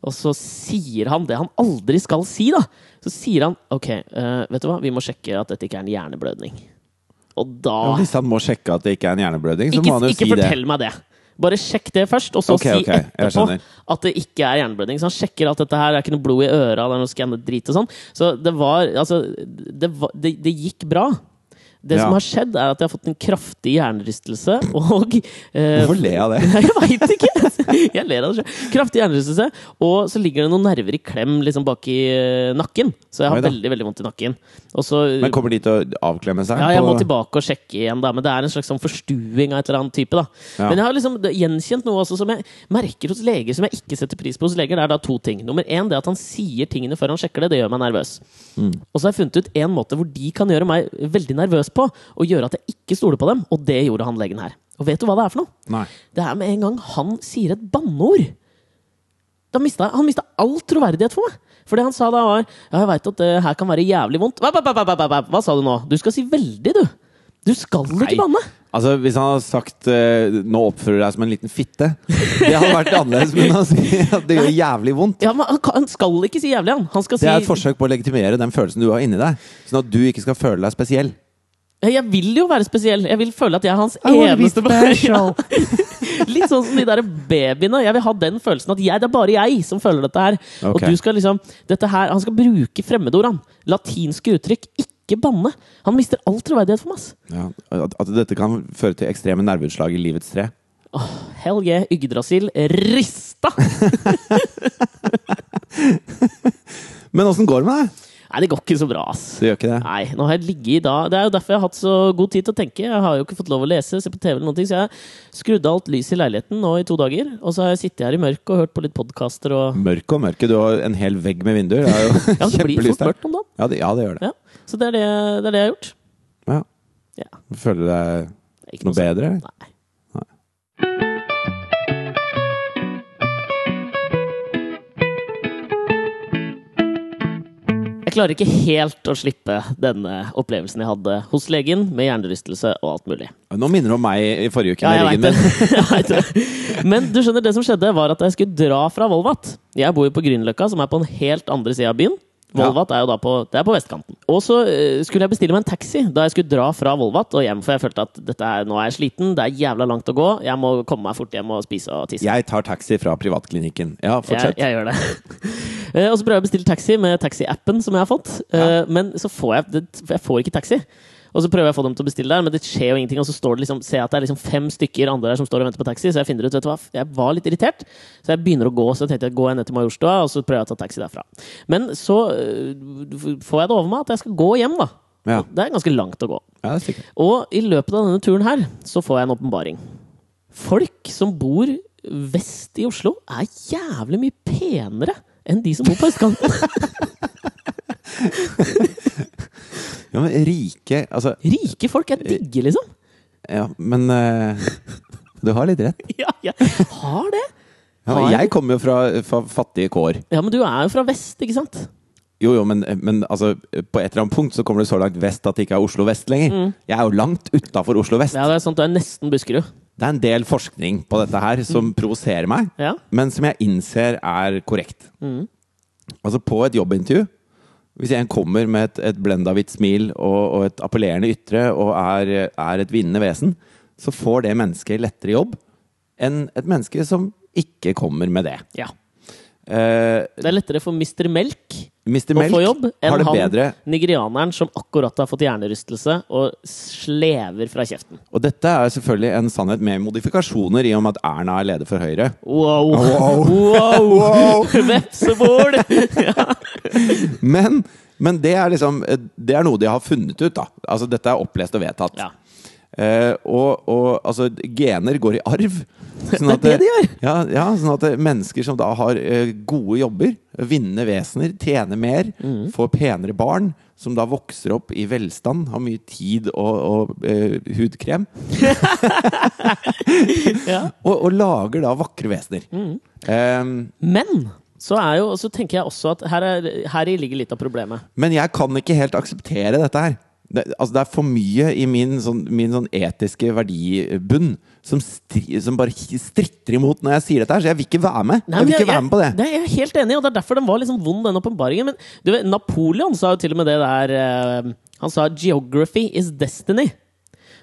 Og 0.06 0.14
så 0.14 0.32
sier 0.38 1.10
han 1.10 1.26
det 1.26 1.38
han 1.40 1.50
aldri 1.58 1.98
skal 2.02 2.22
si, 2.28 2.48
da. 2.54 2.62
Så 3.02 3.12
sier 3.12 3.48
han 3.48 3.56
OK, 3.74 3.90
uh, 4.14 4.46
vet 4.52 4.62
du 4.62 4.70
hva, 4.70 4.78
vi 4.82 4.94
må 4.94 5.02
sjekke 5.04 5.34
at 5.40 5.52
dette 5.52 5.66
ikke 5.68 5.80
er 5.80 5.86
en 5.86 5.92
hjerneblødning. 5.92 6.56
Og 7.36 7.58
da 7.64 7.74
Ja, 7.90 7.98
hvis 8.00 8.14
han 8.16 8.24
må 8.28 8.40
sjekke 8.40 8.78
at 8.78 8.86
det 8.86 8.96
ikke 8.96 9.10
er 9.10 9.18
en 9.18 9.26
hjerneblødning, 9.26 9.74
så 9.74 9.82
Ikke, 9.82 9.90
må 9.90 9.98
han 9.98 10.06
jo 10.06 10.14
si 10.14 10.16
det. 10.16 10.24
Ikke 10.24 10.36
fortell 10.36 10.66
meg 10.70 10.82
det. 10.86 10.92
Bare 11.36 11.56
sjekk 11.60 11.90
det 11.92 12.06
først, 12.08 12.36
og 12.38 12.44
så 12.46 12.54
okay, 12.56 12.78
si 12.78 12.86
okay, 12.86 13.10
etterpå 13.12 13.58
at 13.92 14.06
det 14.06 14.12
ikke 14.22 14.44
er 14.46 14.62
hjerneblødning. 14.62 15.00
Så 15.00 15.10
han 15.10 15.16
sjekker 15.18 15.50
at 15.50 15.60
dette 15.60 15.80
her, 15.82 15.92
er 15.92 16.04
ikke 16.04 16.14
noe 16.14 16.24
blod 16.24 16.46
i 16.46 16.48
øra, 16.48 16.86
det 16.86 16.96
er 16.96 17.02
noe 17.02 17.12
skannet 17.12 17.42
drit 17.44 17.68
og 17.72 17.76
sånn. 17.76 17.90
Så 18.16 18.30
det 18.40 18.54
var 18.56 18.88
Altså, 18.96 19.20
det, 19.36 19.90
var, 20.00 20.14
det, 20.16 20.32
det 20.40 20.54
gikk 20.56 20.86
bra. 20.88 21.10
Det 21.86 22.00
som 22.00 22.14
har 22.16 22.24
skjedd, 22.24 22.56
er 22.56 22.74
at 22.74 22.82
jeg 22.82 22.88
har 22.88 22.92
fått 22.92 23.10
en 23.10 23.18
kraftig 23.26 23.76
hjernerystelse 23.76 24.58
og 24.76 25.16
eh, 25.18 25.82
Hvorfor 25.82 26.00
le 26.00 26.14
av 26.22 26.34
det? 26.34 26.42
Jeg 26.66 26.74
veit 26.80 27.16
ikke! 27.16 27.32
Jeg 27.66 28.04
ler 28.06 28.22
av 28.22 28.32
det 28.32 28.42
selv. 28.42 28.58
Kraftig 28.72 29.00
hjernerystelse, 29.00 29.46
og 29.82 30.10
så 30.10 30.20
ligger 30.22 30.46
det 30.46 30.52
noen 30.52 30.66
nerver 30.66 30.96
i 30.96 31.00
klem 31.02 31.40
liksom 31.44 31.64
bak 31.66 31.88
i 31.90 31.98
eh, 32.12 32.52
nakken. 32.56 32.92
Så 33.10 33.24
jeg 33.24 33.32
har 33.32 33.40
Oi 33.40 33.46
veldig 33.46 33.72
veldig 33.72 33.86
vondt 33.88 34.02
i 34.02 34.06
nakken. 34.06 34.36
Også, 34.76 35.00
Men 35.22 35.32
kommer 35.34 35.52
de 35.52 35.58
til 35.64 35.72
å 35.72 36.00
avklemme 36.10 36.44
seg? 36.46 36.60
ja, 36.60 36.76
jeg 36.76 36.84
må 36.84 36.94
tilbake 36.98 37.40
og 37.40 37.44
sjekke 37.44 37.78
igjen, 37.80 38.02
da. 38.04 38.12
Men 38.14 38.24
det 38.26 38.32
er 38.32 38.46
en 38.46 38.52
slags 38.52 38.70
sånn 38.70 38.80
forstuing 38.82 39.54
av 39.54 39.62
et 39.62 39.70
eller 39.70 39.80
annet 39.82 39.96
type. 39.96 40.14
da. 40.16 40.26
Ja. 40.60 40.68
Men 40.70 40.80
jeg 40.80 40.86
har 40.86 40.96
liksom 40.96 41.18
gjenkjent 41.24 41.88
noe 41.88 42.02
også 42.04 42.18
som 42.20 42.32
jeg 42.32 42.46
merker 42.72 43.12
hos 43.12 43.22
leger 43.26 43.56
som 43.56 43.66
jeg 43.66 43.80
ikke 43.80 43.98
setter 43.98 44.20
pris 44.20 44.38
på 44.38 44.48
hos 44.48 44.56
leger. 44.58 44.78
Det 44.78 44.86
er 44.86 44.92
da 44.94 45.00
to 45.02 45.18
ting. 45.22 45.42
Nummer 45.46 45.66
én 45.66 45.90
det 45.90 45.98
at 45.98 46.10
han 46.10 46.18
sier 46.18 46.68
tingene 46.70 46.98
før 46.98 47.14
han 47.14 47.22
sjekker 47.22 47.46
det. 47.46 47.54
Det 47.54 47.62
gjør 47.62 47.72
meg 47.74 47.84
nervøs. 47.86 48.16
Mm. 48.56 48.72
Og 48.92 49.00
så 49.00 49.06
har 49.06 49.14
jeg 49.14 49.20
funnet 49.20 49.40
ut 49.40 49.50
en 49.62 49.74
måte 49.74 49.98
hvor 49.98 50.08
de 50.12 50.32
kan 50.36 50.52
gjøre 50.52 50.68
meg 50.68 50.90
veldig 51.16 51.38
nervøs 51.42 51.72
på, 51.76 51.86
og 51.88 52.32
gjøre 52.32 52.48
at 52.48 52.56
jeg 52.58 52.76
ikke 52.76 52.98
stoler 52.98 53.20
på 53.20 53.28
dem. 53.30 53.44
Og 53.52 53.62
det 53.68 53.82
gjorde 53.84 54.08
han 54.08 54.18
legen 54.20 54.42
her. 54.42 54.56
Og 54.80 54.88
vet 54.88 55.00
du 55.00 55.06
hva 55.08 55.16
det 55.18 55.26
er 55.26 55.32
for 55.32 55.44
noe? 55.44 55.52
Nei. 55.72 55.86
Det 56.16 56.24
er 56.24 56.36
med 56.38 56.52
en 56.52 56.66
gang 56.66 56.82
han 56.96 57.16
sier 57.24 57.56
et 57.56 57.70
banneord. 57.72 58.26
Mista, 59.56 59.86
han 59.88 60.04
mista 60.04 60.20
all 60.36 60.58
troverdighet 60.68 61.14
for 61.16 61.24
meg. 61.24 61.38
For 61.66 61.78
det 61.78 61.86
han 61.86 61.94
sa 61.96 62.10
da, 62.12 62.20
var 62.26 62.44
Ja, 62.44 62.82
jeg 62.82 62.90
veit 62.90 63.08
at 63.10 63.22
det 63.22 63.30
her 63.46 63.56
kan 63.58 63.70
være 63.70 63.86
jævlig 63.86 64.20
vondt. 64.20 64.42
Hva, 64.44 64.52
hva, 64.52 64.84
hva, 64.84 65.22
hva, 65.32 65.40
sa 65.42 65.56
du 65.56 65.64
nå? 65.64 65.80
Du 65.88 65.96
skal 65.96 66.14
si 66.14 66.26
veldig, 66.28 66.74
du. 66.76 66.84
Du 67.46 67.54
skal 67.54 67.86
ikke 67.88 68.18
banne. 68.18 68.42
Altså, 68.74 68.96
Hvis 69.00 69.16
han 69.16 69.30
hadde 69.30 69.44
sagt 69.46 69.88
uh, 69.88 70.40
'nå 70.44 70.62
oppfører 70.68 70.98
du 70.98 71.04
deg 71.04 71.14
som 71.14 71.24
en 71.24 71.30
liten 71.30 71.50
fitte', 71.52 71.88
det 72.10 72.52
hadde 72.52 72.72
vært 72.74 72.92
annerledes. 72.98 73.32
Men 73.38 73.54
han 73.54 73.68
sier 73.70 74.16
at 74.18 74.26
det 74.28 74.36
gjør 74.36 74.50
jævlig 74.52 74.96
vondt. 74.98 75.24
Ja, 75.24 75.32
men 75.32 75.48
han, 75.48 75.86
skal 75.88 76.18
ikke 76.28 76.42
si 76.42 76.52
jævlig, 76.52 76.74
han. 76.74 76.88
Han 76.92 77.06
skal 77.06 77.22
Det 77.22 77.30
er 77.30 77.38
si 77.38 77.46
et 77.46 77.48
forsøk 77.48 77.78
på 77.78 77.86
å 77.86 77.92
legitimere 77.94 78.40
den 78.40 78.52
følelsen 78.52 78.82
du 78.82 78.90
har 78.90 79.04
inni 79.04 79.20
deg. 79.20 79.38
Sånn 79.70 79.80
at 79.80 79.88
du 79.94 80.02
ikke 80.04 80.26
skal 80.26 80.36
føle 80.36 80.60
deg 80.66 80.74
spesiell. 80.74 81.14
Jeg 81.84 82.02
vil 82.08 82.30
jo 82.38 82.46
være 82.48 82.64
spesiell. 82.64 83.04
Jeg 83.04 83.18
vil 83.20 83.32
føle 83.36 83.58
at 83.58 83.64
jeg 83.66 83.72
er 83.74 83.80
hans 83.80 83.98
eneste. 84.00 84.62
Ja. 85.06 85.20
Litt 86.26 86.48
sånn 86.48 86.64
som 86.64 86.78
de 86.78 86.84
der 86.88 87.02
babyene. 87.04 87.82
Jeg 87.84 87.92
vil 87.92 88.04
ha 88.06 88.12
den 88.16 88.38
følelsen 88.40 88.72
at 88.72 88.80
jeg, 88.80 89.00
det 89.02 89.06
er 89.06 89.12
bare 89.12 89.34
jeg 89.34 89.64
som 89.68 89.80
føler 89.82 90.06
dette 90.06 90.22
her. 90.22 90.38
Og 90.70 90.80
du 90.80 90.96
skal 90.96 91.14
liksom 91.18 91.40
dette 91.68 91.90
her, 91.92 92.08
Han 92.14 92.22
skal 92.24 92.34
bruke 92.36 92.84
fremmedord, 92.86 93.28
han. 93.28 93.40
Latinske 93.68 94.38
uttrykk. 94.38 94.64
Ikke 94.80 95.18
banne. 95.20 95.52
Han 95.86 95.96
mister 95.98 96.18
all 96.26 96.40
troverdighet 96.40 96.80
for 96.82 96.94
meg. 96.94 97.00
Ja, 97.34 97.50
at, 97.84 98.14
dette 98.16 98.38
kan 98.38 98.64
føre 98.76 98.96
til 98.96 99.10
ekstreme 99.12 99.44
nerveutslag 99.44 99.92
i 99.92 100.00
livets 100.00 100.32
tre. 100.32 100.48
Hell 101.44 101.60
yeah, 101.66 101.84
Yggdrasil 101.92 102.48
rista! 102.72 103.50
Men 107.16 107.28
åssen 107.28 107.46
går 107.48 107.62
det 107.62 107.68
med 107.68 107.76
deg? 107.84 108.05
Nei, 108.26 108.40
det 108.42 108.48
går 108.50 108.60
ikke 108.62 108.76
så 108.80 108.88
bra, 108.90 109.02
ass. 109.12 109.22
Det 109.40 109.48
gjør 109.50 109.58
ikke 109.58 109.70
det. 109.70 109.78
Nei, 109.84 110.00
nå 110.18 110.26
har 110.26 110.34
jeg 110.36 110.46
ligget 110.48 110.70
i 110.76 110.82
dag 110.84 111.10
Det 111.12 111.18
er 111.18 111.28
jo 111.28 111.32
derfor 111.36 111.54
jeg 111.54 111.60
har 111.60 111.64
hatt 111.68 111.78
så 111.78 111.92
god 112.18 112.32
tid 112.34 112.46
til 112.46 112.54
å 112.54 112.58
tenke. 112.58 112.84
Jeg 112.86 113.02
har 113.06 113.18
jo 113.18 113.26
ikke 113.26 113.38
fått 113.38 113.52
lov 113.52 113.62
å 113.66 113.68
lese, 113.70 114.00
se 114.02 114.12
på 114.12 114.18
TV 114.20 114.32
eller 114.34 114.48
noen 114.48 114.58
ting, 114.58 114.68
så 114.70 114.80
jeg 114.82 115.40
skrudde 115.40 115.72
alt 115.72 115.90
lys 115.92 116.10
i 116.12 116.18
leiligheten 116.18 116.60
nå 116.62 116.72
i 116.80 116.86
to 116.88 116.96
dager. 117.00 117.30
Og 117.40 117.54
så 117.56 117.64
har 117.64 117.74
jeg 117.74 117.82
sittet 117.84 118.06
her 118.08 118.16
i 118.18 118.22
mørket 118.22 118.54
og 118.54 118.62
hørt 118.64 118.74
på 118.76 118.84
litt 118.86 118.96
podkaster 118.96 119.54
og 119.56 119.78
Mørket 119.78 120.16
og 120.18 120.24
mørket. 120.26 120.50
Du 120.50 120.56
har 120.58 120.82
en 120.88 120.98
hel 120.98 121.20
vegg 121.22 121.46
med 121.46 121.60
vinduer. 121.60 121.86
Det 121.86 121.94
er 121.94 122.08
jo 122.08 122.16
Ja, 122.42 122.50
det 122.50 122.66
blir 122.66 122.76
kjempelyst 122.80 122.98
fort 123.04 123.12
mørkt 123.12 123.30
om 123.30 123.38
dagen. 123.38 123.48
Ja, 123.62 123.70
det, 123.72 123.80
ja, 123.82 123.92
det 123.98 124.08
gjør 124.08 124.18
det. 124.20 124.32
Ja, 124.32 124.60
så 124.66 124.80
det 124.82 124.90
er 124.90 124.98
det, 124.98 125.06
det 125.06 125.52
er 125.52 125.56
det 125.56 125.62
jeg 125.62 125.68
har 125.68 125.72
gjort. 125.74 125.92
Ja. 126.50 126.60
Ja. 127.22 127.30
Føler 127.62 127.80
du 127.80 127.88
deg 127.92 128.28
noe, 128.82 128.84
noe 128.90 128.98
bedre? 128.98 129.32
Nei. 129.46 129.70
Klarer 138.16 138.34
ikke 138.34 138.48
helt 138.48 139.10
å 139.10 139.14
slippe 139.18 139.58
denne 139.80 140.26
opplevelsen 140.38 140.82
jeg 140.82 140.88
hadde 140.88 141.16
hos 141.30 141.48
legen, 141.52 141.86
med 141.94 142.08
hjernerystelse 142.08 142.74
og 142.80 142.92
alt 142.94 143.10
mulig. 143.10 143.28
Nå 143.56 143.68
minner 143.72 143.92
du 143.92 143.96
om 143.98 144.02
meg 144.02 144.46
i 144.46 144.50
forrige 144.52 144.78
uke 144.78 144.86
Ja, 144.96 145.10
jeg 145.12 145.22
vet 145.22 146.12
det. 146.12 146.46
Men 146.86 147.10
du 147.12 147.20
skjønner, 147.22 147.44
det 147.44 147.54
som 147.56 147.64
skjedde, 147.66 147.92
var 147.96 148.14
at 148.14 148.22
jeg 148.26 148.36
skulle 148.36 148.56
dra 148.58 148.86
fra 148.92 149.08
Volvat. 149.10 149.56
Jeg 149.76 149.92
bor 149.96 150.08
jo 150.08 150.14
på 150.14 150.24
Grünerløkka, 150.24 150.70
som 150.72 150.82
er 150.82 150.90
på 150.90 151.02
den 151.02 151.12
helt 151.20 151.52
andre 151.52 151.76
sida 151.76 151.92
av 151.92 152.00
byen. 152.00 152.16
Volvat 152.58 152.92
er 152.96 153.02
jo 153.04 153.08
da 153.10 153.16
på, 153.22 153.32
det 153.52 153.60
er 153.60 153.66
på 153.66 153.74
vestkanten. 153.74 154.16
Og 154.32 154.40
så 154.44 154.58
eh, 154.68 155.00
skulle 155.06 155.26
jeg 155.26 155.32
bestille 155.34 155.56
meg 155.56 155.64
en 155.64 155.68
taxi 155.70 156.02
da 156.14 156.26
jeg 156.26 156.34
skulle 156.34 156.50
dra 156.50 156.66
fra 156.76 156.94
Volvat 156.98 157.36
og 157.36 157.44
hjem, 157.44 157.62
for 157.64 157.76
jeg 157.76 157.84
følte 157.84 158.06
at 158.06 158.20
er, 158.36 158.68
nå 158.68 158.78
er 158.80 158.88
jeg 158.90 158.96
sliten, 158.98 159.34
det 159.38 159.46
er 159.46 159.60
jævla 159.62 159.88
langt 159.88 160.08
å 160.12 160.16
gå, 160.16 160.28
jeg 160.46 160.60
må 160.62 160.72
komme 160.88 161.08
meg 161.08 161.18
fort 161.18 161.34
hjem 161.36 161.52
og 161.56 161.64
spise 161.66 161.92
og 161.94 162.10
tisse. 162.12 162.26
Jeg 162.26 162.46
tar 162.50 162.66
taxi 162.66 162.98
fra 163.02 163.16
privatklinikken. 163.20 163.96
Ja, 164.02 164.18
Jeg, 164.18 164.28
fortsett. 164.30 164.62
jeg 164.62 164.76
gjør 164.76 164.92
det. 164.92 164.98
Eh, 165.96 166.10
og 166.10 166.18
så 166.18 166.26
prøver 166.26 166.34
jeg 166.34 166.42
å 166.42 166.44
bestille 166.44 166.66
taxi 166.68 166.96
med 167.00 167.14
taxi-appen 167.22 167.78
som 167.80 167.94
jeg 167.94 168.02
har 168.02 168.08
fått, 168.10 168.28
ja. 168.52 168.82
men 168.90 169.14
så 169.16 169.30
får 169.32 169.52
jeg, 169.54 169.84
jeg 170.10 170.20
får 170.20 170.42
ikke 170.42 170.52
taxi. 170.58 170.80
Og 171.32 171.42
så 171.44 171.50
prøver 171.52 171.68
jeg 171.68 171.74
å 171.74 171.78
få 171.78 171.84
dem 171.86 171.94
til 171.96 172.04
å 172.04 172.08
bestille 172.08 172.32
der, 172.32 172.44
men 172.44 172.54
det 172.54 172.62
skjer 172.64 172.92
jo 172.92 172.98
ingenting. 173.00 173.20
Og 173.22 173.28
så 173.28 173.34
står 173.34 173.56
det 173.56 173.64
liksom, 173.64 173.80
ser 173.84 174.00
jeg 174.00 174.06
at 174.06 174.12
det 174.12 174.18
er 174.18 174.24
liksom 174.26 174.40
fem 174.40 174.68
stykker 174.72 175.12
andre 175.12 175.32
der 175.32 175.40
som 175.40 175.48
står 175.48 175.62
og 175.62 175.68
venter 175.70 175.82
på 175.82 175.88
taxi, 175.88 176.10
så 176.10 176.20
jeg 176.22 176.28
finner 176.30 176.46
ut, 176.46 176.54
vet 176.56 176.66
du 176.66 176.70
hva, 176.70 176.76
jeg 176.96 177.10
var 177.16 177.34
litt 177.36 177.48
irritert. 177.50 177.86
Så 178.22 178.34
jeg 178.34 178.42
begynner 178.44 178.70
å 178.70 178.74
gå, 178.76 178.86
så 178.92 179.04
jeg 179.04 179.14
tenkte 179.14 179.30
jeg 179.30 179.38
går 179.38 179.50
jeg 179.52 179.58
ned 179.60 179.70
til 179.70 179.78
Majorstua, 179.78 180.14
og 180.26 180.30
så 180.32 180.44
prøver 180.44 180.62
jeg 180.62 180.68
å 180.68 180.70
ta 180.72 180.78
taxi 180.84 181.02
derfra. 181.02 181.26
Men 181.72 181.90
så 181.98 182.18
øh, 182.34 183.28
får 183.44 183.62
jeg 183.62 183.72
det 183.72 183.76
over 183.78 183.90
meg 183.92 184.06
at 184.06 184.14
jeg 184.14 184.24
skal 184.24 184.38
gå 184.44 184.50
hjem, 184.62 184.78
da. 184.80 184.88
Ja. 185.26 185.40
Det 185.50 185.64
er 185.64 185.74
ganske 185.74 185.94
langt 185.94 186.22
å 186.22 186.30
gå. 186.36 186.40
Ja. 186.62 186.78
Og 187.22 187.54
i 187.54 187.62
løpet 187.66 187.94
av 187.94 188.06
denne 188.06 188.22
turen 188.22 188.46
her, 188.46 188.66
så 188.86 189.02
får 189.02 189.20
jeg 189.20 189.28
en 189.28 189.34
åpenbaring. 189.34 189.80
Folk 190.56 191.10
som 191.12 191.34
bor 191.36 191.70
vest 192.06 192.78
i 192.78 192.86
Oslo, 192.86 193.16
er 193.26 193.48
jævlig 193.72 194.22
mye 194.22 194.36
penere 194.46 195.16
enn 195.46 195.62
de 195.62 195.74
som 195.74 195.86
bor 195.86 195.98
på 195.98 196.10
østkanten. 196.10 196.50
Ja, 200.12 200.20
men 200.22 200.32
rike 200.46 201.02
Altså, 201.10 201.34
Rike 201.44 201.88
folk 201.92 202.10
er 202.14 202.22
digge, 202.22 202.62
liksom. 202.68 202.86
ja, 203.50 203.66
men 203.78 204.08
eh, 204.10 204.68
Du 205.44 205.52
har 205.56 205.66
litt 205.68 205.80
rett. 205.84 206.00
Ja, 206.22 206.30
jeg 206.42 206.54
har 207.00 207.30
det. 207.34 207.44
Ja, 208.06 208.14
Har 208.14 208.30
jeg? 208.30 208.38
jeg 208.40 208.50
kommer 208.54 208.76
jo 208.76 208.82
fra, 208.84 208.96
fra 209.26 209.40
fattige 209.50 209.90
kår. 209.90 210.20
Ja, 210.30 210.40
men 210.40 210.52
du 210.54 210.60
er 210.62 210.84
jo 210.86 210.92
fra 210.94 211.02
vest, 211.08 211.40
ikke 211.42 211.56
sant? 211.56 211.78
Jo, 212.38 212.52
jo, 212.52 212.62
men, 212.68 212.84
men 213.00 213.22
altså, 213.32 213.54
på 213.56 213.98
et 214.02 214.10
eller 214.12 214.26
annet 214.26 214.34
punkt 214.36 214.54
så 214.54 214.62
kommer 214.66 214.84
du 214.84 214.88
så 214.90 214.98
langt 215.00 215.16
vest 215.22 215.46
at 215.48 215.56
det 215.56 215.64
ikke 215.66 215.74
er 215.78 215.82
Oslo 215.86 216.04
vest 216.06 216.28
lenger. 216.30 216.68
Jeg 216.86 216.98
er 216.98 217.02
jo 217.08 217.14
langt 217.16 217.48
utafor 217.56 217.96
Oslo 217.98 218.18
vest. 218.20 218.36
Ja, 218.36 218.44
det 218.50 218.58
er 218.58 218.62
sant, 218.62 218.76
du 218.78 218.84
er 218.84 218.92
nesten 218.92 219.32
Buskerud. 219.32 219.64
Det 219.96 220.04
er 220.04 220.12
en 220.12 220.20
del 220.20 220.44
forskning 220.44 220.98
på 221.08 221.18
dette 221.22 221.40
her 221.40 221.62
som 221.64 221.94
provoserer 221.96 222.46
meg, 222.52 222.68
Ja. 222.78 222.92
men 223.10 223.32
som 223.32 223.46
jeg 223.48 223.56
innser 223.64 224.18
er 224.20 224.58
korrekt. 224.68 225.08
Altså, 226.22 226.38
på 226.44 226.60
et 226.66 226.76
jobbintervju 226.76 227.24
hvis 227.96 228.12
en 228.12 228.28
kommer 228.28 228.68
med 228.68 228.90
et, 228.90 229.00
et 229.12 229.22
blenda 229.22 229.54
smil 229.68 230.10
og, 230.12 230.40
og 230.58 230.66
et 230.68 230.82
appellerende 230.84 231.30
ytre 231.32 231.70
og 231.72 231.94
er, 231.96 232.50
er 232.52 232.82
et 232.82 232.92
vinnende 232.92 233.22
vesen, 233.22 233.56
så 233.96 234.12
får 234.12 234.44
det 234.44 234.56
mennesket 234.56 235.00
lettere 235.00 235.36
jobb 235.38 235.56
enn 236.20 236.46
et 236.56 236.68
menneske 236.68 237.04
som 237.08 237.30
ikke 237.56 237.94
kommer 237.96 238.28
med 238.28 238.44
det. 238.48 238.58
Ja. 238.76 238.90
Eh, 239.66 240.22
Det 240.38 240.46
er 240.46 240.54
lettere 240.54 240.80
for 240.80 240.94
Mr. 240.94 241.26
Melk 241.28 241.74
Mr. 242.06 242.36
å 242.36 242.38
Melk 242.38 242.52
få 242.54 242.60
jobb 242.62 242.84
enn 243.02 243.16
han 243.26 243.34
bedre. 243.34 243.64
nigerianeren 243.90 244.52
som 244.54 244.68
akkurat 244.78 245.18
har 245.18 245.26
fått 245.26 245.42
hjernerystelse 245.42 246.20
og 246.30 246.54
slever 246.62 247.66
fra 247.72 247.82
kjeften. 247.82 248.20
Og 248.30 248.44
dette 248.44 248.62
er 248.70 248.92
selvfølgelig 248.94 249.32
en 249.40 249.50
sannhet 249.50 249.82
med 249.82 250.04
modifikasjoner, 250.04 250.86
i 250.86 250.94
og 250.94 251.02
med 251.02 251.16
at 251.18 251.24
Erna 251.26 251.58
er 251.58 251.66
leder 251.72 251.84
for 251.90 251.98
Høyre. 251.98 252.28
Wow! 252.46 252.94
Wow. 253.66 254.06
wow. 254.14 254.62
Vepsebol! 254.86 255.74
Men, 257.42 257.82
men 258.18 258.38
det 258.40 258.54
er 258.56 258.70
liksom 258.72 259.02
Det 259.36 259.56
er 259.56 259.64
noe 259.66 259.78
de 259.80 259.88
har 259.90 260.00
funnet 260.00 260.38
ut, 260.40 260.54
da. 260.56 260.66
Altså, 260.88 261.08
dette 261.10 261.28
er 261.32 261.42
opplest 261.42 261.74
og 261.76 261.82
vedtatt. 261.82 262.16
Ja. 262.20 262.30
Eh, 262.96 263.34
og, 263.44 263.82
og 263.92 264.06
altså, 264.24 264.48
gener 264.76 265.18
går 265.20 265.36
i 265.38 265.44
arv. 265.46 265.80
Sånn 266.30 266.48
Det 266.56 266.56
er 266.56 266.60
det 266.64 266.76
de 266.80 266.86
gjør! 266.88 267.08
Ja, 267.22 267.34
ja, 267.52 267.64
sånn 267.76 267.92
at 267.98 268.06
mennesker 268.24 268.64
som 268.64 268.78
da 268.80 268.88
har 268.96 269.18
eh, 269.20 269.50
gode 269.68 269.98
jobber, 270.00 270.32
vinnende 270.56 271.04
vesener, 271.08 271.52
tjener 271.60 272.00
mer, 272.00 272.32
Mm. 272.40 272.70
får 272.72 272.88
penere 272.94 273.34
barn, 273.36 273.74
som 273.96 274.14
da 274.16 274.24
vokser 274.28 274.72
opp 274.74 274.90
i 274.92 275.04
velstand, 275.08 275.68
har 275.72 275.80
mye 275.80 276.00
tid 276.08 276.48
og, 276.52 276.74
og 276.88 277.24
eh, 277.28 277.58
hudkrem, 277.78 278.26
Ja. 280.66 280.82
og, 281.06 281.14
og 281.16 281.32
lager 281.36 281.84
da 281.84 281.94
vakre 281.98 282.30
vesener. 282.32 282.64
Mm. 282.72 282.94
Eh, 283.26 283.64
Men 284.16 284.32
så, 284.80 284.98
jo, 285.18 285.30
så 285.40 285.48
tenker 285.52 285.80
jeg 285.80 285.88
også 285.88 286.12
at 286.16 286.24
her, 286.30 286.44
er, 286.58 286.70
her 286.92 287.12
ligger 287.16 287.40
litt 287.40 287.52
av 287.54 287.60
problemet. 287.60 288.04
Men 288.20 288.34
jeg 288.36 288.52
kan 288.56 288.76
ikke 288.80 288.96
helt 288.98 289.16
akseptere 289.18 289.76
dette 289.80 290.02
her. 290.08 290.18
Det, 290.46 290.62
altså 290.76 290.94
det 290.94 291.00
er 291.02 291.10
for 291.10 291.26
mye 291.26 291.70
i 291.74 291.86
min 291.90 292.16
sånn, 292.22 292.44
min 292.54 292.74
sånn 292.74 292.86
etiske 292.94 293.50
verdibunn 293.56 294.52
som, 294.86 295.00
stri, 295.02 295.42
som 295.62 295.78
bare 295.78 295.90
stritter 295.90 296.76
imot 296.78 297.02
når 297.02 297.16
jeg 297.16 297.24
sier 297.24 297.42
dette 297.42 297.56
her, 297.56 297.64
så 297.64 297.70
jeg 297.72 297.78
vil 297.80 297.88
ikke 297.88 298.02
være 298.04 298.22
med. 298.30 298.44
Nei, 298.46 298.60
jeg 298.60 298.68
vil 298.68 298.76
ikke 298.76 298.84
ikke 298.84 298.92
være 298.92 299.06
med 299.06 299.14
på 299.14 299.22
det. 299.22 299.30
det 299.40 299.48
er 299.58 299.66
helt 299.72 299.98
enig 300.02 300.18
og 300.18 300.22
det 300.22 300.30
er 300.30 300.36
derfor 300.38 300.60
den 300.60 300.68
var 300.68 300.82
liksom 300.82 301.00
vond, 301.02 301.24
den 301.26 301.40
åpenbaringen. 301.40 301.90
Men 301.90 301.98
du 302.22 302.30
vet, 302.34 302.46
Napoleon 302.46 303.18
sa 303.18 303.34
jo 303.34 303.42
til 303.42 303.56
og 303.56 303.60
med 303.62 303.70
det 303.70 303.80
der 303.82 304.14
uh, 304.14 304.70
Han 305.02 305.12
sa 305.12 305.26
'geography 305.28 306.06
is 306.14 306.30
destiny'. 306.30 306.94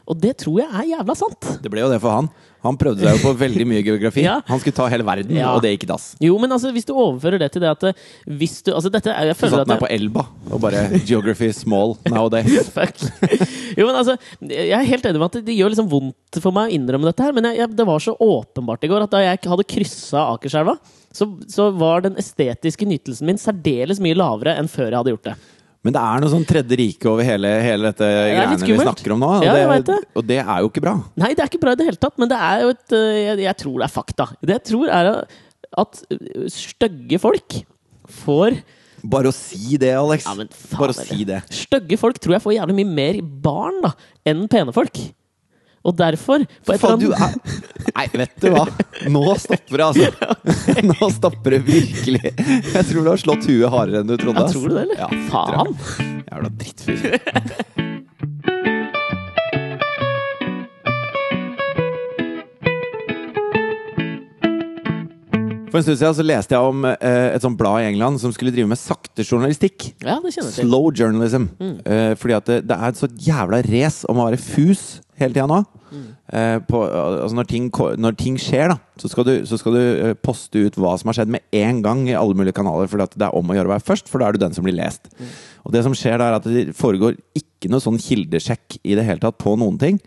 Og 0.03 0.19
det 0.19 0.35
tror 0.43 0.59
jeg 0.59 0.67
er 0.67 0.89
jævla 0.97 1.15
sant. 1.15 1.47
Det 1.63 1.71
ble 1.71 1.79
jo 1.85 1.91
det 1.91 2.01
for 2.03 2.11
han. 2.19 2.27
Han 2.63 2.77
prøvde 2.79 3.03
seg 3.03 3.17
jo 3.17 3.21
på 3.27 3.33
veldig 3.43 3.65
mye 3.69 3.83
geografi. 3.85 4.23
Ja. 4.29 4.37
Han 4.47 4.59
skulle 4.61 4.75
ta 4.77 4.85
hele 4.91 5.03
verden, 5.07 5.35
Ja. 5.35 5.49
og 5.55 5.61
det 5.65 5.73
gikk 5.73 5.83
i 5.83 5.89
dass. 5.91 6.05
Jo, 6.23 6.37
men 6.39 6.51
altså, 6.55 6.71
hvis 6.71 6.85
du 6.87 6.93
overfører 6.95 7.41
det 7.41 7.49
til 7.51 7.63
det 7.65 7.71
at 7.73 7.83
eh, 7.89 7.97
hvis 8.39 8.61
du 8.63 8.71
Altså, 8.73 8.89
dette 8.93 9.11
er 9.11 9.29
Jeg 9.33 9.37
føler 9.39 9.57
satt 9.59 9.65
at 9.67 9.71
meg 9.73 9.81
på 9.83 9.89
Elba 9.91 10.23
og 10.53 10.61
bare 10.63 10.85
Geography 11.05 11.51
small 11.55 11.95
nowadays. 12.09 12.69
Fuck. 12.75 12.99
Jo, 13.77 13.87
men 13.89 13.95
altså, 13.99 14.15
jeg 14.47 14.73
er 14.77 14.87
helt 14.87 15.05
enig 15.09 15.19
med 15.21 15.29
at 15.31 15.45
det 15.45 15.55
gjør 15.57 15.73
liksom 15.73 15.89
vondt 15.91 16.39
for 16.43 16.55
meg 16.55 16.71
å 16.71 16.75
innrømme 16.77 17.09
dette 17.09 17.25
her, 17.25 17.35
men 17.35 17.49
jeg, 17.51 17.59
jeg, 17.63 17.73
det 17.77 17.87
var 17.89 18.03
så 18.03 18.15
åpenbart 18.21 18.83
i 18.87 18.91
går 18.91 19.05
at 19.07 19.13
da 19.13 19.21
jeg 19.25 19.41
hadde 19.51 19.65
kryssa 19.75 20.23
Akerselva, 20.33 20.77
så, 21.13 21.27
så 21.51 21.67
var 21.77 22.01
den 22.05 22.15
estetiske 22.21 22.87
nytelsen 22.89 23.27
min 23.29 23.37
særdeles 23.41 23.99
mye 24.01 24.17
lavere 24.17 24.55
enn 24.57 24.69
før 24.71 24.87
jeg 24.89 24.97
hadde 25.01 25.13
gjort 25.13 25.27
det. 25.29 25.35
Men 25.83 25.95
det 25.95 25.99
er 25.99 26.21
noe 26.23 26.31
sånn 26.31 26.45
tredje 26.47 26.77
rike 26.79 27.09
over 27.11 27.27
hele, 27.27 27.49
hele 27.59 27.89
dette 27.91 28.07
greiene 28.07 28.55
vi 28.63 28.77
snakker 28.79 29.15
om 29.15 29.19
nå. 29.19 29.31
Og, 29.41 29.43
Ja, 29.43 29.55
det, 29.57 29.79
det. 29.89 29.97
og 30.15 30.27
det 30.29 30.37
er 30.39 30.61
jo 30.63 30.69
ikke 30.71 30.83
bra. 30.85 30.93
Nei, 31.19 31.33
det 31.35 31.43
er 31.43 31.49
ikke 31.51 31.59
bra 31.65 31.73
i 31.75 31.79
det 31.81 31.87
hele 31.89 31.99
tatt, 31.99 32.15
men 32.21 32.31
det 32.31 32.37
er 32.39 32.61
jo 32.63 32.69
et 32.71 32.95
øh, 32.95 33.09
Jeg, 33.19 33.41
jeg 33.43 33.57
tror 33.63 33.75
det 33.81 33.87
er 33.89 33.93
fakta. 33.97 34.27
Det 34.39 34.55
jeg 34.55 34.63
tror, 34.71 34.93
er 34.95 35.09
at 35.83 35.99
øh, 36.15 36.47
stygge 36.53 37.19
folk 37.19 37.57
får 38.23 38.61
Bare 39.03 39.27
å 39.27 39.35
si 39.35 39.75
det, 39.75 39.89
Alex. 39.99 40.23
Ja, 40.23 40.47
Bare 40.79 40.93
å 40.93 40.95
si 40.95 41.25
det. 41.27 41.41
Stygge 41.51 41.97
folk 41.99 42.21
tror 42.23 42.37
jeg 42.37 42.43
får 42.45 42.55
jævlig 42.55 42.77
mye 42.79 42.93
mer 43.01 43.19
barn 43.43 43.81
da 43.83 43.91
enn 44.31 44.45
pene 44.47 44.71
folk. 44.71 44.95
Og 45.83 45.95
derfor 45.99 46.45
på 46.63 46.73
et 46.75 46.83
eller 46.87 47.11
er 47.11 47.23
annet 47.27 47.43
Nei, 47.93 48.05
vet 48.23 48.35
du 48.39 48.47
hva? 48.53 48.63
Nå 49.11 49.23
stopper 49.41 49.81
det, 49.81 49.87
altså. 49.89 50.07
Nå 50.91 51.09
stopper 51.11 51.57
det 51.57 51.61
virkelig. 51.67 52.31
Jeg 52.31 52.85
tror 52.89 53.01
du 53.03 53.09
har 53.11 53.19
slått 53.21 53.49
huet 53.51 53.69
hardere 53.73 54.03
enn 54.03 54.09
du 54.13 54.15
trodde. 54.17 54.45
ja. 54.47 54.51
Tror 54.53 54.69
du 54.69 54.77
det, 54.77 54.85
eller? 54.87 54.97
Ja, 55.03 55.09
Faen! 55.29 55.75
Jævla 56.31 56.53
drittfyr. 56.63 57.19
For 65.73 65.81
en 65.81 65.85
stund 65.87 65.97
siden 65.97 66.13
så 66.13 66.23
leste 66.25 66.53
jeg 66.53 66.69
om 66.69 66.83
eh, 66.85 67.31
et 67.33 67.41
sånt 67.41 67.57
blad 67.57 67.81
i 67.81 67.87
England 67.89 68.19
som 68.21 68.29
skulle 68.35 68.53
drive 68.53 68.69
med 68.69 68.77
sakte 68.77 69.25
journalistikk. 69.25 69.87
Ja, 70.05 70.19
det 70.21 70.35
kjenner 70.35 70.51
jeg 70.51 70.59
til. 70.59 70.67
Slow 70.67 70.91
journalism. 70.93 71.47
Eh, 71.57 72.11
fordi 72.21 72.35
at 72.37 72.51
det, 72.51 72.57
det 72.69 72.77
er 72.77 72.91
et 72.91 72.99
så 72.99 73.09
jævla 73.09 73.63
race 73.65 74.05
om 74.05 74.21
å 74.21 74.27
være 74.27 74.37
fus 74.37 74.83
hele 75.17 75.33
tida 75.33 75.47
nå. 75.49 75.63
Eh, 76.29 76.59
på, 76.69 76.81
altså 76.85 77.37
når, 77.39 77.47
ting, 77.49 77.71
når 77.73 78.19
ting 78.21 78.37
skjer, 78.41 78.69
da, 78.69 78.77
så 79.01 79.09
skal 79.09 79.25
du, 79.25 79.33
så 79.49 79.57
skal 79.57 79.75
du 79.77 79.81
eh, 79.81 80.13
poste 80.13 80.61
ut 80.61 80.77
hva 80.77 80.93
som 81.01 81.09
har 81.09 81.17
skjedd 81.17 81.33
med 81.35 81.45
en 81.57 81.81
gang 81.85 82.03
i 82.05 82.15
alle 82.17 82.37
mulige 82.37 82.59
kanaler. 82.61 82.89
For 82.91 83.01
det 83.01 83.25
er 83.25 83.33
om 83.33 83.49
å 83.49 83.57
gjøre 83.57 83.71
å 83.71 83.73
være 83.73 83.87
først, 83.89 84.13
for 84.13 84.21
da 84.21 84.29
er 84.29 84.37
du 84.37 84.43
den 84.45 84.53
som 84.53 84.69
blir 84.69 84.77
lest. 84.77 85.09
Og 85.65 85.73
det 85.73 85.81
som 85.85 85.97
skjer 85.97 86.21
da, 86.21 86.29
er 86.29 86.37
at 86.37 86.49
det 86.49 86.67
foregår 86.77 87.17
ikke 87.37 87.73
noe 87.73 87.81
sånn 87.81 87.97
kildesjekk 88.01 88.77
i 88.83 88.93
det 88.99 89.07
hele 89.09 89.25
tatt 89.25 89.41
på 89.41 89.57
noen 89.57 89.81
ting. 89.81 89.97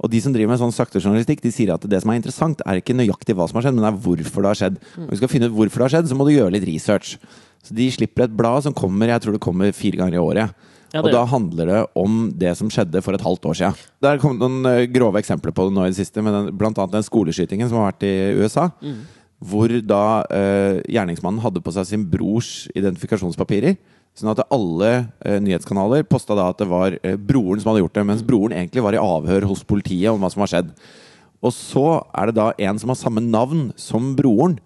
Og 0.00 0.08
de 0.12 0.20
som 0.24 0.32
driver 0.32 0.54
med 0.54 0.60
sånn 0.62 0.72
sakte 0.72 1.00
journalistikk, 1.02 1.42
de 1.44 1.52
sier 1.52 1.74
at 1.74 1.84
det 1.84 2.00
som 2.00 2.12
er 2.12 2.20
interessant, 2.20 2.62
er 2.64 2.80
ikke 2.80 2.96
nøyaktig 2.96 3.36
hva 3.36 3.46
som 3.50 3.58
har 3.58 3.66
skjedd, 3.66 3.76
men 3.76 3.84
det 3.84 3.92
er 3.92 4.00
hvorfor 4.06 4.44
det 4.44 4.50
har 4.50 4.60
skjedd. 4.62 4.80
Og 5.04 5.12
vi 5.12 5.20
skal 5.20 5.32
finne 5.32 5.50
ut 5.50 5.56
hvorfor 5.58 5.82
det 5.82 5.86
har 5.86 5.94
skjedd, 5.98 6.10
så 6.10 6.16
må 6.16 6.26
du 6.26 6.32
gjøre 6.32 6.54
litt 6.56 6.66
research. 6.68 7.18
Så 7.60 7.76
de 7.76 7.90
slipper 7.92 8.24
et 8.24 8.36
blad 8.36 8.64
som 8.64 8.76
kommer, 8.76 9.12
jeg 9.12 9.24
tror 9.24 9.36
det 9.36 9.44
kommer 9.44 9.76
fire 9.76 10.00
ganger 10.00 10.16
i 10.16 10.22
året. 10.22 10.68
Ja, 10.90 11.04
og 11.04 11.12
da 11.14 11.22
handler 11.28 11.68
det 11.70 11.80
om 11.98 12.16
det 12.34 12.56
som 12.58 12.70
skjedde 12.72 13.02
for 13.04 13.14
et 13.14 13.22
halvt 13.22 13.46
år 13.46 13.58
siden. 13.60 13.82
Det 14.02 14.10
er 14.10 14.22
kommet 14.22 14.42
noen 14.42 14.66
eh, 14.66 14.88
grove 14.90 15.20
eksempler 15.20 15.54
på 15.54 15.68
det 15.68 15.76
nå 15.76 15.84
i 15.86 15.92
det 15.92 16.00
siste, 16.00 16.24
med 16.24 16.50
blant 16.58 16.80
annet 16.80 16.96
den 16.96 17.06
skoleskytingen 17.06 17.70
som 17.70 17.78
har 17.78 17.92
vært 17.92 18.08
i 18.08 18.14
USA. 18.40 18.66
Mm. 18.82 19.04
Hvor 19.50 19.76
da 19.86 20.02
eh, 20.34 20.80
gjerningsmannen 20.90 21.44
hadde 21.44 21.62
på 21.62 21.76
seg 21.76 21.86
sin 21.92 22.08
brors 22.10 22.66
identifikasjonspapirer. 22.74 23.78
Sånn 24.20 24.34
at 24.34 24.42
alle 24.52 24.88
eh, 25.24 25.38
nyhetskanaler 25.40 26.04
posta 26.04 26.36
da 26.36 26.50
at 26.52 26.58
det 26.60 26.68
var 26.68 26.96
eh, 27.00 27.16
broren 27.16 27.62
som 27.62 27.70
hadde 27.70 27.80
gjort 27.86 27.94
det, 27.96 28.02
mens 28.10 28.24
broren 28.26 28.52
egentlig 28.52 28.84
var 28.84 28.96
i 28.96 29.00
avhør 29.00 29.46
hos 29.48 29.62
politiet 29.64 30.10
om 30.12 30.20
hva 30.20 30.28
som 30.32 30.44
har 30.44 30.50
skjedd. 30.52 30.74
Og 31.40 31.54
så 31.56 31.84
er 32.12 32.28
det 32.28 32.36
da 32.36 32.50
en 32.68 32.80
som 32.82 32.92
har 32.92 32.98
samme 33.00 33.22
navn 33.24 33.70
som 33.80 34.12
broren, 34.18 34.58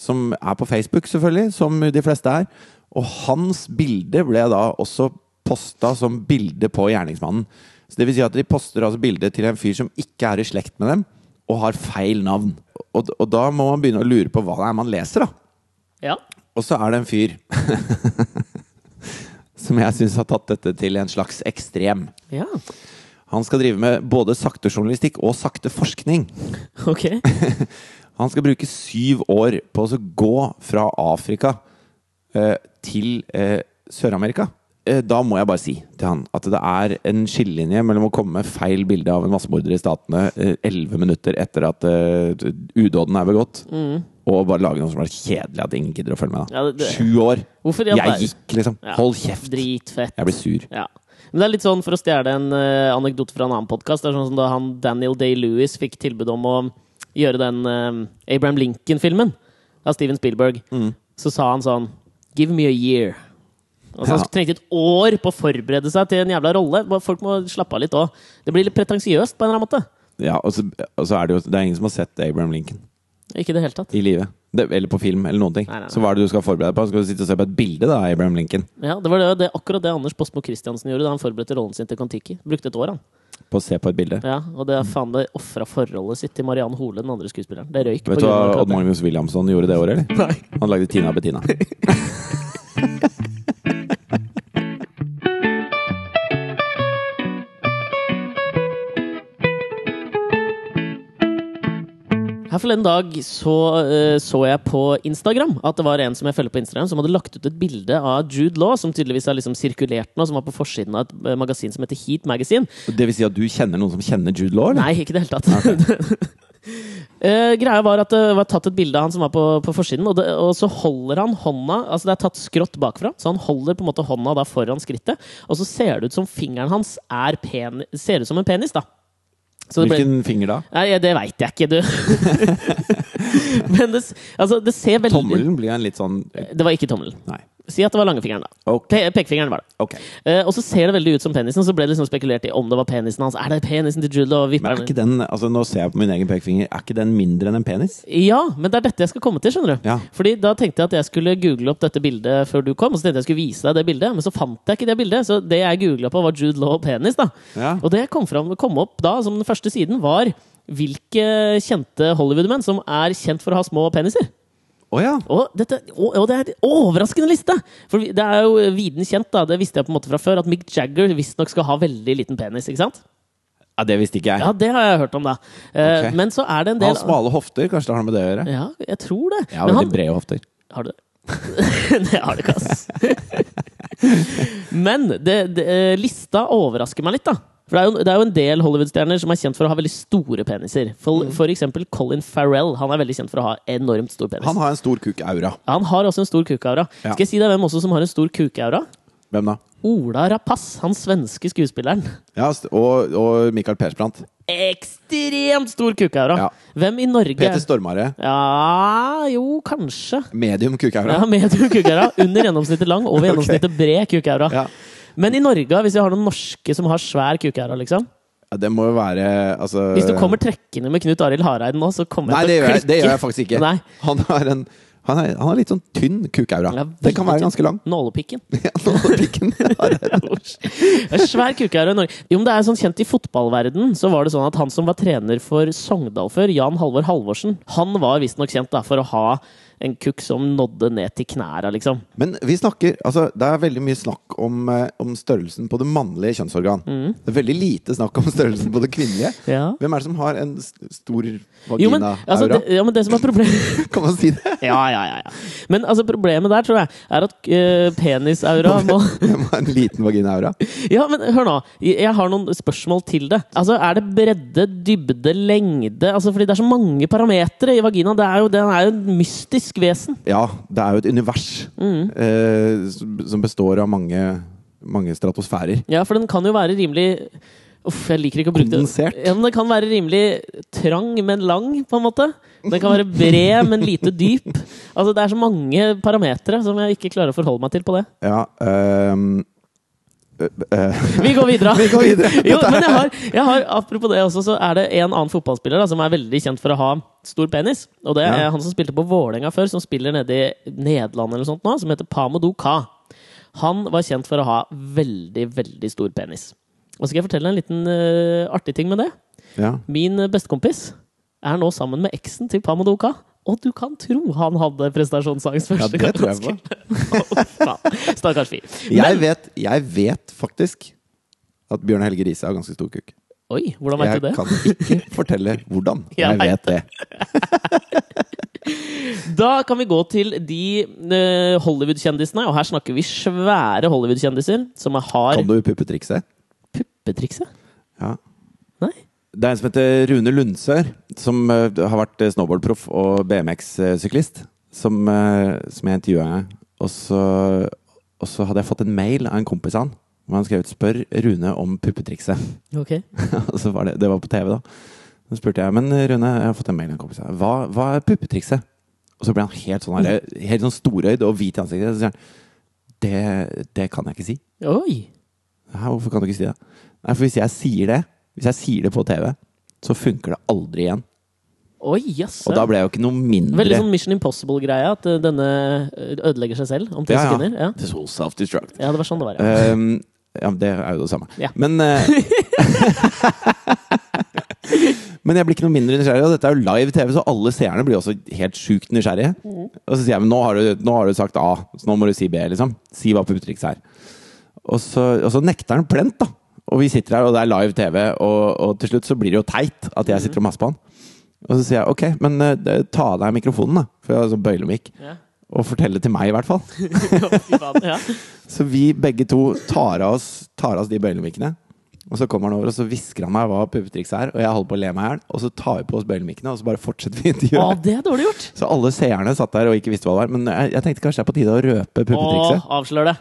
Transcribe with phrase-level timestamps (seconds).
[0.00, 2.48] som er på Facebook, selvfølgelig, som de fleste er.
[2.96, 5.10] Og hans bilde ble da også
[5.44, 7.44] posta som bilde på gjerningsmannen.
[7.92, 10.40] Så det vil si at de poster altså bilde til en fyr som ikke er
[10.40, 11.04] i slekt med dem,
[11.52, 12.54] og har feil navn.
[12.96, 15.34] Og, og da må man begynne å lure på hva det er man leser, da.
[16.08, 16.16] Ja.
[16.56, 17.36] Og så er det en fyr
[19.62, 22.08] som jeg syns har tatt dette til en slags ekstrem.
[22.34, 22.48] ja.
[23.32, 26.26] Han skal drive med både sakte journalistikk og sakte forskning.
[26.84, 27.06] Ok.
[28.20, 31.54] Han skal bruke syv år på å gå fra Afrika
[32.36, 34.50] eh, til eh, Sør-Amerika.
[34.84, 38.12] Eh, da må jeg bare si til han at det er en skillelinje mellom å
[38.14, 42.34] komme med feil bilde av en massemorder i Statene eh, elleve minutter etter at eh,
[42.74, 43.62] udåden er begått,
[44.26, 46.50] og bare lage noe som er kjedelig at ingen gidder å følge med.
[46.54, 47.44] Ja, det- det- Sju år!
[47.64, 48.78] Jeg gikk, liksom.
[48.82, 48.94] Ja.
[48.94, 49.50] Hold kjeft!
[49.50, 50.14] Dritfett.
[50.16, 50.66] Jeg blir sur.
[50.70, 50.86] Ja.
[51.32, 54.02] Men det er litt sånn, for å stjele en uh, anekdote fra en annen podkast,
[54.02, 56.56] det er sånn som da han Daniel Day-Lewis fikk tilbud om å
[57.16, 59.32] gjøre den uh, Abraham Lincoln-filmen
[59.84, 60.62] av Steven Spielberg.
[60.70, 60.94] Mm.
[61.16, 61.88] Så sa han sånn
[62.34, 63.16] Give me a year.
[63.92, 64.16] Altså.
[64.16, 67.00] Han trengte et år på å forberede seg til en jævla rolle.
[67.04, 68.08] Folk må slappe av litt òg.
[68.46, 69.82] Det blir litt pretensiøst på en eller annen måte.
[70.22, 70.64] Ja, og så,
[70.96, 72.80] og så er det jo Det er ingen som har sett Abraham Lincoln
[73.34, 73.94] Ikke i det hele tatt.
[73.94, 74.28] i livet.
[74.52, 75.66] Det, eller på film, eller noen ting.
[75.68, 75.92] Nei, nei, nei.
[75.94, 76.84] Så hva er det du skal forberede deg på?
[76.90, 78.66] Skal du sitte og se på et bilde da, Abraham Lincoln?
[78.84, 81.72] Ja, Det var det, det, akkurat det Anders Postmo Christiansen gjorde da han forberedte rollen
[81.76, 82.36] sin til Kon-Tiki.
[82.44, 83.00] Brukte et år, han.
[83.48, 84.20] På å se på et bilde?
[84.24, 87.68] Ja, Og det er faen det ofra forholdet sitt til Mariann Hole, den andre skuespilleren.
[87.72, 88.04] Det røyk.
[88.04, 88.68] på Vet du hva Odd.
[88.72, 90.28] Magnus Williamson gjorde det året, eller?
[90.28, 90.58] Nei.
[90.60, 91.40] Han lagde Tina Bettina.
[102.52, 106.36] Her forleden dag så, eh, så jeg på Instagram at det var en som jeg
[106.36, 109.38] følger på Instagram, som hadde lagt ut et bilde av Jude Law, som tydeligvis har
[109.38, 112.68] liksom sirkulert nå, som var på forsiden av et eh, magasin som heter Heat Magazine.
[112.92, 114.74] Det vil si at du kjenner noen som kjenner Jude Law?
[114.74, 114.84] eller?
[114.84, 116.38] Nei, ikke i det hele tatt.
[117.22, 119.72] Eh, greia var at det var tatt et bilde av han som var på, på
[119.74, 123.32] forsiden, og, det, og så holder han hånda Altså det er tatt skrått bakfra, så
[123.32, 126.26] han holder på en måte hånda da foran skrittet, og så ser det ut som
[126.26, 128.84] fingeren hans er pen, ser ut som en penis, da.
[129.80, 130.58] Det ble- Hvilken finger da?
[130.76, 131.80] Nei, det veit jeg ikke, du.
[133.72, 134.02] Men det,
[134.36, 137.16] altså, det ser veldig Tommelen blir en litt sånn Det var ikke tommelen.
[137.28, 137.40] Nei.
[137.70, 138.72] Si at det var langfingeren, da.
[138.72, 138.90] Okay.
[138.90, 139.68] Pe pekefingeren var det.
[139.82, 140.00] Okay.
[140.26, 142.50] Uh, og så ser det veldig ut som penisen, så ble det liksom spekulert i
[142.54, 143.36] om det var penisen hans.
[143.38, 144.50] Er det penisen til Jude Law?
[144.50, 146.66] Men er ikke den altså Nå ser jeg på min egen pekefinger.
[146.66, 148.00] Er ikke den mindre enn en penis?
[148.08, 149.88] Ja, men det er dette jeg skal komme til, skjønner du.
[149.88, 149.98] Ja.
[150.16, 153.00] Fordi da tenkte jeg at jeg skulle google opp dette bildet før du kom, og
[153.00, 154.98] så tenkte jeg jeg skulle vise deg det bildet, men så fant jeg ikke det
[154.98, 155.28] bildet.
[155.28, 157.28] Så det jeg googla på, var Jude Law og penis, da.
[157.54, 157.76] Ja.
[157.78, 160.32] Og det kom, fram, kom opp da, som den første siden, var
[160.72, 161.24] hvilke
[161.62, 164.30] kjente Hollywood-menn som er kjent for å ha små peniser.
[164.92, 165.12] Å ja.
[165.32, 167.54] Og, dette, og, og det er en overraskende liste!
[167.88, 170.42] For det er jo viden kjent, da, det visste jeg på en måte fra før,
[170.42, 172.68] at Mick Jagger visstnok skal ha veldig liten penis.
[172.68, 173.00] ikke sant?
[173.00, 173.86] ja.
[173.88, 174.44] Det visste ikke jeg.
[174.44, 175.38] Ja, det har jeg hørt om, da.
[175.72, 176.12] Okay.
[176.18, 177.70] Men så er det en del Han har smale hofter.
[177.72, 178.44] Kanskje det har noe med det å gjøre?
[178.52, 179.40] Ja, jeg tror det.
[179.48, 180.44] Jeg har veldig han, brede hofter.
[180.76, 181.00] har du det?
[182.10, 182.84] det har du ikke, ass.
[184.86, 187.38] Men det, det, eh, lista overrasker meg litt, da.
[187.72, 189.70] For det er, jo, det er jo en del Hollywood-stjerner som er kjent for å
[189.72, 190.90] ha veldig store peniser.
[191.00, 192.74] For, for eksempel Colin Farrell.
[192.76, 194.44] Han er veldig kjent for å ha enormt stor penis.
[194.44, 195.54] Han har en stor kuk-aura.
[195.72, 196.84] Han har også en stor kukaura.
[197.00, 197.14] Ja.
[197.14, 198.82] Skal jeg si deg hvem også som har en stor kukaura?
[199.32, 199.56] Hvem da?
[199.88, 202.04] Ola Rapace, han svenske skuespilleren.
[202.36, 204.20] Ja, og, og Michael Persbrandt.
[204.52, 206.36] Ekstremt stor kukaura!
[206.44, 206.52] Ja.
[206.76, 208.10] Hvem i Norge Peter Stormare.
[208.20, 210.20] Ja Jo, kanskje.
[210.36, 211.16] Medium kukaura.
[211.16, 212.10] Ja, Medium kukaura.
[212.20, 214.52] Under gjennomsnittet lang, over gjennomsnittet bred kukaura.
[214.52, 214.68] Ja.
[215.16, 218.06] Men i Norge, hvis vi har noen norske som har svær kukaura, liksom
[218.52, 221.90] Ja, Det må jo være altså Hvis du kommer trekkende med Knut Arild Hareide nå,
[221.94, 222.80] så kommer Nei, jeg til å klikke.
[222.80, 223.62] Nei, det gjør jeg faktisk ikke.
[223.62, 223.76] Nei.
[224.06, 224.66] Han har en
[225.02, 226.70] han er, han er, litt sånn tynn kukaura.
[226.76, 227.80] Ja, Den kan være ganske lang.
[227.90, 228.38] Nålepikken.
[228.54, 229.50] Ja, nålepikken.
[231.32, 232.20] svær kukaura i Norge.
[232.30, 234.86] Jo, men det er sånn kjent i fotballverden så var det sånn at han som
[234.86, 239.08] var trener for Sogndal før, Jan Halvor Halvorsen, han var visstnok kjent da, for å
[239.10, 239.26] ha
[239.82, 242.00] en kukk som nådde ned til knæra, liksom.
[242.20, 245.86] Men vi snakker Altså, det er veldig mye snakk om, eh, om størrelsen på det
[245.88, 246.82] mannlige kjønnsorgan.
[246.86, 247.14] Mm.
[247.18, 249.32] Det er veldig lite snakk om størrelsen på det kvinnelige.
[249.50, 249.72] Ja.
[249.80, 251.28] Hvem er det som har en stor
[251.68, 252.12] vagina-aura?
[252.26, 254.54] altså, ja, men det som er problemet Kan man si det?
[254.62, 255.16] Ja, ja, ja.
[255.24, 255.32] ja.
[255.72, 260.06] Men altså, problemet der, tror jeg, er at uh, penisaura må Hvem har en liten
[260.06, 260.52] vagina-aura?
[260.92, 261.56] Ja, men hør nå.
[261.82, 263.42] Jeg har noen spørsmål til det.
[263.58, 268.18] Altså, Er det bredde, dybde, lengde Altså, Fordi det er så mange parametere i vaginaen.
[268.18, 269.02] Det er jo, den er jo et
[269.72, 270.16] mystisk vesen.
[270.26, 272.10] Ja, det er jo et univers Mm.
[272.16, 272.90] eh,
[273.26, 274.42] som- består av mange,
[274.84, 275.84] mange stratosfærer.
[275.88, 277.28] Ja, for den kan jo være rimelig
[277.84, 278.78] Uff, jeg liker ikke å bruke det.
[278.78, 279.12] Kondensert.
[279.26, 282.32] Ja, Den kan være rimelig trang, men lang, på en måte.
[282.62, 284.46] Den kan være bred, men lite dyp.
[284.96, 287.96] Altså, Det er så mange parametere som jeg ikke klarer å forholde meg til på
[287.98, 288.06] det.
[288.22, 289.42] Ja øh,
[291.22, 291.74] Vi går videre!
[291.82, 292.30] Vi går videre.
[292.52, 295.82] jo, men jeg har, jeg har, apropos det også, så er det en annen fotballspiller
[295.82, 296.90] da, som er veldig kjent for å ha
[297.26, 297.84] stor penis.
[298.06, 298.50] Og det er Ja.
[298.54, 301.92] han som spilte på Vålerenga før, som spiller nede i Nederland eller sånt nå, som
[301.92, 302.80] heter Pamadou Ka.
[303.62, 306.50] Han var kjent for å ha veldig, veldig stor penis.
[306.98, 309.10] Og så skal jeg fortelle en liten uh, artig ting med det.
[309.60, 309.74] ja.
[309.88, 310.92] Min bestekompis
[311.42, 313.14] er nå sammen med eksen til Pamadou Ka.
[313.50, 316.58] Og du kan tro han hadde prestasjonsangst ja, det tror jeg.
[318.20, 318.62] Stakkars fyr.
[318.94, 320.92] Jeg Men- vet, jeg vet faktisk
[321.72, 323.10] at Bjørn Helge Riise har ganske stor kuk.
[323.52, 324.32] Oi, hvordan vet Jeg du det?
[324.32, 326.04] Jeg kan ikke fortelle hvordan.
[326.16, 326.80] Jeg Jeg vet det.
[329.36, 334.94] Da kan vi gå til de eh, Hollywood-kjendisene, og her snakker vi svære Hollywood-kjendiser som
[334.94, 336.22] har Kan du puppetrikset?
[336.72, 337.48] puppetrikset.
[338.00, 338.14] Ja.
[339.32, 344.42] Det er en som heter Rune Lundsør, som eh, har vært eh, snowboardproff og BMX-syklist.
[344.72, 346.42] Som, eh, som jeg intervjua.
[346.82, 347.20] Og så,
[348.20, 349.94] og så hadde jeg fått en mail av en kompis av han.
[350.28, 352.44] Hvor han skrev ut 'Spør Rune om puppetrikset'.
[352.82, 352.92] Ok.
[353.54, 354.60] Og så var det, det var på TV, da.
[355.28, 357.24] Så spurte jeg men Rune, jeg har fått en mail av en kompis.
[357.24, 358.60] Hva, hva er puppetrikset?
[359.18, 361.94] Og så ble han helt sånn, her, helt sånn storøyd og hvit i ansiktet.
[361.94, 362.20] Så sier han
[363.02, 364.36] det, det kan jeg ikke si.
[364.68, 365.08] Oi!
[365.72, 366.56] Hæ, hvorfor kan du ikke si det?
[367.02, 368.02] Nei, for hvis jeg sier det,
[368.36, 369.24] hvis jeg sier det på TV,
[369.82, 371.02] så funker det aldri igjen.
[371.82, 372.44] Oi, jasse.
[372.46, 375.46] Og da ble jeg jo ikke noe mindre Veldig sånn Mission Impossible-greie, at eh, denne
[375.90, 377.32] eh, ødelegger seg selv om ti Ja, ja.
[377.32, 377.56] sekunder.
[377.58, 377.72] Ja.
[377.74, 378.76] Det will self-destruct.
[378.78, 379.40] ja, det var sånn det var.
[379.42, 379.72] Ja.
[379.74, 379.98] Um,
[380.38, 381.26] ja, det er jo det samme.
[381.42, 381.50] Ja.
[381.58, 382.06] Men uh,
[385.22, 387.50] Men jeg blir ikke noe mindre nysgjerrig, og dette er jo live TV, så alle
[387.54, 389.30] seerne blir også helt sjukt nysgjerrige.
[389.46, 391.94] Og så sier jeg men nå har, du, nå har du sagt A, så nå
[391.98, 392.70] må du si B, liksom.
[392.94, 393.78] Si hva puppetrikset er.
[394.66, 396.26] Og så, og så nekter han plent, da.
[396.70, 399.34] Og vi sitter her, og det er live TV, og, og til slutt så blir
[399.34, 400.78] det jo teit at jeg sitter og maser på han.
[401.48, 403.84] Og så sier jeg ok, men eh, ta av deg mikrofonen, da.
[404.06, 404.92] For jeg har sånn bøylemikk.
[405.02, 405.16] Ja.
[405.52, 406.62] Og fortell det til meg, i hvert fall.
[407.48, 407.98] Fy faen, ja.
[408.52, 411.50] Så vi begge to tar av oss, tar av oss de bøylemikkene.
[412.12, 414.50] Og så kommer han over og så hvisker han meg hva puppetrikset er, og jeg
[414.50, 415.20] holder på å le meg i hjel.
[415.32, 417.82] Og så tar vi på oss bøylemikkene, og så bare fortsetter vi Å, intervjuet.
[417.86, 418.46] det er dårlig gjort!
[418.58, 420.32] Så alle seerne satt der og ikke visste hva det var.
[420.34, 422.66] Men jeg, jeg tenkte kanskje det er på tide å røpe Å, puppetrikset.
[422.78, 423.14] avslør det.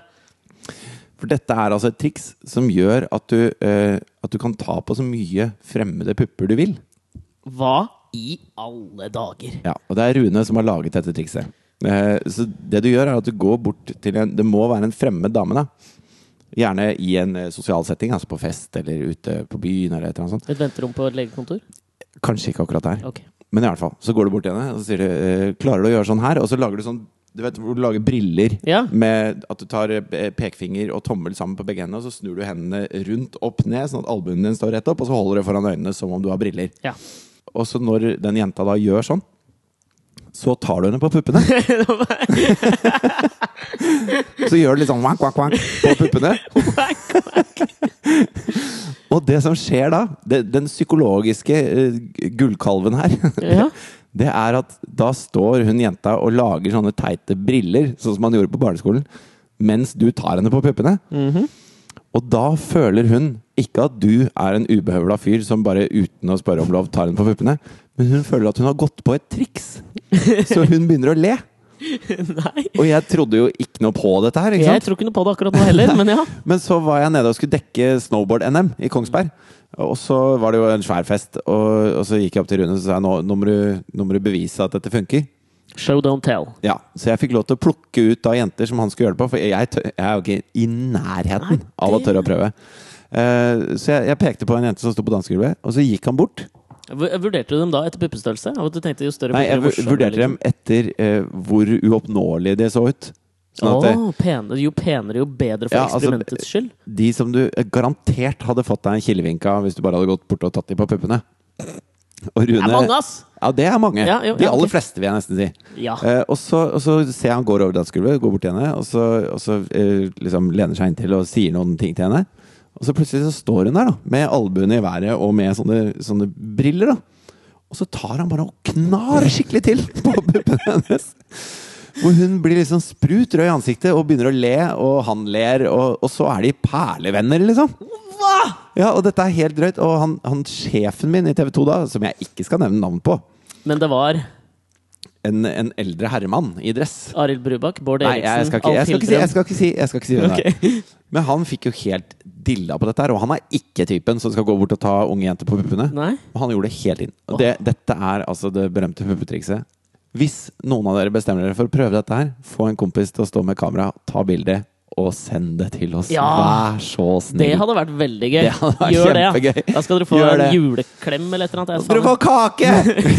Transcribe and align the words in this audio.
For 1.21 1.29
dette 1.29 1.53
er 1.53 1.69
altså 1.69 1.91
et 1.91 1.99
triks 2.01 2.31
som 2.49 2.69
gjør 2.73 3.05
at 3.13 3.25
du, 3.29 3.51
eh, 3.61 3.97
at 4.01 4.33
du 4.33 4.39
kan 4.41 4.55
ta 4.57 4.79
på 4.81 4.97
så 4.97 5.05
mye 5.05 5.51
fremmede 5.61 6.15
pupper 6.17 6.49
du 6.49 6.55
vil. 6.57 6.75
Hva 7.45 7.85
i 8.17 8.39
alle 8.59 9.07
dager? 9.13 9.59
Ja, 9.63 9.75
og 9.87 9.97
det 9.97 10.07
er 10.07 10.17
Rune 10.17 10.43
som 10.47 10.57
har 10.57 10.65
laget 10.65 10.97
dette 10.97 11.13
trikset. 11.15 11.53
Eh, 11.85 12.17
så 12.25 12.45
det 12.49 12.81
du 12.83 12.89
gjør, 12.89 13.07
er 13.07 13.21
at 13.21 13.29
du 13.29 13.33
går 13.37 13.57
bort 13.61 13.93
til 14.01 14.17
en 14.17 14.35
Det 14.35 14.45
må 14.45 14.67
være 14.69 14.89
en 14.89 14.93
fremmed 14.93 15.33
dame, 15.33 15.61
da. 15.61 15.65
Gjerne 16.57 16.89
i 16.99 17.15
en 17.21 17.37
eh, 17.37 17.51
sosial 17.53 17.85
setting, 17.85 18.17
altså 18.17 18.29
på 18.33 18.41
fest 18.41 18.81
eller 18.81 19.13
ute 19.13 19.43
på 19.45 19.61
byen 19.61 19.93
eller 19.93 20.09
et 20.09 20.17
eller 20.17 20.25
annet 20.25 20.39
sånt. 20.39 20.49
Et 20.49 20.59
venterom 20.59 20.93
på 20.97 21.05
et 21.07 21.21
legekontor? 21.21 21.61
Kanskje 22.21 22.51
ikke 22.51 22.65
akkurat 22.65 22.89
der. 22.89 23.05
Ok. 23.07 23.21
Men 23.51 23.65
i 23.65 23.69
hvert 23.69 23.81
fall, 23.81 23.93
så 24.01 24.13
går 24.15 24.25
du 24.25 24.33
bort 24.33 24.45
til 24.47 24.55
henne 24.55 24.73
og 24.73 24.81
så 24.81 24.89
sier 24.89 25.01
du, 25.01 25.07
eh, 25.07 25.53
klarer 25.59 25.83
du 25.83 25.91
å 25.91 25.95
gjøre 25.95 26.09
sånn 26.11 26.23
her? 26.23 26.41
Og 26.41 26.49
så 26.49 26.57
lager 26.59 26.81
du 26.81 26.87
sånn 26.87 27.01
du 27.33 27.43
vet 27.45 27.57
hvor 27.61 27.75
du 27.77 27.81
lager 27.81 28.03
briller 28.03 28.57
Ja. 28.67 28.81
med 28.91 29.45
at 29.49 29.57
du 29.61 29.65
tar 29.65 29.89
eh, 29.91 30.29
pekefinger 30.35 30.91
og 30.95 31.03
tommel 31.07 31.33
sammen 31.37 31.55
på 31.55 31.63
begge 31.67 31.85
hendene, 31.85 32.01
og 32.01 32.03
så 32.03 32.11
snur 32.11 32.35
du 32.35 32.43
hendene 32.43 32.85
rundt 33.07 33.37
opp 33.41 33.63
ned, 33.65 33.87
sånn 33.91 34.03
at 34.03 34.09
albuen 34.11 34.43
din 34.43 34.55
står 34.57 34.73
rett 34.75 34.87
opp, 34.91 35.01
og 35.01 35.07
så 35.07 35.15
holder 35.15 35.39
du 35.41 35.47
foran 35.47 35.69
øynene 35.71 35.93
som 35.95 36.11
om 36.11 36.21
du 36.21 36.29
har 36.33 36.37
briller. 36.41 36.69
Ja. 36.83 36.93
Og 37.55 37.65
så 37.67 37.79
når 37.81 38.17
den 38.21 38.35
jenta 38.41 38.63
da 38.67 38.75
gjør 38.79 39.03
sånn, 39.03 39.21
så 40.41 40.55
tar 40.57 40.81
du 40.81 40.87
henne 40.89 40.97
på 41.01 41.09
puppene. 41.13 41.41
så 44.49 44.55
gjør 44.57 44.73
du 44.73 44.79
litt 44.81 44.89
sånn 44.89 45.03
wank, 45.03 45.21
wank, 45.21 45.37
wank 45.37 45.53
på 45.83 45.91
puppene. 45.99 46.31
Og 49.11 49.19
det 49.27 49.41
som 49.45 49.53
skjer 49.57 49.89
da, 49.93 50.01
det, 50.25 50.39
den 50.53 50.65
psykologiske 50.71 51.55
uh, 51.69 51.93
gullkalven 52.39 52.95
her, 53.01 53.11
Ja. 53.45 53.67
det 54.11 54.27
er 54.27 54.57
at 54.59 54.73
da 54.83 55.13
står 55.15 55.63
hun 55.69 55.79
jenta 55.79 56.17
og 56.19 56.33
lager 56.35 56.71
sånne 56.73 56.91
teite 56.95 57.35
briller, 57.37 57.93
sånn 58.01 58.15
som 58.17 58.23
man 58.25 58.33
gjorde 58.35 58.51
på 58.51 58.59
barneskolen, 58.59 59.05
mens 59.61 59.93
du 59.95 60.09
tar 60.11 60.35
henne 60.39 60.51
på 60.51 60.59
puppene. 60.65 60.97
Og 62.11 62.25
da 62.27 62.55
føler 62.59 63.07
hun 63.07 63.37
ikke 63.59 63.85
at 63.87 63.93
du 64.01 64.27
er 64.27 64.53
en 64.57 64.65
ubehøvla 64.67 65.15
fyr 65.21 65.43
som 65.47 65.63
bare 65.63 65.87
uten 65.93 66.29
å 66.33 66.37
spørre 66.39 66.61
om 66.65 66.71
lov 66.73 66.89
tar 66.91 67.05
henne 67.07 67.15
på 67.19 67.27
puppene, 67.29 67.55
men 67.99 68.11
hun 68.15 68.25
føler 68.27 68.51
at 68.51 68.59
hun 68.61 68.69
har 68.69 68.77
gått 68.79 69.03
på 69.05 69.15
et 69.17 69.25
triks. 69.31 69.81
Så 70.47 70.63
hun 70.63 70.87
begynner 70.89 71.11
å 71.13 71.17
le. 71.17 71.37
Nei. 72.41 72.63
Og 72.77 72.85
jeg 72.85 73.05
trodde 73.09 73.39
jo 73.39 73.47
ikke 73.51 73.81
noe 73.83 73.95
på 73.95 74.11
dette 74.25 74.43
her. 74.43 74.55
Jeg 74.61 74.83
tror 74.85 74.97
ikke 74.97 75.07
noe 75.07 75.15
på 75.15 75.25
det 75.25 75.33
akkurat 75.35 75.57
nå 75.57 75.65
heller, 75.65 75.93
men 75.97 76.13
ja. 76.13 76.23
Men 76.49 76.61
så 76.61 76.77
var 76.83 77.01
jeg 77.03 77.13
nede 77.15 77.31
og 77.31 77.37
skulle 77.37 77.55
dekke 77.57 77.95
snowboard-NM 78.05 78.73
i 78.81 78.91
Kongsberg. 78.91 79.31
Og 79.81 79.95
så 79.99 80.17
var 80.41 80.51
det 80.51 80.59
jo 80.59 80.67
en 80.67 80.83
svær 80.83 81.05
fest, 81.07 81.39
og, 81.45 81.67
og 82.01 82.03
så 82.07 82.19
gikk 82.19 82.35
jeg 82.35 82.43
opp 82.43 82.49
til 82.51 82.61
Rune 82.61 82.75
og 82.75 82.81
sa 82.83 82.99
nå, 83.01 83.13
nå, 83.23 83.37
må 83.39 83.47
du, 83.47 83.55
nå 83.95 84.07
må 84.07 84.17
du 84.17 84.23
bevise 84.23 84.59
at 84.65 84.75
dette 84.75 84.91
funker. 84.91 85.23
Show 85.79 86.01
don't 86.03 86.23
tell. 86.25 86.49
Ja, 86.65 86.75
Så 86.99 87.13
jeg 87.13 87.21
fikk 87.21 87.35
lov 87.37 87.45
til 87.47 87.55
å 87.55 87.61
plukke 87.63 88.03
ut 88.11 88.23
da 88.27 88.33
jenter 88.35 88.67
som 88.67 88.81
han 88.83 88.91
skulle 88.91 89.07
gjøre 89.07 89.15
det 89.15 89.21
på, 89.23 89.29
for 89.31 89.39
jeg, 89.39 89.69
tør, 89.71 89.85
jeg 89.87 90.03
er 90.03 90.17
jo 90.17 90.25
ikke 90.25 90.59
i 90.59 90.65
nærheten 90.67 91.61
Nei, 91.61 91.69
av 91.87 91.95
å 91.95 92.01
tørre 92.03 92.23
å 92.23 92.27
prøve. 92.27 92.49
Uh, 93.11 93.79
så 93.79 93.95
jeg, 93.95 94.09
jeg 94.11 94.19
pekte 94.19 94.47
på 94.47 94.57
en 94.57 94.67
jente 94.67 94.83
som 94.83 94.91
sto 94.91 95.05
på 95.07 95.13
dansegulvet, 95.15 95.59
og 95.63 95.75
så 95.75 95.85
gikk 95.85 96.11
han 96.11 96.19
bort. 96.19 96.43
Vurderte 96.89 97.53
du 97.53 97.59
dem 97.59 97.71
da 97.73 97.83
etter 97.87 98.01
puppestørrelse? 98.01 98.53
Nei, 98.55 99.43
jeg 99.47 99.87
vurderte 99.87 100.17
dem 100.17 100.37
etter 100.43 100.91
uh, 100.97 101.27
hvor 101.47 101.69
uoppnåelige 101.77 102.59
de 102.63 102.69
så 102.73 102.87
ut. 102.89 103.11
Sånn 103.59 103.73
at 103.75 103.83
det, 103.83 103.93
penere, 104.15 104.57
jo 104.63 104.71
penere, 104.71 105.19
jo 105.19 105.27
bedre 105.27 105.67
for 105.67 105.75
Ja, 105.75 105.83
altså, 105.83 105.99
eksperimentets 105.99 106.47
skyld. 106.47 106.69
de 106.87 107.09
som 107.13 107.33
du 107.33 107.41
eh, 107.49 107.65
garantert 107.67 108.45
hadde 108.47 108.63
fått 108.63 108.85
deg 108.87 108.95
en 108.95 109.03
kilevink 109.03 109.47
av 109.51 109.65
hvis 109.65 109.75
du 109.75 109.81
bare 109.83 109.99
hadde 109.99 110.07
gått 110.13 110.23
bort 110.31 110.45
og 110.47 110.53
tatt 110.55 110.71
dem 110.71 110.79
på 110.79 110.87
puppene. 110.87 111.19
Og 112.31 112.45
Det 112.47 112.55
er 112.61 112.69
mange, 112.69 112.95
ass! 112.95 113.25
Ja, 113.41 113.49
det 113.57 113.65
er 113.65 113.77
mange. 113.81 114.05
Ja, 114.05 114.19
jo, 114.23 114.35
De 114.37 114.45
ja, 114.45 114.51
okay. 114.51 114.59
aller 114.61 114.71
fleste, 114.71 115.01
vil 115.01 115.09
jeg 115.09 115.17
nesten 115.17 115.39
si. 115.39 115.47
Ja. 115.83 115.95
Uh, 115.99 116.21
og, 116.29 116.37
så, 116.39 116.61
og 116.77 116.83
så 116.83 116.99
ser 117.09 117.31
jeg 117.31 117.39
han 117.39 117.47
går 117.47 117.65
over 117.65 117.75
dansegulvet, 117.75 118.21
går 118.21 118.35
bort 118.35 118.45
til 118.45 118.53
henne, 118.53 118.71
og 118.77 118.85
så, 118.87 119.05
og 119.33 119.41
så 119.41 119.57
uh, 119.65 120.03
liksom 120.21 120.51
lener 120.55 120.77
seg 120.77 120.93
inntil 120.93 121.17
og 121.17 121.25
sier 121.27 121.55
noen 121.55 121.73
ting 121.81 121.97
til 121.97 122.07
henne. 122.07 122.23
Og 122.79 122.87
så 122.87 122.95
plutselig 122.97 123.25
så 123.27 123.33
står 123.35 123.69
hun 123.69 123.77
der, 123.77 123.91
da, 123.91 123.97
med 124.13 124.29
albuene 124.31 124.79
i 124.79 124.83
været 124.83 125.11
og 125.13 125.33
med 125.37 125.55
sånne, 125.57 125.81
sånne 126.01 126.29
briller. 126.31 126.93
da. 126.93 127.35
Og 127.71 127.77
så 127.79 127.87
tar 127.87 128.17
han 128.19 128.29
bare 128.31 128.47
og 128.47 128.55
knar 128.67 129.27
skikkelig 129.31 129.61
til 129.67 129.83
på 130.01 130.15
puppene 130.17 130.59
hennes. 130.65 131.11
Hvor 132.01 132.15
hun 132.15 132.37
blir 132.43 132.57
liksom 132.61 132.79
sprut 132.83 133.35
rød 133.35 133.49
i 133.49 133.51
ansiktet 133.51 133.91
og 133.91 134.05
begynner 134.07 134.31
å 134.31 134.35
le, 134.35 134.55
og 134.79 135.01
han 135.07 135.25
ler, 135.29 135.67
og, 135.69 135.99
og 135.99 136.11
så 136.11 136.29
er 136.31 136.47
de 136.47 136.53
perlevenner, 136.63 137.43
liksom. 137.43 137.71
Ja, 138.77 138.91
og 138.93 139.01
dette 139.05 139.23
er 139.23 139.33
helt 139.35 139.57
drøyt. 139.57 139.79
Og 139.83 139.95
han, 139.99 140.17
han 140.23 140.43
sjefen 140.47 141.11
min 141.11 141.27
i 141.27 141.35
TV 141.37 141.51
2 141.53 141.65
da, 141.67 141.79
som 141.91 142.05
jeg 142.07 142.27
ikke 142.27 142.47
skal 142.47 142.61
nevne 142.63 142.79
navn 142.81 143.01
på, 143.03 143.19
Men 143.67 143.81
det 143.81 143.91
var 143.91 144.17
en, 145.27 145.45
en 145.45 145.71
eldre 145.77 146.09
herremann 146.09 146.53
i 146.63 146.73
dress. 146.73 147.11
Arild 147.19 147.43
Brubakk, 147.45 147.81
Bård 147.85 148.01
Nei, 148.05 148.17
Eriksen, 148.23 148.39
jeg 148.39 148.47
skal 148.47 148.61
ikke, 148.61 148.73
jeg 148.73 148.87
skal 148.87 148.97
ikke 148.97 149.09
si, 149.09 149.17
jeg 149.19 149.31
skal 149.31 149.45
ikke 149.45 149.57
si, 149.59 149.69
jeg 149.77 149.91
skal 149.91 150.01
ikke 150.01 150.09
si 150.09 150.17
hvem 150.17 150.33
det 150.33 150.71
er. 150.71 150.79
Men 151.13 151.27
han 151.27 151.45
fikk 151.45 151.67
jo 151.69 151.73
helt 151.83 152.15
dilla 152.45 152.77
på 152.79 152.87
dette 152.89 153.05
her, 153.05 153.13
og 153.13 153.21
han 153.23 153.35
er 153.35 153.43
ikke 153.61 153.85
typen 153.89 154.21
som 154.21 154.33
skal 154.33 154.45
gå 154.47 154.55
bort 154.59 154.73
og 154.75 154.81
ta 154.81 154.95
unge 155.09 155.27
jenter 155.27 155.49
på 155.49 155.59
puppene. 155.59 155.89
Nei? 155.95 156.15
Og 156.33 156.43
han 156.43 156.55
gjorde 156.55 156.69
det 156.69 156.79
helt 156.79 157.05
inn. 157.07 157.13
Og 157.29 157.39
det, 157.41 157.53
dette 157.63 157.95
er 157.95 158.25
altså 158.27 158.51
det 158.53 158.67
berømte 158.73 159.07
puppetrikset. 159.07 159.67
Hvis 160.17 160.49
noen 160.67 160.89
av 160.91 160.97
dere 160.99 161.13
bestemmer 161.13 161.45
dere 161.45 161.55
for 161.55 161.69
å 161.69 161.71
prøve 161.71 161.95
dette 161.95 162.17
her, 162.17 162.33
få 162.43 162.67
en 162.67 162.79
kompis 162.79 163.13
til 163.15 163.23
å 163.23 163.29
stå 163.29 163.45
med 163.47 163.59
kamera, 163.59 163.91
ta 164.09 164.25
bilde 164.27 164.59
og 164.99 165.13
send 165.15 165.53
det 165.61 165.69
til 165.77 165.93
oss. 165.95 166.09
Ja. 166.11 166.25
Vær 166.25 166.79
så 166.83 167.05
snill. 167.23 167.39
Det 167.45 167.53
hadde 167.61 167.75
vært 167.77 167.91
veldig 168.01 168.29
gøy. 168.33 168.41
Det 168.43 168.55
vært 168.59 168.91
Gjør 168.91 169.13
det. 169.15 169.23
Ja. 169.23 169.53
Da 169.71 169.83
skal 169.85 170.01
dere 170.01 170.07
få 170.09 170.19
en 170.19 170.43
juleklem 170.51 171.29
eller 171.31 171.47
et 171.47 171.53
eller 171.55 171.63
annet. 171.63 171.71
Dere 171.71 171.85
Skal 171.85 172.01
du 172.01 172.03
få 172.09 172.15
kake! 172.19 172.67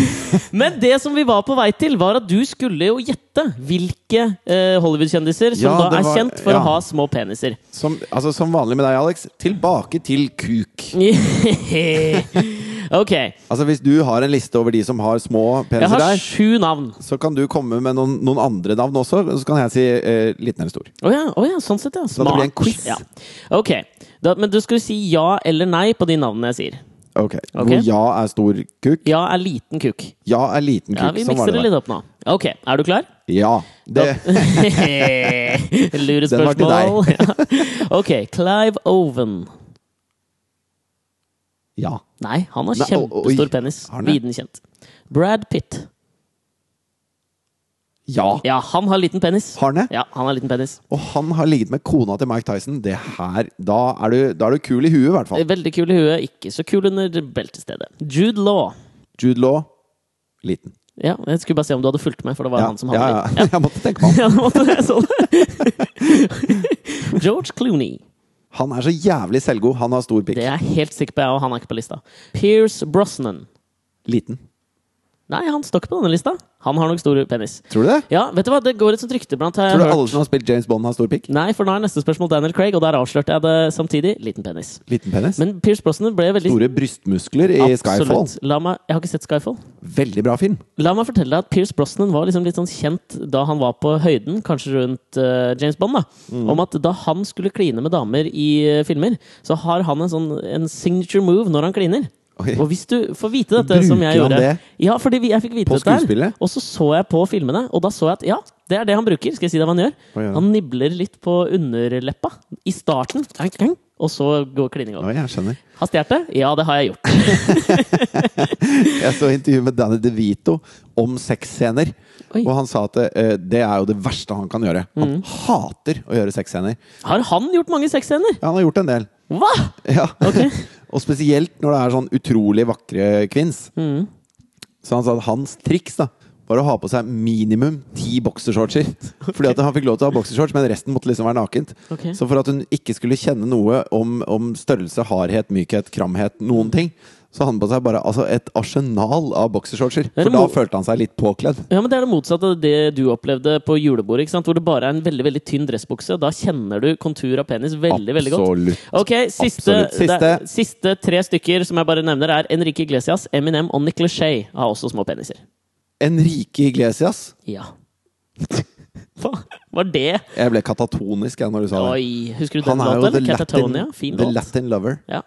Men 0.60 0.76
det 0.82 0.92
som 1.00 1.16
vi 1.16 1.24
var 1.24 1.40
på 1.48 1.56
vei 1.56 1.70
til, 1.72 1.96
var 2.00 2.20
at 2.20 2.26
du 2.28 2.36
skulle 2.48 2.90
jo 2.92 2.98
gjette 3.00 3.46
hvilke 3.56 4.26
uh, 4.36 4.76
Hollywood-kjendiser 4.84 5.56
som 5.56 5.64
Ja, 5.64 5.74
da 5.88 6.02
er 6.02 6.04
var- 6.04 6.18
kjent 6.20 6.44
for 6.44 6.52
å 6.58 6.62
ha 6.68 6.76
små 6.84 7.08
peniser. 7.12 7.56
Som, 7.72 7.96
altså, 8.12 8.34
som 8.36 8.52
vanlig 8.52 8.76
med 8.76 8.84
deg, 8.84 8.98
Alex, 9.00 9.24
tilbake 9.40 10.02
til 10.04 10.28
kuk. 10.36 10.90
ok. 12.93 13.12
Altså 13.49 13.64
Hvis 13.68 13.80
du 13.82 13.93
har 14.05 14.22
en 14.26 14.30
liste 14.32 14.59
over 14.61 14.74
de 14.74 14.82
som 14.84 14.99
har 15.01 15.18
små 15.22 15.64
Jeg 15.70 15.88
har 15.88 16.16
sju 16.20 16.59
navn. 16.62 16.93
så 17.01 17.18
kan 17.20 17.34
du 17.34 17.47
komme 17.49 17.80
med 17.80 17.97
noen, 17.97 18.18
noen 18.24 18.38
andre 18.43 18.76
navn 18.78 18.95
også. 19.01 19.24
Og 19.26 19.40
så 19.40 19.49
kan 19.49 19.62
jeg 19.64 19.74
si 19.74 19.84
eh, 19.88 20.32
liten 20.38 20.62
eller 20.64 20.70
stor. 20.74 20.86
Å 21.03 21.12
ja, 21.12 21.24
å 21.36 21.47
ja, 21.49 21.59
sånn 21.62 21.80
sett, 21.82 21.97
ja. 21.97 22.07
Så 22.07 22.24
det 22.26 22.32
blir 22.36 22.49
en 22.51 22.57
quiz. 22.62 22.86
Ja. 22.86 22.97
Ok. 23.51 23.74
Da, 24.22 24.36
men 24.38 24.51
du 24.53 24.61
skal 24.62 24.80
si 24.82 24.97
ja 25.11 25.38
eller 25.45 25.66
nei 25.66 25.93
på 25.99 26.07
de 26.09 26.16
navnene 26.20 26.53
jeg 26.53 26.61
sier. 26.61 26.80
Ok, 27.18 27.34
Ok. 27.53 27.68
Hvor 27.68 27.82
ja 27.84 28.03
er 28.22 28.28
stor 28.32 28.59
kuk, 28.80 29.03
Ja 29.05 29.18
er 29.34 29.40
liten 29.43 29.80
kuk. 29.82 30.01
ja 30.24 30.38
er 30.57 30.62
liten 30.64 30.95
kuk. 30.97 31.03
Ja, 31.03 31.11
Vi 31.12 31.26
sånn 31.26 31.36
var 31.36 31.45
mikser 31.45 31.53
det 31.53 31.59
det 31.61 31.64
litt 31.66 31.76
opp 31.76 31.90
nå. 31.93 31.99
Ok, 32.32 32.47
er 32.57 32.80
du 32.80 32.84
klar? 32.88 33.05
Ja. 33.28 33.51
Det, 33.84 34.07
Lure 36.07 36.26
Den 36.30 36.47
var 36.47 36.55
spørsmål. 36.57 37.05
Ja. 37.12 37.99
Ok, 37.99 38.11
Clive 38.32 38.80
Owen. 38.88 39.43
Ja. 41.80 41.96
Nei, 42.24 42.42
han 42.52 42.68
har 42.68 42.74
kjempestor 42.84 43.48
penis. 43.52 43.84
Viden 44.06 44.34
kjent. 44.36 44.60
Brad 45.12 45.48
Pitt. 45.50 45.86
Ja. 48.04 48.40
Ja, 48.44 48.58
han 48.72 48.88
har 48.90 48.98
liten 48.98 49.20
penis. 49.22 49.56
Har 49.56 49.70
han 49.72 49.74
det? 49.82 49.86
Ja, 49.94 50.04
han 50.12 50.26
har 50.26 50.34
liten 50.34 50.50
penis. 50.50 50.80
Og 50.90 50.98
han 51.12 51.30
har 51.38 51.46
ligget 51.46 51.70
med 51.70 51.82
kona 51.86 52.16
til 52.18 52.28
Mike 52.28 52.44
Tyson. 52.48 52.80
Det 52.82 52.96
her, 53.16 53.48
Da 53.62 53.80
er 54.02 54.10
du, 54.10 54.18
da 54.34 54.46
er 54.48 54.56
du 54.56 54.58
kul 54.58 54.84
i 54.84 54.90
huet, 54.90 55.06
i 55.06 55.14
hvert 55.14 55.30
fall. 55.30 55.44
Veldig 55.48 55.72
kul 55.78 55.90
i 55.94 55.98
huet, 56.00 56.26
ikke 56.28 56.50
så 56.52 56.64
kul 56.66 56.86
under 56.90 57.08
beltestedet. 57.22 57.88
Jude 58.02 58.42
Law. 58.42 58.72
Jude 59.22 59.40
Law 59.40 59.62
liten. 60.42 60.74
Ja, 61.02 61.14
jeg 61.26 61.40
skulle 61.40 61.56
bare 61.56 61.64
se 61.64 61.74
om 61.74 61.80
du 61.82 61.88
hadde 61.88 62.02
fulgt 62.02 62.24
med, 62.26 62.36
for 62.36 62.44
det 62.44 62.52
var 62.52 62.60
Ja, 62.60 62.66
han 62.66 62.78
som 62.78 62.90
hadde 62.92 63.00
ja. 63.00 63.08
ja. 63.22 63.26
Ja. 63.38 63.48
Jeg 63.54 63.62
måtte 63.64 63.80
tenke 63.80 64.02
på 64.02 64.10
han. 64.10 64.18
Ja, 64.18 64.28
måtte 64.28 64.82
sånn. 64.84 65.06
George 67.22 67.54
Clooney. 67.56 68.00
Han 68.59 68.72
er 68.76 68.84
så 68.84 68.92
jævlig 68.92 69.40
selvgod. 69.42 69.76
Han 69.80 69.94
har 69.96 70.05
stor 70.05 70.20
pikk. 70.20 70.36
Det 70.36 70.44
er 70.44 70.57
jeg 70.59 70.74
helt 70.78 70.96
sikker 70.96 71.16
på, 71.16 71.24
jeg, 71.24 71.36
og 71.36 71.40
han 71.40 71.53
er 71.53 71.62
ikke 71.62 71.70
på 71.72 71.78
lista. 71.78 72.00
Pierce 72.36 72.86
Brosnan. 72.86 73.46
Liten. 74.11 74.38
Nei, 75.32 75.44
han 75.48 75.62
står 75.64 75.82
ikke 75.82 75.90
på 75.94 76.00
denne 76.02 76.12
lista. 76.12 76.34
Han 76.62 76.76
har 76.78 76.90
nok 76.92 77.00
stor 77.02 77.18
penis. 77.26 77.56
Tror 77.72 77.82
du 77.82 77.88
det? 77.90 77.96
Ja, 78.12 78.28
vet 78.36 78.46
du 78.46 78.50
hva? 78.52 78.60
Det 78.62 78.76
går 78.78 78.94
et 78.94 79.00
sånt 79.02 79.10
rykte 79.16 79.34
blant 79.40 79.56
Tror 79.58 79.80
du 79.80 79.84
alle 79.88 80.04
som 80.12 80.20
har 80.20 80.26
spilt 80.28 80.46
James 80.46 80.66
Bond, 80.70 80.84
har 80.86 80.94
stor 80.94 81.08
pikk? 81.10 81.24
Nei, 81.34 81.48
for 81.56 81.66
nå 81.66 81.74
er 81.74 81.82
neste 81.82 82.02
spørsmål 82.04 82.30
Daniel 82.30 82.54
Craig, 82.54 82.76
og 82.78 82.84
der 82.84 82.94
avslørte 83.00 83.34
jeg 83.34 83.42
det 83.42 83.54
samtidig. 83.74 84.12
Liten 84.22 84.44
penis. 84.46 84.76
Liten 84.92 85.10
penis? 85.14 85.40
Men 85.42 85.56
Pierce 85.64 85.82
Brosnan 85.82 86.14
ble 86.14 86.28
veldig 86.36 86.52
Store 86.52 86.68
brystmuskler 86.76 87.50
i 87.56 87.58
Skyfall. 87.80 88.04
Absolutt. 88.12 88.36
La 88.46 88.60
meg, 88.62 88.78
jeg 88.86 88.94
har 88.94 89.02
ikke 89.02 89.12
sett 89.14 89.26
Skyfall. 89.26 89.58
Veldig 89.98 90.24
bra 90.28 90.36
film. 90.38 90.54
La 90.78 90.94
meg 90.94 91.08
fortelle 91.10 91.32
deg 91.34 91.46
at 91.48 91.50
Pierce 91.50 91.74
Brosnan 91.74 92.14
var 92.14 92.28
liksom 92.30 92.46
litt 92.46 92.60
sånn 92.60 92.70
kjent 92.70 93.18
da 93.32 93.42
han 93.48 93.58
var 93.62 93.74
på 93.82 93.96
høyden, 94.04 94.38
kanskje 94.46 94.76
rundt 94.76 95.18
eh, 95.18 95.56
James 95.58 95.80
Bond, 95.80 95.98
da, 95.98 96.04
Mm. 96.32 96.48
om 96.54 96.60
at 96.62 96.76
da 96.80 96.92
han 97.02 97.24
skulle 97.28 97.50
kline 97.52 97.82
med 97.82 97.90
damer 97.92 98.28
i 98.30 98.48
eh, 98.78 98.84
filmer, 98.86 99.18
så 99.44 99.56
har 99.58 99.82
han 99.88 100.00
en 100.04 100.08
sånn 100.12 100.28
en 100.46 100.68
signature 100.70 101.20
move 101.24 101.50
når 101.50 101.66
han 101.68 101.74
kliner. 101.76 102.06
Oi. 102.43 102.57
Og 102.59 102.66
hvis 102.70 102.82
du 102.90 102.97
får 103.18 103.32
vite 103.32 103.57
dette 103.59 103.76
Bruker 103.78 103.88
som 103.88 104.03
jeg 104.05 104.20
han 104.22 104.34
det? 104.34 104.51
Ja, 104.82 104.97
fordi 105.03 105.20
jeg 105.30 105.45
fikk 105.45 105.55
vite 105.61 105.70
På 105.70 105.78
dette 105.78 105.95
her, 106.18 106.34
og 106.43 106.51
så 106.51 106.62
så 106.64 106.88
jeg 106.97 107.07
på 107.12 107.22
filmene, 107.30 107.64
og 107.70 107.82
da 107.84 107.90
så 107.95 108.11
jeg 108.11 108.18
at 108.20 108.26
ja, 108.32 108.40
det 108.72 108.78
er 108.80 108.88
det 108.88 108.97
han 108.99 109.07
bruker. 109.07 109.34
Skal 109.36 109.47
jeg 109.49 109.55
si 109.55 109.61
det 109.61 109.66
hva 109.68 109.74
han 109.76 109.84
gjør? 109.84 109.95
Hva 110.16 110.26
ja. 110.26 110.34
han? 110.36 110.51
Nibler 110.55 110.95
litt 110.97 111.18
på 111.22 111.43
underleppa 111.53 112.32
i 112.66 112.74
starten, 112.74 113.24
og 114.03 114.11
så 114.11 114.30
går 114.51 114.70
klininga 114.74 114.99
Oi, 114.99 115.05
over. 115.05 115.18
jeg 115.20 115.30
skjønner. 115.30 115.59
Har 115.78 115.90
stjålet 115.90 116.09
det? 116.14 116.20
Ja, 116.40 116.49
det 116.59 116.64
har 116.66 116.80
jeg 116.80 116.93
gjort. 116.93 117.07
Jeg 119.03 119.12
så 119.18 119.28
intervju 119.32 119.62
med 119.66 119.74
Danny 119.78 119.99
DeVito 120.03 120.57
om 120.99 121.16
sexscener. 121.20 121.90
Oi. 122.32 122.43
Og 122.47 122.53
han 122.57 122.68
sa 122.70 122.84
at 122.86 122.99
uh, 123.03 123.32
det 123.38 123.61
er 123.62 123.74
jo 123.82 123.88
det 123.88 123.97
verste 124.03 124.34
han 124.36 124.49
kan 124.51 124.62
gjøre. 124.64 124.84
Han 124.99 125.16
Mm. 125.16 125.22
hater 125.26 125.99
å 126.07 126.14
gjøre 126.16 126.32
sexscener. 126.34 126.76
Har 127.05 127.24
han 127.28 127.49
gjort 127.53 127.68
mange 127.72 127.88
sexscener? 127.93 128.38
Ja, 128.38 128.47
han 128.49 128.57
har 128.57 128.64
gjort 128.66 128.78
en 128.82 128.90
del. 128.93 129.07
Hva?! 129.32 129.53
Ja. 129.88 130.07
Ok. 130.24 130.38
og 130.93 131.01
spesielt 131.03 131.55
når 131.62 131.72
det 131.72 131.78
er 131.80 131.95
sånn 131.95 132.11
utrolig 132.18 132.66
vakre 132.68 133.07
kvinns. 133.32 133.66
Mm. 133.78 134.05
Så 134.82 134.99
han 134.99 135.07
sa 135.07 135.16
at 135.16 135.26
hans 135.28 135.57
triks 135.64 135.97
da 136.01 136.11
var 136.51 136.61
å 136.61 136.66
ha 136.66 136.74
på 136.80 136.90
seg 136.90 137.07
minimum 137.09 137.78
ti 137.97 138.18
boksershortser. 138.24 138.90
Fordi 139.36 139.53
at 139.53 139.62
han 139.62 139.74
fikk 139.76 139.86
lov 139.88 139.99
til 139.99 140.09
å 140.09 140.11
ha 140.11 140.16
boksershorts, 140.18 140.55
men 140.57 140.68
resten 140.70 140.93
måtte 140.95 141.09
liksom 141.09 141.28
være 141.28 141.38
nakent. 141.40 141.72
Okay. 141.95 142.12
Så 142.18 142.28
for 142.28 142.43
at 142.43 142.51
hun 142.51 142.64
ikke 142.74 142.97
skulle 142.99 143.18
kjenne 143.18 143.49
noe 143.49 143.82
om, 143.95 144.20
om 144.28 144.53
størrelse, 144.59 145.07
hardhet, 145.09 145.53
mykhet, 145.55 145.88
kramhet, 145.95 146.36
noen 146.45 146.72
ting, 146.74 146.93
så 147.32 147.42
hadde 147.42 147.54
han 147.54 147.60
på 147.62 147.68
seg 147.70 147.84
bare 147.86 148.00
altså, 148.04 148.26
et 148.28 148.50
arsenal 148.58 149.30
av 149.40 149.48
boksershortser. 149.54 150.10
er 150.12 150.26
For 150.26 150.34
da 150.34 150.42
følte 150.52 150.76
han 150.76 150.84
seg 150.84 150.98
litt 151.00 151.14
påkledd. 151.16 151.62
Ja, 151.72 151.80
men 151.80 151.88
Det 151.88 151.96
er 151.96 152.04
det 152.04 152.10
motsatte 152.10 152.50
av 152.52 152.58
det 152.60 152.74
du 152.98 153.06
opplevde 153.14 153.54
på 153.64 153.78
julebordet, 153.80 154.28
hvor 154.36 154.58
det 154.58 154.64
bare 154.66 154.90
er 154.90 154.98
en 154.98 155.00
veldig 155.04 155.26
veldig 155.30 155.42
tynn 155.48 155.64
dressbukse. 155.68 156.18
Da 156.20 156.28
kjenner 156.36 156.84
du 156.84 156.90
kontur 157.00 157.40
av 157.40 157.48
penis 157.48 157.72
veldig 157.80 158.18
veldig 158.18 158.34
godt. 158.34 158.44
Absolutt. 158.44 158.84
Ok, 159.00 159.14
siste. 159.32 159.78
Siste. 159.96 160.20
Er, 160.20 160.44
siste 160.50 160.94
tre 161.00 161.24
stykker 161.24 161.64
som 161.68 161.80
jeg 161.80 161.88
bare 161.88 162.04
nevner, 162.04 162.36
er 162.36 162.52
Enrique 162.52 162.84
Iglesias, 162.84 163.24
Eminem 163.32 163.72
og 163.72 163.80
Nick 163.86 164.04
Shay 164.12 164.44
har 164.52 164.68
også 164.68 164.92
små 164.92 165.06
peniser. 165.08 165.40
Enrique 166.02 166.68
Iglesias. 166.68 167.30
Ja. 167.48 167.72
Hva 169.22 169.36
var 169.72 169.84
det? 169.92 170.20
Jeg 170.36 170.52
ble 170.52 170.60
katatonisk 170.62 171.40
jeg, 171.40 171.50
når 171.52 171.60
du 171.64 171.68
sa 171.72 171.80
det. 171.80 171.92
Oi, 171.96 172.34
Husker 172.38 172.60
du 172.60 172.66
den 172.66 172.78
Han 172.78 172.80
er 172.86 172.94
jo 172.98 173.04
låta? 173.06 173.18
the? 173.18 173.26
Catatonia? 173.26 173.84
Latin, 173.86 173.92
Fin 173.98 174.16
the 174.18 174.24
låt. 174.28 174.34
Latin 174.34 174.68
lover. 174.68 174.98
Ja. 175.08 175.20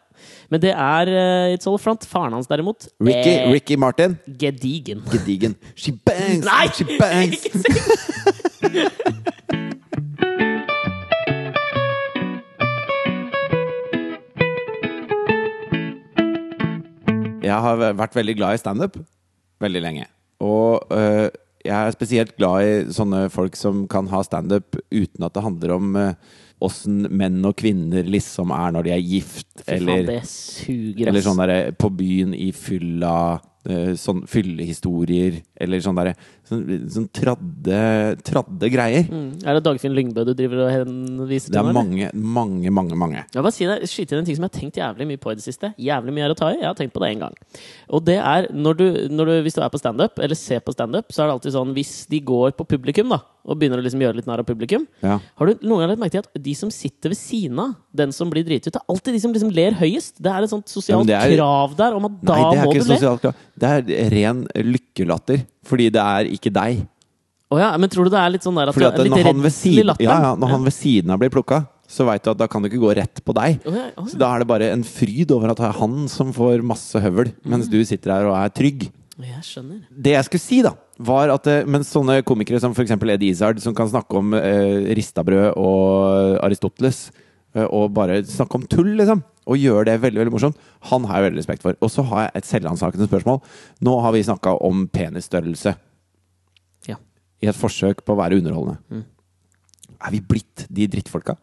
Men 0.49 0.61
det 0.61 0.71
er 0.71 1.09
eh, 1.11 1.55
It's 1.57 1.67
All 1.67 1.79
Front. 1.81 2.05
Faren 2.05 2.33
hans, 2.37 2.47
derimot, 2.47 2.87
Ricky, 3.01 3.33
eh, 3.33 3.51
Ricky 3.51 3.75
Martin. 3.75 4.17
gedigen. 4.39 5.01
Gedigen. 5.11 5.55
She 5.75 5.91
bangs! 6.05 6.45
Nei! 6.45 6.67
She 6.73 6.85
bangs! 6.99 7.45
Ikke 7.45 7.59
si 7.59 8.75
Jeg 17.45 17.61
har 17.61 17.77
vært 17.97 18.15
veldig 18.17 18.35
glad 18.39 18.57
i 18.57 18.61
standup 18.61 18.95
veldig 19.61 19.81
lenge. 19.83 20.05
Og 20.43 20.87
øh, 20.91 21.27
jeg 21.66 21.76
er 21.76 21.95
spesielt 21.95 22.36
glad 22.38 22.63
i 22.63 22.74
sånne 22.93 23.26
folk 23.34 23.57
som 23.59 23.86
kan 23.91 24.09
ha 24.11 24.22
standup 24.26 24.78
uten 24.93 25.26
at 25.26 25.36
det 25.36 25.45
handler 25.45 25.76
om 25.76 25.95
åssen 26.63 27.07
menn 27.11 27.41
og 27.45 27.57
kvinner 27.59 28.07
liksom 28.07 28.53
er 28.55 28.72
når 28.76 28.88
de 28.88 28.93
er 28.95 29.03
gift, 29.03 29.49
eller, 29.68 30.07
eller 30.07 31.26
sånn 31.26 31.41
derre 31.41 31.59
på 31.76 31.91
byen 31.91 32.36
i 32.38 32.51
fylla. 32.55 33.41
Øh, 33.70 33.91
Sånn 33.99 34.24
fyllehistorier, 34.30 35.41
eller 35.61 35.84
sånn 35.84 35.97
derre 35.99 36.16
Sånn, 36.45 36.61
sånn 36.93 37.05
tradde, 37.09 37.78
tradde 38.22 38.68
greier. 38.70 39.07
Mm. 39.09 39.39
Er 39.41 39.57
det 39.57 39.63
Dagfinn 39.66 39.95
Lyngbø 39.97 40.28
du 40.28 40.36
driver 40.38 40.59
og 40.68 40.70
henviser 40.70 41.49
til? 41.49 41.55
Det 41.55 41.61
er 41.63 41.74
mange, 41.74 42.09
mange, 42.13 42.70
mange. 42.70 42.99
mange 43.01 43.24
Jeg 43.24 43.41
bare 43.41 43.53
si 43.55 43.66
deg, 43.66 43.86
skyte 43.89 44.13
inn 44.13 44.22
en 44.22 44.28
ting 44.28 44.38
som 44.38 44.45
jeg 44.45 44.51
har 44.51 44.59
tenkt 44.59 44.78
jævlig 44.78 45.07
mye 45.09 45.22
på 45.24 45.34
i 45.34 45.39
det 45.39 45.45
siste. 45.47 45.72
Jævlig 45.82 46.13
mye 46.13 46.28
er 46.28 46.36
å 46.36 46.38
ta 46.38 46.51
i. 46.53 46.59
Jeg 46.59 46.70
har 46.70 46.78
tenkt 46.78 46.93
på 46.93 47.01
det 47.01 47.09
én 47.16 47.24
gang. 47.26 47.34
Og 47.89 48.05
det 48.05 48.20
er 48.22 48.51
når 48.53 48.78
du, 48.78 48.86
når 49.09 49.32
du, 49.32 49.34
hvis 49.47 49.57
du 49.57 49.63
er 49.66 49.74
på 49.74 49.82
standup, 49.82 50.22
eller 50.22 50.38
ser 50.38 50.61
på 50.61 50.76
standup, 50.76 51.09
så 51.09 51.24
er 51.24 51.32
det 51.32 51.38
alltid 51.39 51.57
sånn 51.57 51.74
hvis 51.74 51.95
de 52.13 52.22
går 52.30 52.53
på 52.59 52.70
publikum, 52.76 53.09
da, 53.16 53.24
og 53.45 53.59
begynner 53.61 53.77
å 53.77 53.83
liksom 53.85 54.01
gjøre 54.01 54.17
litt 54.17 54.25
narr 54.29 54.41
av 54.41 54.47
publikum 54.49 54.87
Ja. 55.05 55.19
Har 55.37 55.45
du 55.51 55.61
noen 55.67 55.83
gang 55.83 55.91
lagt 55.93 56.01
merke 56.01 56.15
til 56.17 56.23
at 56.25 56.43
de 56.43 56.53
som 56.57 56.71
sitter 56.73 57.13
ved 57.13 57.19
siden 57.19 57.59
av 57.61 57.75
den 57.93 58.11
som 58.15 58.29
blir 58.33 58.43
driti 58.47 58.71
ut, 58.71 58.75
er 58.79 58.85
alltid 58.89 59.13
de 59.13 59.19
som 59.21 59.33
liksom 59.35 59.51
ler 59.53 59.77
høyest? 59.77 60.17
Det 60.21 60.31
er 60.33 60.43
et 60.47 60.49
sånt 60.51 60.67
sosialt 60.71 61.07
ja, 61.09 61.21
er- 61.21 61.35
krav 61.37 61.75
der 61.77 61.93
om 61.99 62.05
at 62.09 62.17
da 62.25 62.33
Nei, 62.35 62.41
det 62.51 62.59
er 62.59 62.65
må 62.65 62.73
ikke 62.73 62.83
du 62.83 62.89
le. 62.89 62.97
sosialt 62.97 63.21
krav. 63.21 63.35
Det 63.57 63.69
er 63.71 64.09
ren 64.15 64.43
lykkelatter. 64.73 65.45
Fordi 65.65 65.87
det 65.93 66.01
er 66.01 66.29
ikke 66.33 66.51
deg. 66.53 66.83
Oh 67.53 67.59
ja, 67.61 67.69
men 67.77 67.89
tror 67.93 68.05
du 68.07 68.11
det 68.13 68.19
er 68.19 68.33
litt 68.33 68.43
sånn 68.45 68.57
der 68.57 68.69
at 68.71 68.75
at 68.75 68.99
er 68.99 69.03
litt 69.05 69.13
når 69.13 69.23
han, 69.29 69.37
ved 69.45 69.51
redsel 69.51 69.69
i 69.69 69.75
siden, 69.75 69.85
latter? 69.91 70.03
ja, 70.07 70.15
ja, 70.25 70.35
når 70.41 70.49
han 70.55 70.63
ved 70.65 70.73
siden 70.73 71.11
av 71.13 71.19
blir 71.21 71.29
plukka, 71.33 71.59
så 71.87 72.05
veit 72.07 72.23
du 72.25 72.31
at 72.31 72.39
da 72.41 72.47
kan 72.49 72.63
det 72.65 72.71
ikke 72.73 72.81
gå 72.81 72.95
rett 72.97 73.21
på 73.23 73.33
deg. 73.37 73.59
Å 73.69 73.73
ja, 73.75 73.85
Så 74.09 74.17
da 74.17 74.31
er 74.33 74.41
det 74.41 74.47
bare 74.49 74.71
en 74.73 74.81
fryd 74.83 75.29
over 75.31 75.53
at 75.53 75.57
det 75.61 75.67
er 75.69 75.77
han 75.77 76.07
som 76.09 76.33
får 76.33 76.63
masse 76.65 76.97
høvel, 76.99 77.29
mens 77.45 77.69
du 77.69 77.77
sitter 77.85 78.15
her 78.15 78.25
og 78.31 78.35
er 78.39 78.49
trygg. 78.49 78.87
Jeg 79.16 79.43
skjønner. 79.47 79.84
Det 79.89 80.11
jeg 80.11 80.26
skulle 80.28 80.43
si, 80.43 80.57
da, 80.66 80.74
var 81.07 81.32
at 81.32 81.45
eh, 81.47 81.61
mens 81.72 81.88
sånne 81.93 82.18
komikere 82.28 82.59
som 82.59 82.74
f.eks. 82.76 82.91
Ed 82.97 83.24
Izard, 83.24 83.61
som 83.63 83.76
kan 83.78 83.88
snakke 83.88 84.18
om 84.20 84.34
eh, 84.36 84.89
ristabrød 84.97 85.53
og 85.55 86.36
Aristoteles, 86.43 87.05
eh, 87.55 87.63
og 87.63 87.93
bare 87.95 88.18
snakke 88.28 88.59
om 88.59 88.66
tull, 88.68 88.91
liksom, 88.99 89.22
og 89.47 89.61
gjøre 89.61 89.86
det 89.88 90.01
veldig 90.03 90.20
veldig 90.24 90.34
morsomt, 90.36 90.59
han 90.91 91.07
har 91.07 91.22
jeg 91.22 91.30
veldig 91.30 91.39
respekt 91.45 91.63
for. 91.63 91.78
Og 91.80 91.93
så 91.93 92.03
har 92.09 92.26
jeg 92.26 92.41
et 92.41 92.49
selvransakende 92.49 93.07
spørsmål. 93.07 93.39
Nå 93.88 93.95
har 94.03 94.16
vi 94.18 94.26
snakka 94.28 94.57
om 94.68 94.84
penisstørrelse 94.91 95.76
Ja. 96.91 96.97
i 97.39 97.47
et 97.47 97.55
forsøk 97.55 98.03
på 98.03 98.18
å 98.18 98.20
være 98.20 98.41
underholdende. 98.41 99.05
Er 100.05 100.11
vi 100.11 100.20
blitt 100.20 100.66
de 100.68 100.89
drittfolka? 100.91 101.38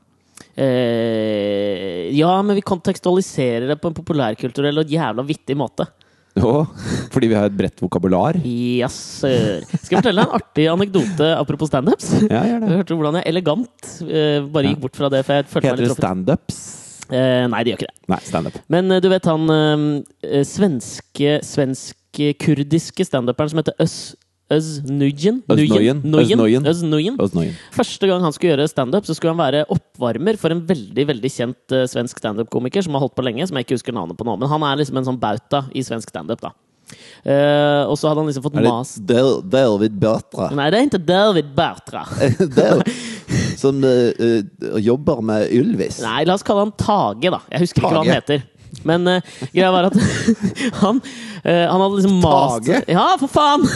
Eh, 0.60 2.10
ja, 2.12 2.34
men 2.44 2.58
vi 2.58 2.62
kontekstualiserer 2.66 3.70
det 3.72 3.80
på 3.80 3.88
en 3.88 3.96
populærkulturell 3.96 4.82
og 4.82 4.92
jævla 4.92 5.24
vittig 5.24 5.56
måte. 5.56 5.86
Jo, 6.38 6.52
fordi 7.12 7.28
vi 7.28 7.36
har 7.36 7.44
et 7.50 7.56
bredt 7.56 7.82
vokabular? 7.84 8.38
Yes, 8.48 8.94
sir. 9.20 9.60
Skal 9.68 9.98
jeg 9.98 9.98
fortelle 10.00 10.22
deg 10.22 10.30
en 10.30 10.36
artig 10.38 10.64
anekdote 10.72 11.26
apropos 11.36 11.68
standups? 11.68 12.06
Ja, 12.30 12.40
gjør 12.48 12.62
Du 12.64 12.70
hørte 12.78 12.96
hvordan 12.96 13.18
jeg 13.20 13.28
elegant 13.34 13.90
eh, 14.06 14.38
bare 14.54 14.70
gikk 14.70 14.80
bort 14.86 14.96
fra 14.96 15.10
det, 15.12 15.20
for 15.28 15.36
jeg 15.40 15.50
følte 15.52 15.68
Heter 15.68 15.82
det 15.82 15.90
truffet. 15.90 16.00
standups? 16.06 16.62
Eh, 17.12 17.44
nei, 17.52 17.60
det 17.66 17.74
gjør 17.74 17.82
ikke 17.82 17.90
det. 17.90 17.98
Nei, 18.14 18.20
standup. 18.24 18.56
Men 18.72 18.88
eh, 18.96 19.02
du 19.04 19.10
vet 19.12 19.28
han 19.28 19.52
eh, 19.52 20.40
svenske 20.48 21.34
svensk-kurdiske 21.44 23.04
standuperen 23.10 23.52
som 23.52 23.60
heter 23.60 23.76
Øz 23.84 23.96
Øz 24.52 24.68
Nujen? 24.88 25.42
Öznoyen. 25.48 26.02
Öznoyen. 26.04 26.66
Öznoyen. 26.68 27.16
Öznoyen. 27.22 27.54
Første 27.74 28.10
gang 28.10 28.24
han 28.24 28.34
skulle 28.34 28.54
gjøre 28.54 28.68
standup, 28.70 29.06
så 29.08 29.16
skulle 29.16 29.34
han 29.34 29.40
være 29.42 29.64
oppvarmer 29.72 30.38
for 30.40 30.54
en 30.54 30.64
veldig 30.68 31.06
veldig 31.12 31.32
kjent 31.32 31.76
uh, 31.76 31.86
svensk 31.90 32.20
standup-komiker 32.22 32.84
som 32.84 32.98
har 32.98 33.06
holdt 33.06 33.16
på 33.18 33.24
lenge, 33.26 33.46
som 33.48 33.58
jeg 33.58 33.68
ikke 33.68 33.80
husker 33.80 33.96
navnet 33.96 34.18
på 34.18 34.28
nå. 34.28 34.36
Men 34.40 34.52
han 34.52 34.68
er 34.68 34.82
liksom 34.82 35.00
en 35.00 35.08
sånn 35.12 35.22
bauta 35.22 35.66
i 35.72 35.84
svensk 35.86 36.12
standup, 36.12 36.42
da. 36.44 36.52
Eh, 37.22 37.82
og 37.86 37.94
så 37.96 38.10
hadde 38.10 38.20
han 38.20 38.28
liksom 38.28 38.44
fått 38.44 38.56
Er 38.58 38.66
mas 38.66 38.96
det 38.98 39.14
Del 39.14 39.36
David 39.48 39.94
Bertra? 40.02 40.48
Nei, 40.52 40.66
det 40.72 40.80
er 40.80 40.88
ikke 40.88 41.00
David 41.06 41.52
Bertra. 41.56 42.02
Del, 42.58 42.82
som 43.56 43.78
uh, 43.86 44.80
jobber 44.82 45.22
med 45.24 45.46
Ylvis? 45.54 46.00
Nei, 46.04 46.24
la 46.28 46.36
oss 46.36 46.44
kalle 46.46 46.66
han 46.66 46.74
Tage, 46.76 47.30
da. 47.32 47.40
Jeg 47.54 47.64
husker 47.66 47.84
ikke 47.84 47.94
hva 47.94 48.02
han 48.02 48.16
heter. 48.18 48.42
Men 48.88 49.08
uh, 49.08 49.34
greia 49.52 49.70
var 49.72 49.88
at 49.90 49.96
han, 50.82 51.00
uh, 51.44 51.64
han 51.70 51.82
hadde 51.84 51.98
liksom 51.98 52.14
mast 52.22 52.62
Tage? 52.66 52.80
Ja, 52.90 53.06
for 53.20 53.30
faen! 53.32 53.66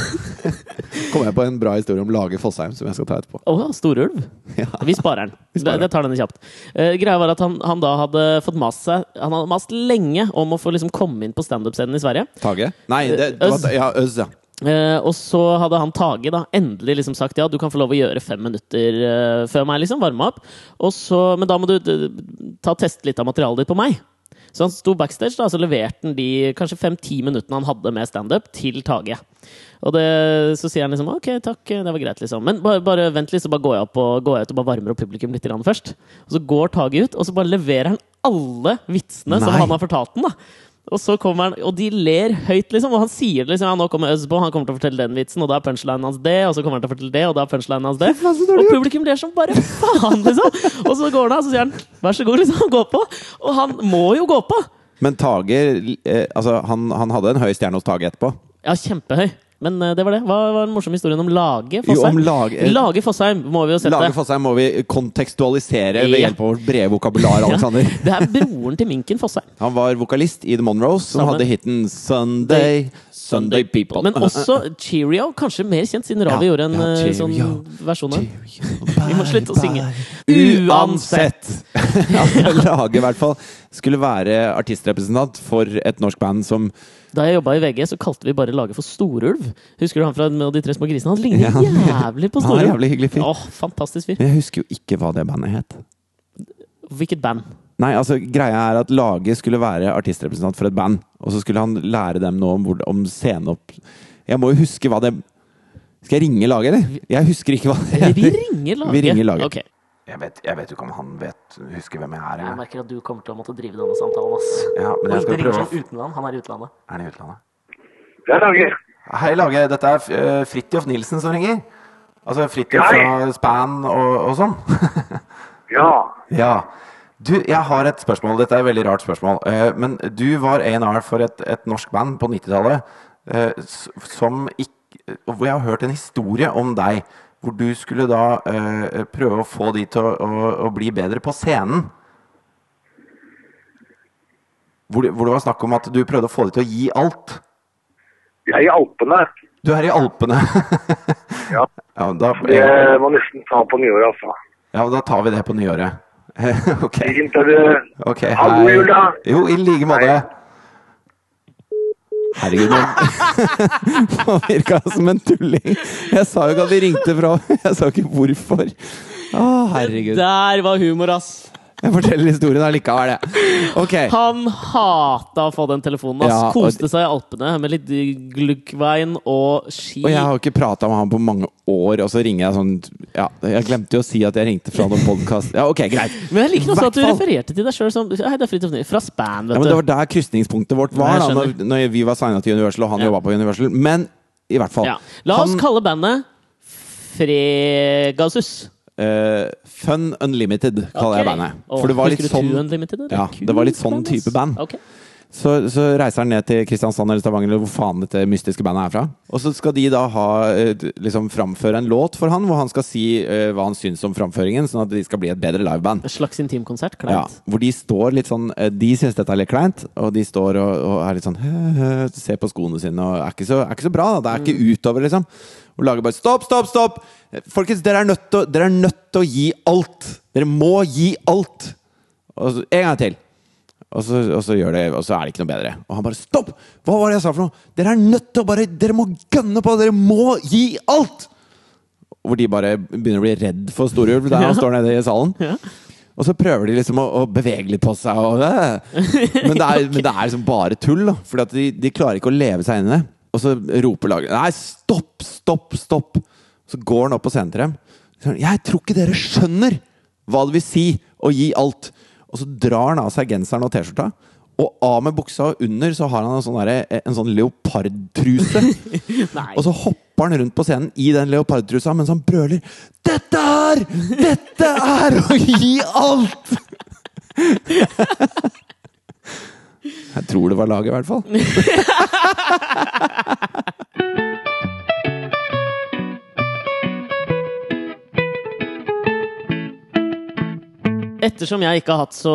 Kommer 1.12 1.28
jeg 1.28 1.36
på 1.36 1.44
en 1.44 1.58
bra 1.60 1.74
historie 1.76 2.02
om 2.02 2.12
Lage 2.12 2.40
Fossheim 2.40 2.72
som 2.76 2.88
jeg 2.88 2.96
skal 2.98 3.08
ta 3.08 3.20
etterpå. 3.20 3.42
Oh, 3.50 3.66
storulv. 3.76 4.24
Ja. 4.56 4.68
Vi 4.86 4.96
sparer 4.96 5.28
den. 5.28 5.36
sparer 5.52 5.76
Det, 5.76 5.84
det 5.84 5.90
tar 5.92 6.06
denne 6.06 6.18
kjapt. 6.18 6.40
Uh, 6.72 6.94
greia 7.00 7.18
var 7.20 7.34
at 7.34 7.44
han, 7.44 7.58
han 7.66 7.84
da 7.84 7.92
hadde 8.04 8.24
fått 8.46 8.58
mast 8.60 8.86
seg 8.86 9.04
Han 9.20 9.34
hadde 9.34 9.50
mast 9.50 9.74
lenge 9.74 10.28
om 10.32 10.56
å 10.56 10.60
få 10.60 10.72
liksom 10.74 10.92
komme 10.94 11.28
inn 11.28 11.36
på 11.36 11.44
standup-scenen 11.44 11.98
i 11.98 12.02
Sverige. 12.02 12.26
Tage? 12.40 12.72
Nei, 12.92 13.04
det, 13.12 13.34
det 13.40 13.52
var, 13.52 13.70
ja, 13.74 13.92
Øz, 14.00 14.18
ja. 14.24 14.30
Uh, 14.64 14.96
og 15.04 15.12
så 15.12 15.40
hadde 15.60 15.76
han 15.82 15.92
Tage 15.92 16.30
da 16.32 16.46
endelig 16.56 17.02
liksom 17.02 17.16
sagt 17.18 17.36
ja, 17.36 17.44
du 17.44 17.58
kan 17.60 17.68
få 17.68 17.76
lov 17.82 17.92
å 17.92 17.98
gjøre 17.98 18.22
fem 18.24 18.40
minutter 18.40 19.00
uh, 19.02 19.42
før 19.52 19.66
meg. 19.68 19.82
liksom, 19.84 20.00
Varme 20.00 20.30
opp. 20.30 20.40
Så, 20.96 21.20
men 21.36 21.50
da 21.50 21.60
må 21.60 21.68
du 21.68 21.76
ta 22.64 22.72
teste 22.78 23.04
litt 23.08 23.20
av 23.20 23.28
materialet 23.28 23.64
ditt 23.64 23.72
på 23.74 23.76
meg. 23.76 23.98
Så 24.56 24.64
han 24.64 24.72
sto 24.72 24.94
backstage, 24.96 25.36
da, 25.36 25.48
så 25.52 25.60
leverte 25.60 26.08
han 26.08 26.16
de 26.16 26.52
kanskje 26.56 26.78
fem-ti 26.80 27.20
minuttene 27.24 27.58
han 27.58 27.68
hadde 27.68 27.92
med 27.92 28.08
standup, 28.08 28.48
til 28.56 28.80
Tage. 28.86 29.18
Og 29.84 29.92
det, 29.92 30.04
så 30.60 30.70
sier 30.72 30.86
han 30.86 30.94
liksom 30.94 31.10
OK, 31.12 31.28
takk, 31.44 31.60
det 31.68 31.92
var 31.92 32.00
greit, 32.00 32.22
liksom. 32.24 32.44
Men 32.46 32.62
bare, 32.64 32.82
bare 32.84 33.10
vent 33.14 33.34
litt, 33.34 33.44
så 33.44 33.52
bare 33.52 33.64
går 33.66 33.76
jeg, 33.76 33.88
opp 33.88 34.00
og, 34.00 34.12
går 34.26 34.38
jeg 34.38 34.48
ut 34.48 34.54
og 34.54 34.60
bare 34.60 34.70
varmer 34.72 34.94
opp 34.94 35.02
publikum 35.04 35.36
litt 35.36 35.50
først. 35.68 35.92
Og 36.26 36.38
så 36.38 36.42
går 36.54 36.72
Tage 36.76 37.04
ut, 37.04 37.18
og 37.18 37.28
så 37.28 37.36
bare 37.36 37.52
leverer 37.52 37.92
han 37.92 38.00
alle 38.26 38.78
vitsene 38.90 39.38
som 39.42 39.54
han 39.54 39.70
har 39.70 39.82
fortalt 39.82 40.16
den. 40.16 40.26
da 40.26 40.34
Og 40.94 41.00
så 41.02 41.16
kommer 41.18 41.48
han, 41.48 41.56
og 41.66 41.72
de 41.74 41.88
ler 41.90 42.34
høyt, 42.46 42.70
liksom. 42.70 42.92
Og 42.94 43.02
han 43.02 43.10
sier 43.10 43.48
liksom, 43.48 43.66
ja, 43.66 43.74
nå 43.78 43.88
kommer 43.90 44.12
Øzbo, 44.14 44.38
han 44.38 44.52
kommer 44.54 44.68
til 44.68 44.76
å 44.76 44.78
fortelle 44.78 45.02
den 45.02 45.18
vitsen, 45.18 45.42
og 45.42 45.50
da 45.50 45.58
er 45.58 45.64
punchlinen 45.64 46.06
hans 46.06 46.20
det, 46.22 46.36
og 46.46 46.54
så 46.54 46.62
kommer 46.62 46.78
han 46.78 46.84
til 46.84 46.90
å 46.90 46.94
fortelle 46.94 47.14
det, 47.16 47.24
og 47.26 47.34
da 47.34 47.42
er 47.42 47.50
punchlinen 47.50 47.88
hans 47.90 47.98
det. 47.98 48.12
Og 48.22 48.70
publikum 48.70 49.06
ler 49.06 49.18
som 49.18 49.32
bare 49.34 49.56
faen, 49.58 50.22
liksom! 50.22 50.60
Og 50.86 50.92
så 50.94 51.10
går 51.10 51.26
han 51.26 51.34
av, 51.34 51.40
og 51.40 51.48
så 51.48 51.50
sier 51.50 51.64
han 51.64 51.74
vær 52.06 52.18
så 52.18 52.28
god, 52.28 52.42
liksom, 52.44 52.70
gå 52.76 52.84
på. 52.92 53.02
Og 53.42 53.58
han 53.58 53.74
må 53.82 54.04
jo 54.20 54.28
gå 54.30 54.38
på! 54.46 54.60
Men 55.02 55.18
Tage 55.20 55.58
eh, 56.06 56.24
altså, 56.32 56.60
han, 56.64 56.86
han 56.94 57.10
hadde 57.12 57.34
en 57.34 57.42
høy 57.42 57.50
stjerne 57.52 57.76
hos 57.76 57.84
Tage 57.84 58.06
etterpå. 58.08 58.30
Ja, 58.64 58.78
kjempehøy. 58.78 59.28
Men 59.64 59.80
eh, 59.80 59.94
det 59.96 60.04
var 60.04 60.12
det. 60.12 60.18
Hva 60.28 60.36
var 60.52 60.66
den 60.66 60.74
morsomme 60.74 60.98
historien 60.98 61.20
om 61.22 61.30
Lage 61.32 61.78
Jo, 61.80 61.84
Fossheim? 61.86 62.18
om 62.18 62.22
Lage- 62.26 62.58
eh, 62.60 62.72
Lage 62.74 63.00
Fossheim 63.02 63.38
må 63.48 63.62
vi 63.66 63.72
jo 63.72 63.78
sette. 63.80 63.94
Lage 63.94 64.12
Fossheim 64.12 64.42
må 64.44 64.52
vi 64.58 64.66
kontekstualisere 64.84 66.02
ved 66.10 66.20
hjelp 66.20 66.40
av 66.44 66.50
vårt 66.50 66.66
brede 66.66 66.90
vokabular, 66.92 67.44
Alexander. 67.48 67.88
Det 68.04 68.12
er 68.12 68.26
broren 68.34 68.76
til 68.76 68.90
Minken 68.90 69.20
Fossheim. 69.22 69.48
Han 69.62 69.72
var 69.78 69.96
vokalist 69.96 70.44
i 70.44 70.58
The 70.60 70.66
Monroes, 70.66 71.06
som 71.08 71.22
Sammen. 71.22 71.32
hadde 71.38 71.48
hiten 71.48 71.78
Sunday, 71.88 72.90
Sunday 73.16 73.64
People. 73.64 74.02
Men 74.04 74.12
også 74.20 74.58
Cheerio. 74.78 75.30
Kanskje 75.36 75.64
mer 75.66 75.88
kjent, 75.88 76.04
siden 76.06 76.26
Ravi 76.28 76.46
Ja, 76.46 76.52
gjorde 76.52 76.68
en 76.68 76.76
ja, 76.76 76.90
eh, 77.06 77.16
sånn 77.16 77.32
versjon 77.88 78.12
av. 78.12 78.28
Vi 79.08 79.16
må 79.16 79.24
slutte 79.26 79.56
å 79.56 79.58
synge. 79.58 79.88
Uansett! 80.28 81.48
altså, 82.20 82.52
Lage 82.60 83.00
i 83.00 83.04
hvert 83.04 83.18
fall 83.18 83.34
skulle 83.76 83.98
være 84.00 84.36
artistrepresentant 84.56 85.40
for 85.48 85.68
et 85.80 86.00
norsk 86.02 86.20
band 86.22 86.44
som 86.46 86.68
Da 87.16 87.24
jeg 87.24 87.38
jobba 87.38 87.54
i 87.56 87.60
VG, 87.64 87.82
så 87.88 87.96
kalte 88.00 88.28
vi 88.28 88.34
bare 88.36 88.52
laget 88.52 88.76
for 88.76 88.84
Storulv. 88.84 89.44
Husker 89.80 90.02
du 90.02 90.04
han 90.04 90.16
fra 90.16 90.28
med 90.32 90.52
de 90.52 90.60
tre 90.66 90.74
små 90.76 90.88
grisene? 90.90 91.14
Han 91.14 91.22
ligner 91.24 91.46
Ja. 91.46 91.52
jævlig 91.92 92.30
på 92.34 92.42
Han 92.44 92.58
er 92.60 92.68
jævlig 92.70 92.90
hyggelig 92.92 93.10
fyr. 93.14 93.24
Åh, 93.24 93.44
fantastisk 93.56 94.10
fyr. 94.10 94.18
Men 94.20 94.28
jeg 94.28 94.40
husker 94.42 94.62
jo 94.62 94.76
ikke 94.76 94.98
hva 95.00 95.12
det 95.16 95.24
bandet 95.28 95.54
het. 95.54 95.78
Hvilket 96.96 97.22
band? 97.24 97.46
Nei, 97.82 97.92
altså 97.98 98.16
Greia 98.20 98.60
er 98.70 98.80
at 98.80 98.90
laget 98.92 99.40
skulle 99.40 99.60
være 99.60 99.90
artistrepresentant 99.92 100.56
for 100.56 100.68
et 100.68 100.76
band. 100.76 101.00
Og 101.20 101.32
så 101.34 101.40
skulle 101.42 101.60
han 101.64 101.74
lære 101.84 102.22
dem 102.22 102.38
noe 102.40 102.56
om, 102.60 102.68
om 102.88 103.02
sceneopp... 103.10 103.74
Jeg 104.26 104.40
må 104.42 104.50
jo 104.50 104.58
huske 104.58 104.90
hva 104.90 104.98
det 105.04 105.12
Skal 106.02 106.16
jeg 106.16 106.24
ringe 106.24 106.48
laget, 106.50 106.74
eller? 106.74 107.00
Jeg 107.12 107.28
husker 107.28 107.54
ikke 107.56 107.70
hva 107.70 107.76
det 107.78 108.00
heter. 108.00 108.16
Vi 108.18 108.30
ringer 108.34 108.80
laget. 108.82 108.94
Vi 108.96 109.02
ringer 109.08 109.28
laget. 109.28 109.48
Ok. 109.50 109.75
Jeg 110.06 110.20
vet, 110.22 110.36
jeg 110.44 110.54
vet 110.56 110.70
ikke 110.70 110.84
om 110.86 110.92
han 110.94 111.08
vet, 111.18 111.56
husker 111.74 111.98
hvem 111.98 112.12
jeg 112.14 112.22
er. 112.22 112.38
Jeg 112.38 112.46
Jeg. 112.46 112.56
merker 112.60 112.80
at 112.84 112.88
du 112.90 113.00
kommer 113.02 113.22
til 113.26 113.34
å 113.34 113.38
måtte 113.40 113.54
drive 113.58 113.74
denne 113.80 113.96
samtalen. 113.98 114.36
ass. 114.38 114.50
Ja, 114.78 114.92
men 115.02 115.12
jeg 115.16 115.22
skal 115.24 115.40
prøve 115.42 115.80
utenland. 115.80 116.12
Han 116.14 116.24
er 116.28 116.36
i 116.36 116.42
utlandet. 116.42 116.70
Er 116.86 116.92
han 116.92 117.00
i 117.00 117.08
utlandet? 117.10 117.36
Det 118.26 118.34
er 118.36 118.40
Lage. 118.44 118.68
Hei, 119.22 119.32
Lage. 119.34 119.64
Dette 119.72 119.90
er 119.96 120.06
uh, 120.14 120.44
Fridtjof 120.46 120.86
Nilsen 120.86 121.20
som 121.22 121.34
ringer. 121.34 121.58
Altså 122.26 122.46
Fridtjof 122.50 122.86
fra 122.86 123.32
Span 123.34 123.76
og, 123.84 124.14
og 124.30 124.36
sånn. 124.38 124.56
Ja. 125.74 125.90
ja. 126.30 126.52
Du, 127.18 127.32
jeg 127.42 127.58
har 127.66 127.88
et 127.90 127.98
spørsmål. 128.00 128.36
Dette 128.38 128.54
er 128.54 128.62
et 128.62 128.68
veldig 128.68 128.84
rart 128.86 129.02
spørsmål. 129.02 129.40
Eh, 129.50 129.72
men 129.74 129.96
du 130.14 130.36
var 130.38 130.62
A&R 130.62 131.00
for 131.02 131.24
et, 131.24 131.42
et 131.42 131.64
norsk 131.66 131.90
band 131.90 132.20
på 132.22 132.28
90-tallet 132.30 132.84
eh, 133.34 133.50
som 134.06 134.44
ikke 134.62 135.16
Hvor 135.26 135.42
jeg 135.48 135.56
har 135.56 135.64
hørt 135.66 135.82
en 135.82 135.90
historie 135.90 136.46
om 136.54 136.70
deg. 136.78 137.02
Hvor 137.46 137.54
du 137.54 137.68
skulle 137.78 138.08
da 138.10 138.40
eh, 138.50 139.04
prøve 139.14 139.38
å 139.38 139.46
få 139.46 139.70
de 139.76 139.84
til 139.86 140.02
å, 140.02 140.16
å, 140.18 140.48
å 140.66 140.70
bli 140.74 140.88
bedre 140.90 141.20
på 141.22 141.30
scenen. 141.30 141.84
Hvor, 144.90 145.06
hvor 145.14 145.28
det 145.28 145.34
var 145.36 145.44
snakk 145.44 145.62
om 145.66 145.76
at 145.78 145.86
du 145.94 146.00
prøvde 146.06 146.26
å 146.26 146.32
få 146.32 146.48
de 146.48 146.56
til 146.56 146.64
å 146.64 146.70
gi 146.70 146.88
alt. 146.98 147.36
Jeg 148.50 148.56
er 148.58 148.66
i 148.66 148.72
Alpene. 148.74 149.20
Du 149.66 149.72
er 149.74 149.86
i 149.88 149.94
Alpene. 149.94 150.40
Ja. 151.46 151.62
ja, 151.94 152.06
da, 152.18 152.32
Det 152.42 152.96
må 152.98 153.12
nesten 153.14 153.44
ta 153.46 153.60
på 153.70 153.78
nyåret, 153.78 154.08
altså. 154.08 154.32
ja, 154.74 154.82
da 154.90 154.98
tar 155.06 155.20
vi 155.22 155.30
det 155.30 155.44
på 155.46 155.54
nyåret. 155.54 156.00
ok. 156.86 156.98
Fint, 156.98 157.36
er 157.38 157.46
det 157.46 157.60
Okay, 158.02 158.32
Ha 158.34 158.48
god 158.50 158.70
jul, 158.72 158.88
da. 158.90 159.04
Jo, 159.30 159.44
i 159.46 159.54
like 159.60 159.86
måte. 159.86 160.16
Herregud, 162.36 162.70
man 162.70 164.40
virka 164.48 164.80
som 164.92 165.08
en 165.08 165.20
tulling. 165.20 165.76
Jeg 166.12 166.26
sa 166.28 166.46
jo 166.46 166.54
ikke 166.56 166.66
at 166.66 166.72
vi 166.74 166.80
ringte 166.84 167.16
fra 167.18 167.34
Jeg 167.66 167.76
sa 167.78 167.90
ikke 167.92 168.06
hvorfor. 168.12 168.66
Å, 169.36 169.44
herregud. 169.74 170.16
Der 170.20 170.64
var 170.66 170.80
humor, 170.82 171.16
ass! 171.16 171.30
Jeg 171.86 171.94
forteller 171.94 172.26
historien 172.28 172.64
allikevel, 172.66 173.12
jeg. 173.14 173.44
Okay. 173.78 174.08
Han 174.12 174.46
hata 174.50 175.46
å 175.46 175.52
få 175.54 175.66
den 175.70 175.82
telefonen. 175.84 176.24
Han 176.26 176.32
Ja, 176.32 176.50
Koste 176.54 176.88
seg 176.90 177.04
i 177.04 177.06
Alpene 177.06 177.52
med 177.62 177.70
litt 177.72 177.86
gluggvein 178.34 179.14
og 179.22 179.68
ski. 179.72 180.02
Og 180.04 180.10
jeg 180.10 180.18
har 180.18 180.40
ikke 180.40 180.52
prata 180.56 180.88
med 180.90 180.98
han 180.98 181.12
på 181.12 181.20
mange 181.22 181.46
år, 181.70 182.02
og 182.04 182.10
så 182.12 182.22
ringer 182.26 182.46
jeg 182.46 182.56
sånn 182.56 182.72
Ja, 183.16 183.28
jeg 183.46 183.64
glemte 183.68 183.96
jo 183.98 184.02
å 184.02 184.06
si 184.06 184.22
at 184.26 184.36
jeg 184.38 184.48
ringte 184.50 184.74
fra 184.74 184.86
noen 184.90 185.02
podkast. 185.06 185.54
Ja, 185.56 185.64
ok, 185.70 185.84
greit. 185.92 186.14
Men 186.30 186.44
jeg 186.46 186.56
liker 186.58 186.74
også 186.74 186.90
at 186.90 186.98
du 186.98 187.02
refererte 187.06 187.54
til 187.56 187.64
deg 187.66 187.74
sjøl 187.76 187.92
som 187.94 188.10
Hei, 188.10 188.36
det 188.36 188.46
er 188.46 188.50
Fridtjof. 188.50 188.76
Fra 188.90 189.00
Span, 189.00 189.48
Ja, 189.50 189.58
men 189.58 189.68
det 189.70 189.74
var 189.78 189.88
der 189.94 190.06
krysningspunktet 190.10 190.76
vårt 190.78 190.94
var, 190.96 191.18
da 191.22 191.28
når, 191.34 191.54
når 191.62 191.88
vi 191.94 192.02
var 192.06 192.18
signa 192.18 192.40
til 192.44 192.56
Universal 192.58 192.84
og 192.88 192.90
han 192.96 193.00
Ja. 193.06 193.10
jobba 193.10 193.20
på 193.24 193.34
Universal. 193.34 193.70
Men 193.70 194.08
i 194.50 194.58
hvert 194.58 194.72
fall. 194.74 194.86
Ja. 194.86 194.96
La 195.24 195.40
oss 195.42 195.50
Han- 195.54 195.58
kalle 195.60 195.82
bandet 195.82 196.24
Fregasus. 197.16 198.68
Eh, 198.98 199.50
Fun 199.68 200.14
Unlimited 200.24 200.78
kaller 200.94 201.18
jeg 201.20 201.26
bandet. 201.28 201.58
For 201.68 201.86
det 201.90 201.96
var 201.98 202.08
litt 202.08 202.22
sånn. 202.30 202.48
Ja, 203.12 203.26
det 203.50 203.54
var 203.58 203.64
litt 203.68 203.76
sånn 203.76 204.04
type 204.08 204.32
band. 204.32 204.56
Ok. 204.58 204.74
Så, 205.36 205.50
så 205.68 205.82
reiser 206.00 206.22
han 206.22 206.30
ned 206.32 206.46
til 206.48 206.62
Kristiansand 206.64 207.10
eller 207.12 207.20
Stavanger 207.20 207.50
eller 207.50 207.60
hvor 207.60 207.68
faen 207.68 207.98
dette 208.00 208.22
mystiske 208.30 208.64
bandet 208.64 208.86
er 208.86 208.92
fra. 208.94 209.02
Og 209.36 209.42
så 209.42 209.50
skal 209.52 209.74
de 209.76 209.82
da 209.92 210.06
ha 210.14 210.26
eh, 210.56 210.86
liksom 211.04 211.26
framføre 211.34 211.82
en 211.82 211.90
låt 211.90 212.16
for 212.16 212.32
han, 212.32 212.46
hvor 212.48 212.56
han 212.56 212.70
skal 212.72 212.86
si 212.86 213.02
uh, 213.20 213.50
hva 213.52 213.66
han 213.66 213.76
syns 213.76 214.00
om 214.08 214.14
framføringen, 214.16 214.64
sånn 214.70 214.86
at 214.86 214.94
de 214.94 215.02
skal 215.04 215.20
bli 215.20 215.28
et 215.34 215.42
bedre 215.42 215.60
liveband. 215.66 216.06
En 216.08 216.14
slags 216.14 216.40
intimkonsert. 216.40 216.96
Ja, 217.04 217.26
Kleint. 217.26 217.36
hvor 217.52 217.60
de 217.60 217.70
står 217.76 218.16
litt 218.16 218.30
sånn 218.30 218.48
eh, 218.56 218.70
De 218.72 218.88
syns 218.96 219.18
dette 219.18 219.34
er 219.36 219.42
litt 219.42 219.50
kleint, 219.52 219.84
og 220.00 220.14
de 220.16 220.24
står 220.24 220.56
og, 220.62 220.72
og 220.88 220.96
er 221.04 221.18
litt 221.20 221.28
sånn 221.28 221.38
hø, 221.42 221.52
hø, 221.82 221.90
Ser 222.16 222.40
på 222.40 222.48
skoene 222.54 222.80
sine 222.80 223.04
og 223.04 223.18
er 223.20 223.36
ikke 223.36 223.50
så, 223.50 223.60
er 223.66 223.76
ikke 223.76 223.88
så 223.90 223.94
bra. 223.98 224.08
Da. 224.16 224.22
Det 224.24 224.32
er 224.32 224.40
Mm. 224.40 224.46
ikke 224.46 224.72
utover, 224.80 225.04
liksom. 225.04 225.28
Og 225.76 225.84
lager 225.90 226.06
bare 226.06 226.16
Stopp, 226.16 226.48
stopp, 226.48 226.70
stopp! 226.72 227.02
Folkens, 227.52 227.82
er 227.84 227.90
dere 227.92 228.70
er 228.70 228.72
nødt 228.72 228.96
til 229.12 229.20
å 229.20 229.26
gi 229.28 229.46
alt! 229.68 230.08
Dere 230.32 230.48
må 230.48 230.78
gi 230.88 231.12
alt! 231.28 231.74
Og 232.36 232.56
så, 232.56 232.64
en 232.72 232.84
gang 232.88 232.98
til. 233.04 233.16
Og 233.94 234.02
så, 234.02 234.20
og 234.34 234.42
så 234.42 234.56
gjør 234.58 234.74
det, 234.74 234.82
og 234.98 235.04
så 235.06 235.14
er 235.14 235.24
det 235.26 235.32
ikke 235.32 235.44
noe 235.44 235.52
bedre. 235.52 235.72
Og 235.86 235.98
han 235.98 236.04
bare 236.04 236.18
Stopp! 236.18 236.50
Hva 236.84 236.98
var 236.98 237.12
det 237.12 237.20
jeg 237.20 237.24
sa 237.24 237.32
for 237.32 237.46
noe? 237.46 237.64
Dere 237.78 237.94
er 237.94 238.02
nødt 238.02 238.28
til 238.34 238.42
å 238.42 238.48
bare 238.48 238.66
Dere 238.66 238.96
må 238.98 239.06
gønne 239.32 239.62
på! 239.62 239.74
Dere 239.78 239.94
må 239.94 240.36
gi 240.42 240.64
alt! 240.90 241.28
Hvor 242.26 242.38
de 242.38 242.48
bare 242.50 242.74
begynner 242.76 243.20
å 243.20 243.24
bli 243.24 243.34
redd 243.38 243.68
for 243.74 243.90
Storulv 243.90 244.26
der 244.32 244.42
han 244.48 244.56
står 244.58 244.74
nede 244.74 244.96
i 244.96 245.04
salen. 245.06 245.34
Og 246.16 246.26
så 246.26 246.34
prøver 246.34 246.70
de 246.70 246.78
liksom 246.80 246.98
å, 246.98 247.06
å 247.20 247.24
bevege 247.30 247.70
litt 247.70 247.84
på 247.84 247.94
seg. 247.98 248.18
Og, 248.18 248.42
øh. 248.42 248.96
men, 249.46 249.54
det 249.54 249.66
er, 249.66 249.90
men 249.92 250.00
det 250.00 250.10
er 250.10 250.22
liksom 250.24 250.46
bare 250.48 250.78
tull. 250.80 251.04
da 251.06 251.14
Fordi 251.22 251.46
at 251.46 251.54
de, 251.54 251.68
de 251.86 251.94
klarer 251.94 252.18
ikke 252.18 252.32
å 252.32 252.36
leve 252.36 252.66
seg 252.66 252.82
inn 252.82 252.90
i 252.90 252.96
det. 252.96 253.02
Og 253.36 253.42
så 253.42 253.52
roper 253.84 254.10
laget 254.10 254.32
Nei, 254.32 254.48
stopp, 254.56 255.22
stopp, 255.22 255.76
stopp! 255.78 256.22
Så 256.66 256.80
går 256.82 257.06
han 257.06 257.14
opp 257.14 257.26
på 257.28 257.30
scenen 257.30 257.52
til 257.54 257.62
dem. 257.62 257.76
Jeg 258.40 258.62
tror 258.66 258.82
ikke 258.82 258.96
dere 258.96 259.14
skjønner 259.14 259.76
hva 260.26 260.42
det 260.48 260.56
vil 260.56 260.64
si 260.64 260.86
å 261.22 261.30
gi 261.30 261.52
alt. 261.58 261.92
Og 262.36 262.40
så 262.42 262.46
drar 262.60 262.90
han 262.92 263.00
av 263.00 263.08
seg 263.14 263.30
genseren 263.32 263.64
og 263.64 263.70
T-skjorta. 263.72 264.10
Og 264.60 264.68
av 264.84 265.00
med 265.04 265.14
buksa 265.16 265.42
og 265.50 265.56
under 265.64 265.90
så 265.96 266.04
har 266.08 266.22
han 266.24 266.34
en 266.36 266.42
sånn, 266.44 266.60
der, 266.64 266.84
en 267.00 267.16
sånn 267.16 267.34
leopardtruse. 267.36 268.60
Og 269.56 269.62
så 269.66 269.72
hopper 269.84 270.24
han 270.24 270.38
rundt 270.40 270.56
på 270.56 270.64
scenen 270.64 270.90
i 270.96 271.12
den 271.12 271.28
leopardtrusa 271.32 271.92
mens 271.96 272.08
han 272.08 272.22
brøler 272.24 272.60
Dette 273.04 273.36
er! 273.36 273.84
Dette 274.16 274.66
er 274.80 275.12
å 275.20 275.36
gi 275.36 275.80
alt! 275.92 276.56
Jeg 280.16 280.24
tror 280.30 280.48
det 280.48 280.56
var 280.56 280.66
laget, 280.72 280.88
i 280.88 280.96
hvert 280.96 281.06
fall. 281.06 281.22
Ettersom 291.26 291.62
jeg 291.64 291.80
ikke 291.80 291.94
har 291.94 292.04
hatt 292.04 292.16
så 292.16 292.32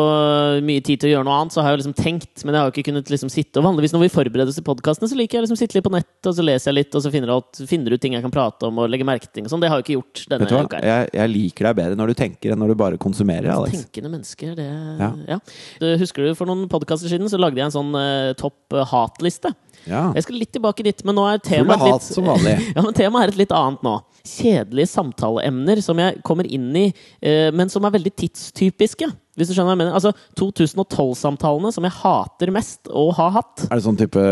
mye 0.64 0.82
tid 0.84 1.00
til 1.00 1.08
å 1.08 1.12
gjøre 1.14 1.26
noe 1.28 1.36
annet, 1.40 1.54
så 1.54 1.62
har 1.64 1.72
jeg 1.72 1.82
liksom 1.82 1.94
tenkt, 1.96 2.42
men 2.44 2.52
jeg 2.52 2.60
har 2.60 2.68
jo 2.68 2.74
ikke 2.74 2.86
kunnet 2.90 3.12
liksom 3.12 3.30
sitte 3.32 3.60
Og 3.60 3.66
vanligvis 3.66 3.94
når 3.94 4.04
vi 4.04 4.10
forbereder 4.12 4.52
oss 4.52 4.58
til 4.58 4.66
podkastene, 4.66 5.08
så 5.08 5.18
liker 5.18 5.38
jeg 5.38 5.46
liksom 5.46 5.60
sitte 5.60 5.78
litt 5.78 5.86
på 5.86 5.92
nett, 5.94 6.10
og 6.28 6.36
så 6.36 6.44
leser 6.44 6.70
jeg 6.70 6.78
litt, 6.80 6.98
og 6.98 7.04
så 7.04 7.12
finner 7.14 7.30
du 7.32 7.34
ut, 7.38 7.62
finner 7.70 7.96
ut 7.96 8.02
ting 8.02 8.16
jeg 8.18 8.24
kan 8.24 8.34
prate 8.34 8.68
om, 8.68 8.82
og 8.82 8.90
legge 8.92 9.06
merke 9.08 9.28
til 9.28 9.38
ting 9.38 9.48
og 9.48 9.54
sånn. 9.54 9.62
Det 9.64 9.72
har 9.72 9.80
jeg 9.80 9.86
ikke 9.86 9.96
gjort 9.98 10.24
denne 10.34 10.50
uka. 10.66 10.82
Jeg, 10.84 11.10
jeg 11.16 11.32
liker 11.32 11.68
deg 11.70 11.78
bedre 11.80 12.00
når 12.00 12.12
du 12.12 12.18
tenker 12.22 12.54
enn 12.54 12.62
når 12.62 12.74
du 12.74 12.78
bare 12.84 13.00
konsumerer. 13.02 13.48
Alex. 13.54 13.78
Tenkende 13.78 14.12
mennesker, 14.12 14.54
det 14.58 14.68
Ja. 14.68 15.12
ja. 15.34 15.40
Du, 15.80 15.88
Husker 16.02 16.26
du 16.26 16.34
for 16.38 16.50
noen 16.50 16.68
podkaster 16.72 17.10
siden 17.10 17.30
så 17.30 17.40
lagde 17.40 17.60
jeg 17.60 17.68
en 17.70 17.74
sånn 17.74 17.94
uh, 17.96 18.32
topp 18.38 18.76
eh, 18.76 18.86
hatliste? 18.92 19.52
Ja. 19.88 20.04
Jeg 20.16 20.26
skal 20.26 20.38
litt 20.38 20.52
tilbake 20.54 20.84
dit, 20.86 21.02
men 21.06 21.16
nå 21.18 21.24
er 21.30 21.42
temaet 21.42 21.84
litt 21.86 22.06
som 22.06 22.28
vanlig. 22.28 22.54
ja, 22.76 22.84
men 22.84 22.94
temaet 22.96 23.26
er 23.26 23.34
et 23.34 23.40
litt 23.42 23.54
annet 23.56 23.82
nå. 23.86 23.96
Kjedelige 24.22 24.90
samtaleemner 24.92 25.82
som 25.84 25.98
jeg 26.02 26.22
kommer 26.26 26.46
inn 26.46 26.70
i, 26.78 26.86
eh, 27.20 27.50
men 27.54 27.72
som 27.72 27.84
er 27.86 27.94
veldig 27.96 28.14
tidstypiske. 28.22 29.10
Hvis 29.38 29.48
du 29.48 29.54
skjønner 29.54 29.72
hva 29.72 29.76
jeg 29.76 29.80
mener. 29.80 29.94
Altså 29.96 30.12
2012-samtalene 30.36 31.72
som 31.72 31.86
jeg 31.88 31.96
hater 32.02 32.52
mest 32.52 32.90
å 32.92 33.06
ha 33.16 33.30
hatt. 33.38 33.64
Er 33.70 33.78
det 33.78 33.86
sånn 33.86 33.96
type 34.00 34.24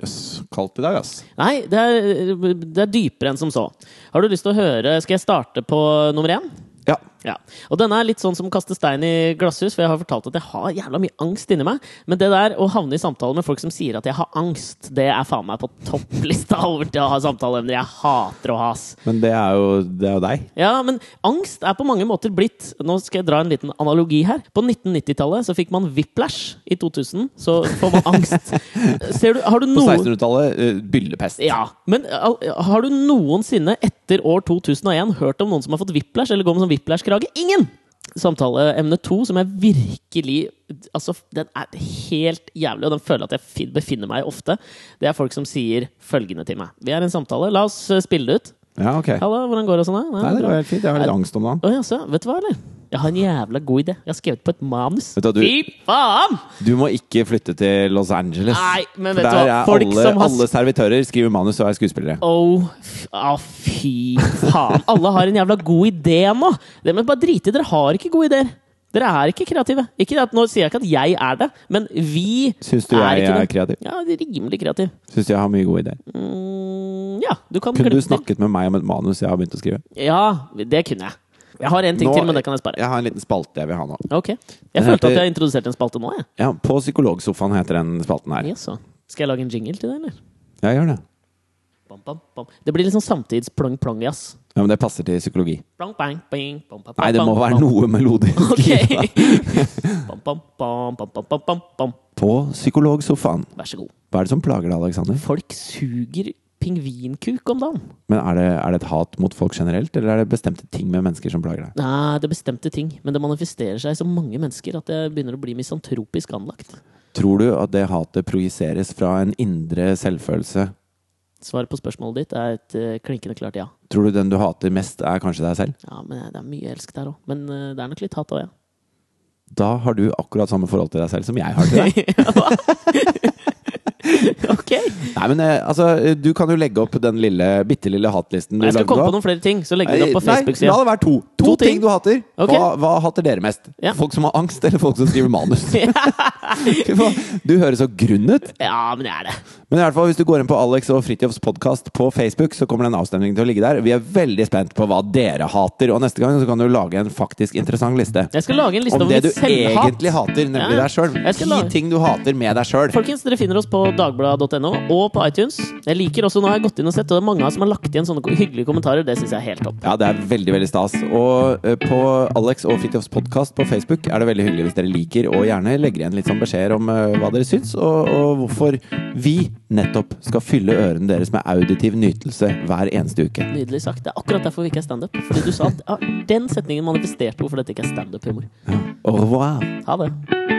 Jøss, 0.00 0.16
kaldt 0.54 0.80
i 0.80 0.86
dag, 0.86 0.96
ass. 1.02 1.18
Nei, 1.38 1.52
det 1.68 1.82
er, 1.82 2.32
det 2.64 2.86
er 2.86 2.94
dypere 2.94 3.34
enn 3.34 3.40
som 3.40 3.52
så. 3.52 3.66
Har 4.14 4.24
du 4.24 4.32
lyst 4.32 4.46
til 4.46 4.54
å 4.54 4.58
høre 4.58 4.96
Skal 5.04 5.18
jeg 5.18 5.24
starte 5.26 5.64
på 5.66 5.78
nummer 6.16 6.38
én? 6.38 6.48
Ja. 6.88 6.96
Ja. 7.26 7.34
Og 7.72 7.80
denne 7.80 7.98
er 7.98 8.06
litt 8.06 8.22
sånn 8.22 8.36
som 8.38 8.50
kaste 8.52 8.76
stein 8.76 9.02
i 9.06 9.34
glasshus, 9.38 9.74
for 9.74 9.84
jeg 9.84 9.90
har 9.90 10.00
fortalt 10.00 10.28
at 10.30 10.38
jeg 10.38 10.46
har 10.52 10.74
jævla 10.76 11.00
mye 11.02 11.16
angst 11.24 11.50
inni 11.54 11.66
meg. 11.66 11.82
Men 12.06 12.20
det 12.20 12.30
der 12.32 12.54
å 12.60 12.68
havne 12.70 12.94
i 12.94 13.02
samtale 13.02 13.36
med 13.38 13.46
folk 13.46 13.62
som 13.62 13.72
sier 13.74 13.98
at 13.98 14.06
jeg 14.06 14.16
har 14.18 14.28
angst, 14.38 14.90
det 14.94 15.08
er 15.10 15.26
faen 15.28 15.48
meg 15.48 15.60
på 15.62 15.70
topplista 15.88 16.60
over 16.70 16.88
til 16.90 17.02
å 17.02 17.08
ha 17.12 17.20
samtaleemner 17.24 17.74
jeg 17.74 17.92
hater 17.98 18.54
å 18.54 18.58
has. 18.60 18.84
Men 19.08 19.22
det 19.24 19.32
er 19.34 19.58
jo, 19.58 19.68
det 19.82 20.10
er 20.10 20.16
jo 20.18 20.24
deg. 20.24 20.46
Ja, 20.58 20.72
men 20.86 21.00
angst 21.26 21.66
er 21.66 21.76
på 21.78 21.86
mange 21.88 22.06
måter 22.08 22.32
blitt 22.34 22.72
Nå 22.84 22.98
skal 23.02 23.20
jeg 23.20 23.26
dra 23.28 23.40
en 23.42 23.50
liten 23.50 23.72
analogi 23.82 24.20
her. 24.26 24.40
På 24.54 24.62
1990-tallet 24.62 25.46
så 25.48 25.54
fikk 25.56 25.72
man 25.74 25.88
whiplash. 25.94 26.56
I 26.68 26.76
2000 26.78 27.28
så 27.38 27.60
får 27.80 27.94
man 27.96 28.08
angst. 28.14 28.52
Ser 29.18 29.36
du, 29.36 29.42
har 29.42 29.62
du 29.62 29.66
På 29.72 29.84
1600-tallet 29.84 30.58
uh, 30.58 30.80
byllepest. 30.92 31.42
ja, 31.44 31.64
men 31.90 32.04
har 32.68 32.84
du 32.84 32.88
noensinne 32.92 33.74
etter 33.84 34.22
år 34.26 34.42
2001 34.46 35.16
hørt 35.18 35.42
om 35.42 35.50
noen 35.52 35.64
som 35.64 35.74
har 35.74 35.80
fått 35.82 35.92
whiplash, 35.96 36.32
eller 36.32 36.46
går 36.46 36.56
med 36.56 36.64
sånn 36.64 36.72
whiplash-krage? 36.72 37.17
Ingen! 37.38 37.68
Samtaleemne 38.18 38.96
to, 39.04 39.20
som 39.28 39.36
jeg 39.36 39.50
virkelig 39.60 40.38
Altså, 40.96 41.14
den 41.32 41.48
er 41.56 41.66
helt 41.80 42.50
jævlig, 42.56 42.84
og 42.84 42.92
den 42.92 43.00
føler 43.00 43.24
at 43.24 43.32
jeg 43.36 43.68
befinner 43.72 44.08
meg 44.10 44.26
ofte. 44.28 44.58
Det 45.00 45.08
er 45.08 45.16
folk 45.16 45.32
som 45.32 45.46
sier 45.48 45.86
følgende 45.96 46.44
til 46.44 46.58
meg. 46.60 46.74
Vi 46.84 46.92
er 46.92 47.00
i 47.00 47.08
en 47.08 47.12
samtale, 47.12 47.48
la 47.54 47.62
oss 47.64 47.76
eh, 47.88 48.02
spille 48.04 48.28
det 48.28 48.36
ut. 48.36 48.50
Ja, 48.78 48.98
ok. 48.98 49.08
Hallo, 49.22 49.46
hvordan 49.48 49.66
går 49.68 49.80
det 49.80 49.86
sånn? 49.88 50.10
Nei, 50.12 50.34
det 50.36 50.44
går 50.44 50.58
helt 50.58 50.68
fint. 50.68 50.84
Jeg 50.84 50.92
har 50.92 51.00
litt 51.00 51.14
angst 51.14 51.38
om 51.40 51.48
dagen. 51.48 51.62
Å, 51.64 51.72
jaså, 51.78 52.02
vet 52.12 52.26
du 52.26 52.28
hva, 52.28 52.36
eller? 52.42 52.58
Jeg 52.88 53.00
har 53.02 53.08
en 53.12 53.16
jævla 53.20 53.60
god 53.68 53.82
idé. 53.84 53.94
Jeg 54.00 54.12
har 54.12 54.16
skrevet 54.16 54.40
på 54.44 54.54
et 54.54 54.62
manus. 54.64 55.10
Du 55.14 55.32
du- 55.32 55.40
Fy 55.42 55.72
faen! 55.86 56.38
Du 56.64 56.70
må 56.80 56.88
ikke 56.88 57.24
flytte 57.28 57.54
til 57.56 57.90
Los 57.92 58.10
Angeles. 58.10 58.56
Nei, 58.56 58.84
men 58.96 59.14
vet 59.16 59.24
du 59.24 59.28
der 59.28 59.44
hva? 59.44 59.58
Folk 59.68 59.84
alle, 59.84 60.04
som 60.06 60.22
har 60.22 60.28
alle 60.30 60.46
servitører 60.48 61.04
skriver 61.04 61.30
manus 61.30 61.60
og 61.60 61.68
er 61.68 61.76
skuespillere. 61.76 62.16
Oh, 62.22 62.64
ah, 63.12 63.36
fy 63.36 64.16
faen. 64.48 64.80
Alle 64.88 65.12
har 65.12 65.28
en 65.28 65.36
jævla 65.42 65.58
god 65.60 65.90
idé 65.92 66.22
nå! 66.32 66.54
Det 66.84 66.94
må 66.96 67.04
bare 67.04 67.20
drite 67.20 67.52
i. 67.52 67.52
Dere 67.58 67.68
har 67.68 67.92
ikke 68.00 68.10
gode 68.10 68.32
ideer. 68.32 68.48
Dere 68.94 69.04
er 69.04 69.28
ikke 69.34 69.44
kreative. 69.44 69.84
Ikke 70.00 70.16
at, 70.22 70.32
nå 70.32 70.46
sier 70.48 70.64
jeg 70.64 70.70
ikke 70.72 70.80
at 70.80 70.88
jeg 70.88 71.16
er 71.20 71.36
det, 71.42 71.50
men 71.68 71.84
vi 71.92 72.54
Syns 72.64 72.86
du 72.88 72.96
er 72.96 73.18
jeg 73.18 73.26
ikke 73.26 73.42
er 73.42 73.50
kreativ? 73.52 73.76
Ja, 73.84 74.00
rimelig 74.00 74.60
kreativ. 74.62 74.88
Syns 75.12 75.28
du 75.28 75.32
jeg 75.34 75.40
har 75.42 75.50
mye 75.52 75.66
gode 75.68 75.82
ideer? 75.84 75.98
Mm, 76.16 77.20
ja, 77.20 77.36
du 77.52 77.60
kan 77.60 77.76
Kunne 77.76 77.92
du 77.92 78.00
snakket 78.00 78.40
med 78.40 78.48
meg 78.54 78.70
om 78.72 78.78
et 78.80 78.86
manus 78.88 79.20
jeg 79.20 79.28
har 79.28 79.36
begynt 79.36 79.56
å 79.58 79.60
skrive? 79.60 79.82
Ja, 79.92 80.48
det 80.56 80.86
kunne 80.88 81.10
jeg. 81.10 81.20
Jeg 81.60 81.70
har 81.70 81.82
en 81.88 81.96
ting 81.98 82.08
Nå- 82.08 82.14
til, 82.14 82.24
men 82.28 82.34
det 82.38 82.44
kan 82.44 82.52
jeg 82.54 82.60
spare. 82.62 82.78
Jeg 82.78 82.86
har 82.88 82.98
en 82.98 83.04
liten 83.04 83.20
spalte 83.20 83.56
jeg 83.62 83.66
vil 83.68 83.76
ha 83.76 83.84
nå. 83.86 83.96
Ok. 84.12 84.28
Jeg 84.28 84.38
Den 84.74 84.84
følte 84.84 84.92
heter- 84.92 85.06
at 85.06 85.10
jeg 85.10 85.18
har 85.18 85.30
introdusert 85.32 85.66
en 85.66 85.72
spalte 85.74 85.98
nå, 86.00 86.12
jeg. 86.16 86.24
Ja, 86.38 86.52
På 86.52 86.78
Psykologsofaen 86.80 87.54
heter 87.56 87.74
den 87.82 88.00
spalten 88.04 88.32
her. 88.32 88.42
Jaså. 88.44 88.78
Skal 89.08 89.26
jeg 89.26 89.28
lage 89.36 89.40
en 89.46 89.48
jingle 89.50 89.74
til 89.74 89.88
det, 89.90 89.96
eller? 89.96 90.12
Ja, 90.62 90.68
gjør 90.78 90.86
det. 90.94 90.98
Bam, 91.88 92.00
bam, 92.04 92.18
bam. 92.36 92.46
Det 92.64 92.74
blir 92.74 92.84
liksom 92.84 93.00
sånn 93.00 93.24
samtids-plong-plong-jazz. 93.24 94.36
Ja, 94.54 94.62
Men 94.62 94.68
det 94.68 94.78
passer 94.78 95.02
til 95.04 95.18
psykologi. 95.18 95.62
Plong, 95.78 95.94
bang, 95.96 96.20
bing, 96.30 96.62
bam, 96.68 96.82
bam, 96.84 96.94
Nei, 96.98 97.12
det 97.12 97.20
må 97.24 97.34
være 97.38 97.58
noe 97.58 97.86
melodisk. 97.88 98.36
Ok. 98.52 98.68
bam, 100.08 100.20
bam, 100.24 100.40
bam, 100.58 100.96
bam, 100.96 101.08
bam, 101.14 101.24
bam, 101.30 101.40
bam, 101.46 101.60
bam. 101.78 101.92
På 102.18 102.50
Psykologsofaen. 102.52 103.46
Vær 103.56 103.64
så 103.70 103.78
god. 103.78 103.88
Hva 104.12 104.20
er 104.20 104.24
det 104.24 104.32
som 104.34 104.40
plager 104.42 104.68
deg, 104.68 104.76
Alexander? 104.82 105.14
Folk 105.22 105.54
suger 105.56 106.32
pingvinkuk 106.62 107.50
om 107.52 107.62
dagen. 107.62 107.80
Men 108.10 108.20
er 108.20 108.38
det, 108.38 108.46
er 108.58 108.74
det 108.74 108.80
et 108.82 108.88
hat 108.90 109.18
mot 109.22 109.34
folk 109.36 109.56
generelt, 109.56 109.94
eller 109.96 110.12
er 110.14 110.22
det 110.22 110.32
bestemte 110.32 110.66
ting 110.74 110.90
med 110.92 111.04
mennesker 111.06 111.32
som 111.32 111.42
plager 111.44 111.68
deg? 111.68 111.78
Nei, 111.80 112.18
det 112.18 112.28
er 112.28 112.34
bestemte 112.34 112.72
ting, 112.74 112.92
men 113.04 113.14
det 113.14 113.22
manifesterer 113.22 113.80
seg 113.82 113.94
i 113.94 114.00
så 114.00 114.06
mange 114.08 114.40
mennesker 114.40 114.78
at 114.80 114.90
det 114.90 115.00
begynner 115.14 115.38
å 115.38 115.42
bli 115.42 115.56
misantropisk 115.58 116.34
anlagt. 116.36 116.78
Tror 117.18 117.40
du 117.42 117.48
at 117.56 117.72
det 117.74 117.86
hatet 117.90 118.28
projiseres 118.28 118.92
fra 118.96 119.16
en 119.22 119.32
indre 119.40 119.92
selvfølelse? 119.98 120.68
Svaret 121.42 121.70
på 121.70 121.78
spørsmålet 121.78 122.18
ditt 122.18 122.34
er 122.34 122.56
et 122.56 122.76
eh, 122.78 123.00
klinkende 123.02 123.36
klart 123.38 123.58
ja. 123.58 123.68
Tror 123.92 124.08
du 124.08 124.14
den 124.14 124.30
du 124.30 124.38
hater 124.40 124.72
mest, 124.74 125.02
er 125.06 125.22
kanskje 125.22 125.46
deg 125.46 125.58
selv? 125.58 125.84
Ja, 125.86 126.02
men 126.02 126.32
Det 126.34 126.40
er 126.40 126.46
mye 126.46 126.72
elsk 126.74 126.94
der 126.96 127.12
òg. 127.12 127.18
Men 127.30 127.46
eh, 127.46 127.68
det 127.78 127.84
er 127.84 127.92
nok 127.92 128.02
litt 128.02 128.18
hat 128.18 128.34
òg, 128.34 128.42
ja. 128.46 128.50
Da 129.58 129.70
har 129.80 129.94
du 129.96 130.10
akkurat 130.18 130.50
samme 130.50 130.68
forhold 130.68 130.90
til 130.92 131.00
deg 131.00 131.08
selv 131.12 131.24
som 131.24 131.38
jeg 131.38 131.54
har 131.56 131.70
til 131.70 131.78
deg. 131.86 131.94
ok! 134.54 134.72
Nei, 135.14 135.26
men 135.32 135.40
eh, 135.44 135.58
altså, 135.66 135.88
eh, 135.98 136.14
Du 136.18 136.30
kan 136.36 136.50
jo 136.50 136.56
legge 136.58 136.82
opp 136.82 136.96
den 137.02 137.20
lille, 137.22 137.48
bitte 137.68 137.90
lille 137.92 138.10
hatlisten 138.12 138.58
du 138.58 138.66
Jeg 138.68 138.76
skal 138.76 138.88
komme 138.88 139.08
på 139.08 139.14
noen 139.16 139.24
flere 139.24 139.42
ting, 139.44 139.62
så 139.68 139.78
legger 139.78 139.96
vi 139.96 140.02
det 140.02 140.08
opp 140.10 140.18
på 140.20 140.24
Facebook-sida. 140.26 140.70
la 140.72 140.78
det 140.82 140.88
være 140.90 141.02
to. 141.04 141.14
To, 141.38 141.44
To 141.44 141.56
ting. 141.56 141.74
ting. 141.74 141.82
du 141.82 141.88
hater. 141.90 142.20
Okay. 142.36 142.58
Hva, 142.58 142.70
hva 142.82 142.92
hater 143.04 143.26
dere 143.26 143.44
mest? 143.44 143.70
Ja. 143.82 143.94
Folk 143.98 144.16
som 144.16 144.28
har 144.28 144.36
angst, 144.38 144.64
eller 144.64 144.82
folk 144.82 144.98
som 145.00 145.10
skriver 145.10 145.32
manus? 145.32 145.66
Du 147.48 147.54
høres 147.60 147.80
så 147.82 147.86
grunn 147.88 148.28
ut. 148.32 148.48
Ja, 148.60 148.94
men 148.96 149.04
det 149.06 149.12
er 149.12 149.28
det. 149.28 149.34
Men 149.68 149.82
i 149.82 149.82
hvert 149.84 149.92
fall, 149.98 150.06
hvis 150.08 150.16
du 150.16 150.22
går 150.24 150.40
inn 150.40 150.46
på 150.48 150.56
Alex 150.56 150.86
og 150.88 151.02
Fridtjofs 151.04 151.36
podkast 151.44 151.90
på 151.92 152.06
Facebook, 152.08 152.54
så 152.56 152.64
kommer 152.64 152.86
den 152.86 152.94
avstemningen 152.96 153.34
til 153.36 153.44
å 153.44 153.48
ligge 153.50 153.60
der. 153.60 153.82
Vi 153.84 153.90
er 153.92 154.00
veldig 154.00 154.46
spent 154.48 154.70
på 154.72 154.86
hva 154.88 155.02
dere 155.04 155.44
hater, 155.52 155.90
og 155.92 156.00
neste 156.00 156.22
gang 156.22 156.38
så 156.40 156.46
kan 156.48 156.56
du 156.56 156.64
lage 156.72 156.96
en 156.96 157.10
faktisk 157.12 157.52
interessant 157.60 157.98
liste. 158.00 158.22
Jeg 158.32 158.46
skal 158.46 158.56
lage 158.62 158.78
en 158.80 158.86
liste 158.86 158.96
Om 158.96 159.10
det 159.10 159.18
du 159.26 159.28
selvhat. 159.28 159.82
egentlig 159.90 160.12
hater, 160.14 160.48
nemlig 160.48 160.72
Ja. 160.72 160.86
deg 160.86 160.94
sjøl. 160.94 161.12
Ti 161.36 161.68
ting 161.74 161.90
du 161.92 161.98
hater 162.00 162.32
med 162.32 162.56
deg 162.56 162.64
sjøl. 162.64 162.94
Folkens, 162.96 163.22
dere 163.26 163.36
finner 163.36 163.60
oss 163.60 163.66
på 163.68 163.82
dagbladet.no 163.92 164.72
og 164.88 165.12
på 165.12 165.26
iTunes. 165.28 165.60
Jeg 165.84 166.00
liker 166.00 166.24
også, 166.30 166.40
nå 166.40 166.48
har 166.48 166.56
jeg 166.56 166.64
gått 166.70 166.78
inn 166.80 166.86
og 166.88 166.94
sett, 166.96 167.12
og 167.12 167.20
det 167.20 167.22
er 167.22 167.28
mange 167.28 167.52
som 167.52 167.60
har 167.60 167.68
lagt 167.74 167.92
igjen 167.92 168.08
sånne 168.08 168.24
hyggelige 168.24 168.64
kommentarer. 168.64 169.04
Det 169.04 169.18
syns 169.20 169.36
jeg 169.36 169.42
er 169.42 169.46
helt 169.52 169.62
topp. 169.68 169.84
Ja, 169.84 169.96
det 170.00 170.08
er 170.08 170.14
veldig 170.32 170.56
veldig 170.56 170.68
stas. 170.72 170.96
Og 171.12 171.60
eh, 171.68 171.76
på 171.84 172.00
Alex 172.40 172.64
og 172.64 172.80
Fridtjofs 172.80 173.12
podkast 173.12 173.52
på 173.54 173.68
Facebook 173.68 174.08
er 174.08 174.18
det 174.24 174.32
veldig 174.32 174.48
hyggelig 174.48 174.64
hvis 174.70 174.80
dere 174.80 174.88
liker, 174.96 175.28
og 175.28 175.44
gjerne 175.44 175.76
legger 175.76 176.06
igjen 176.08 176.16
litt 176.16 176.24
sånn 176.32 176.40
beskjeder 176.40 176.72
om 176.80 176.88
eh, 176.88 177.20
hva 177.20 177.28
dere 177.36 177.44
syns, 177.44 177.76
og, 177.76 178.08
og 178.08 178.46
hvorfor 178.48 178.80
vi 179.14 179.50
nettopp 179.68 180.14
skal 180.24 180.42
fylle 180.44 180.76
ørene 180.76 181.08
deres 181.10 181.32
med 181.34 181.44
auditiv 181.44 181.96
nytelse 181.98 182.50
hver 182.68 182.92
eneste 182.92 183.28
uke. 183.28 183.46
Nydelig 183.52 183.82
sagt. 183.84 184.04
Det 184.04 184.12
er 184.14 184.20
akkurat 184.20 184.46
derfor 184.48 184.64
vi 184.64 184.72
ikke 184.72 184.82
er 184.82 184.88
standup. 184.88 185.16
Fordi 185.28 185.44
du 185.44 185.52
sa 185.52 185.72
at 185.72 185.82
ja, 185.84 185.98
den 186.28 186.48
setningen 186.52 186.86
manifesterte 186.88 187.44
hvorfor 187.44 187.60
dette 187.60 187.76
ikke 187.76 187.84
er 187.86 187.92
standup-humor. 187.92 188.48
Au 189.04 189.18
revoir. 189.20 189.60
Ha 189.88 190.00
det. 190.04 190.56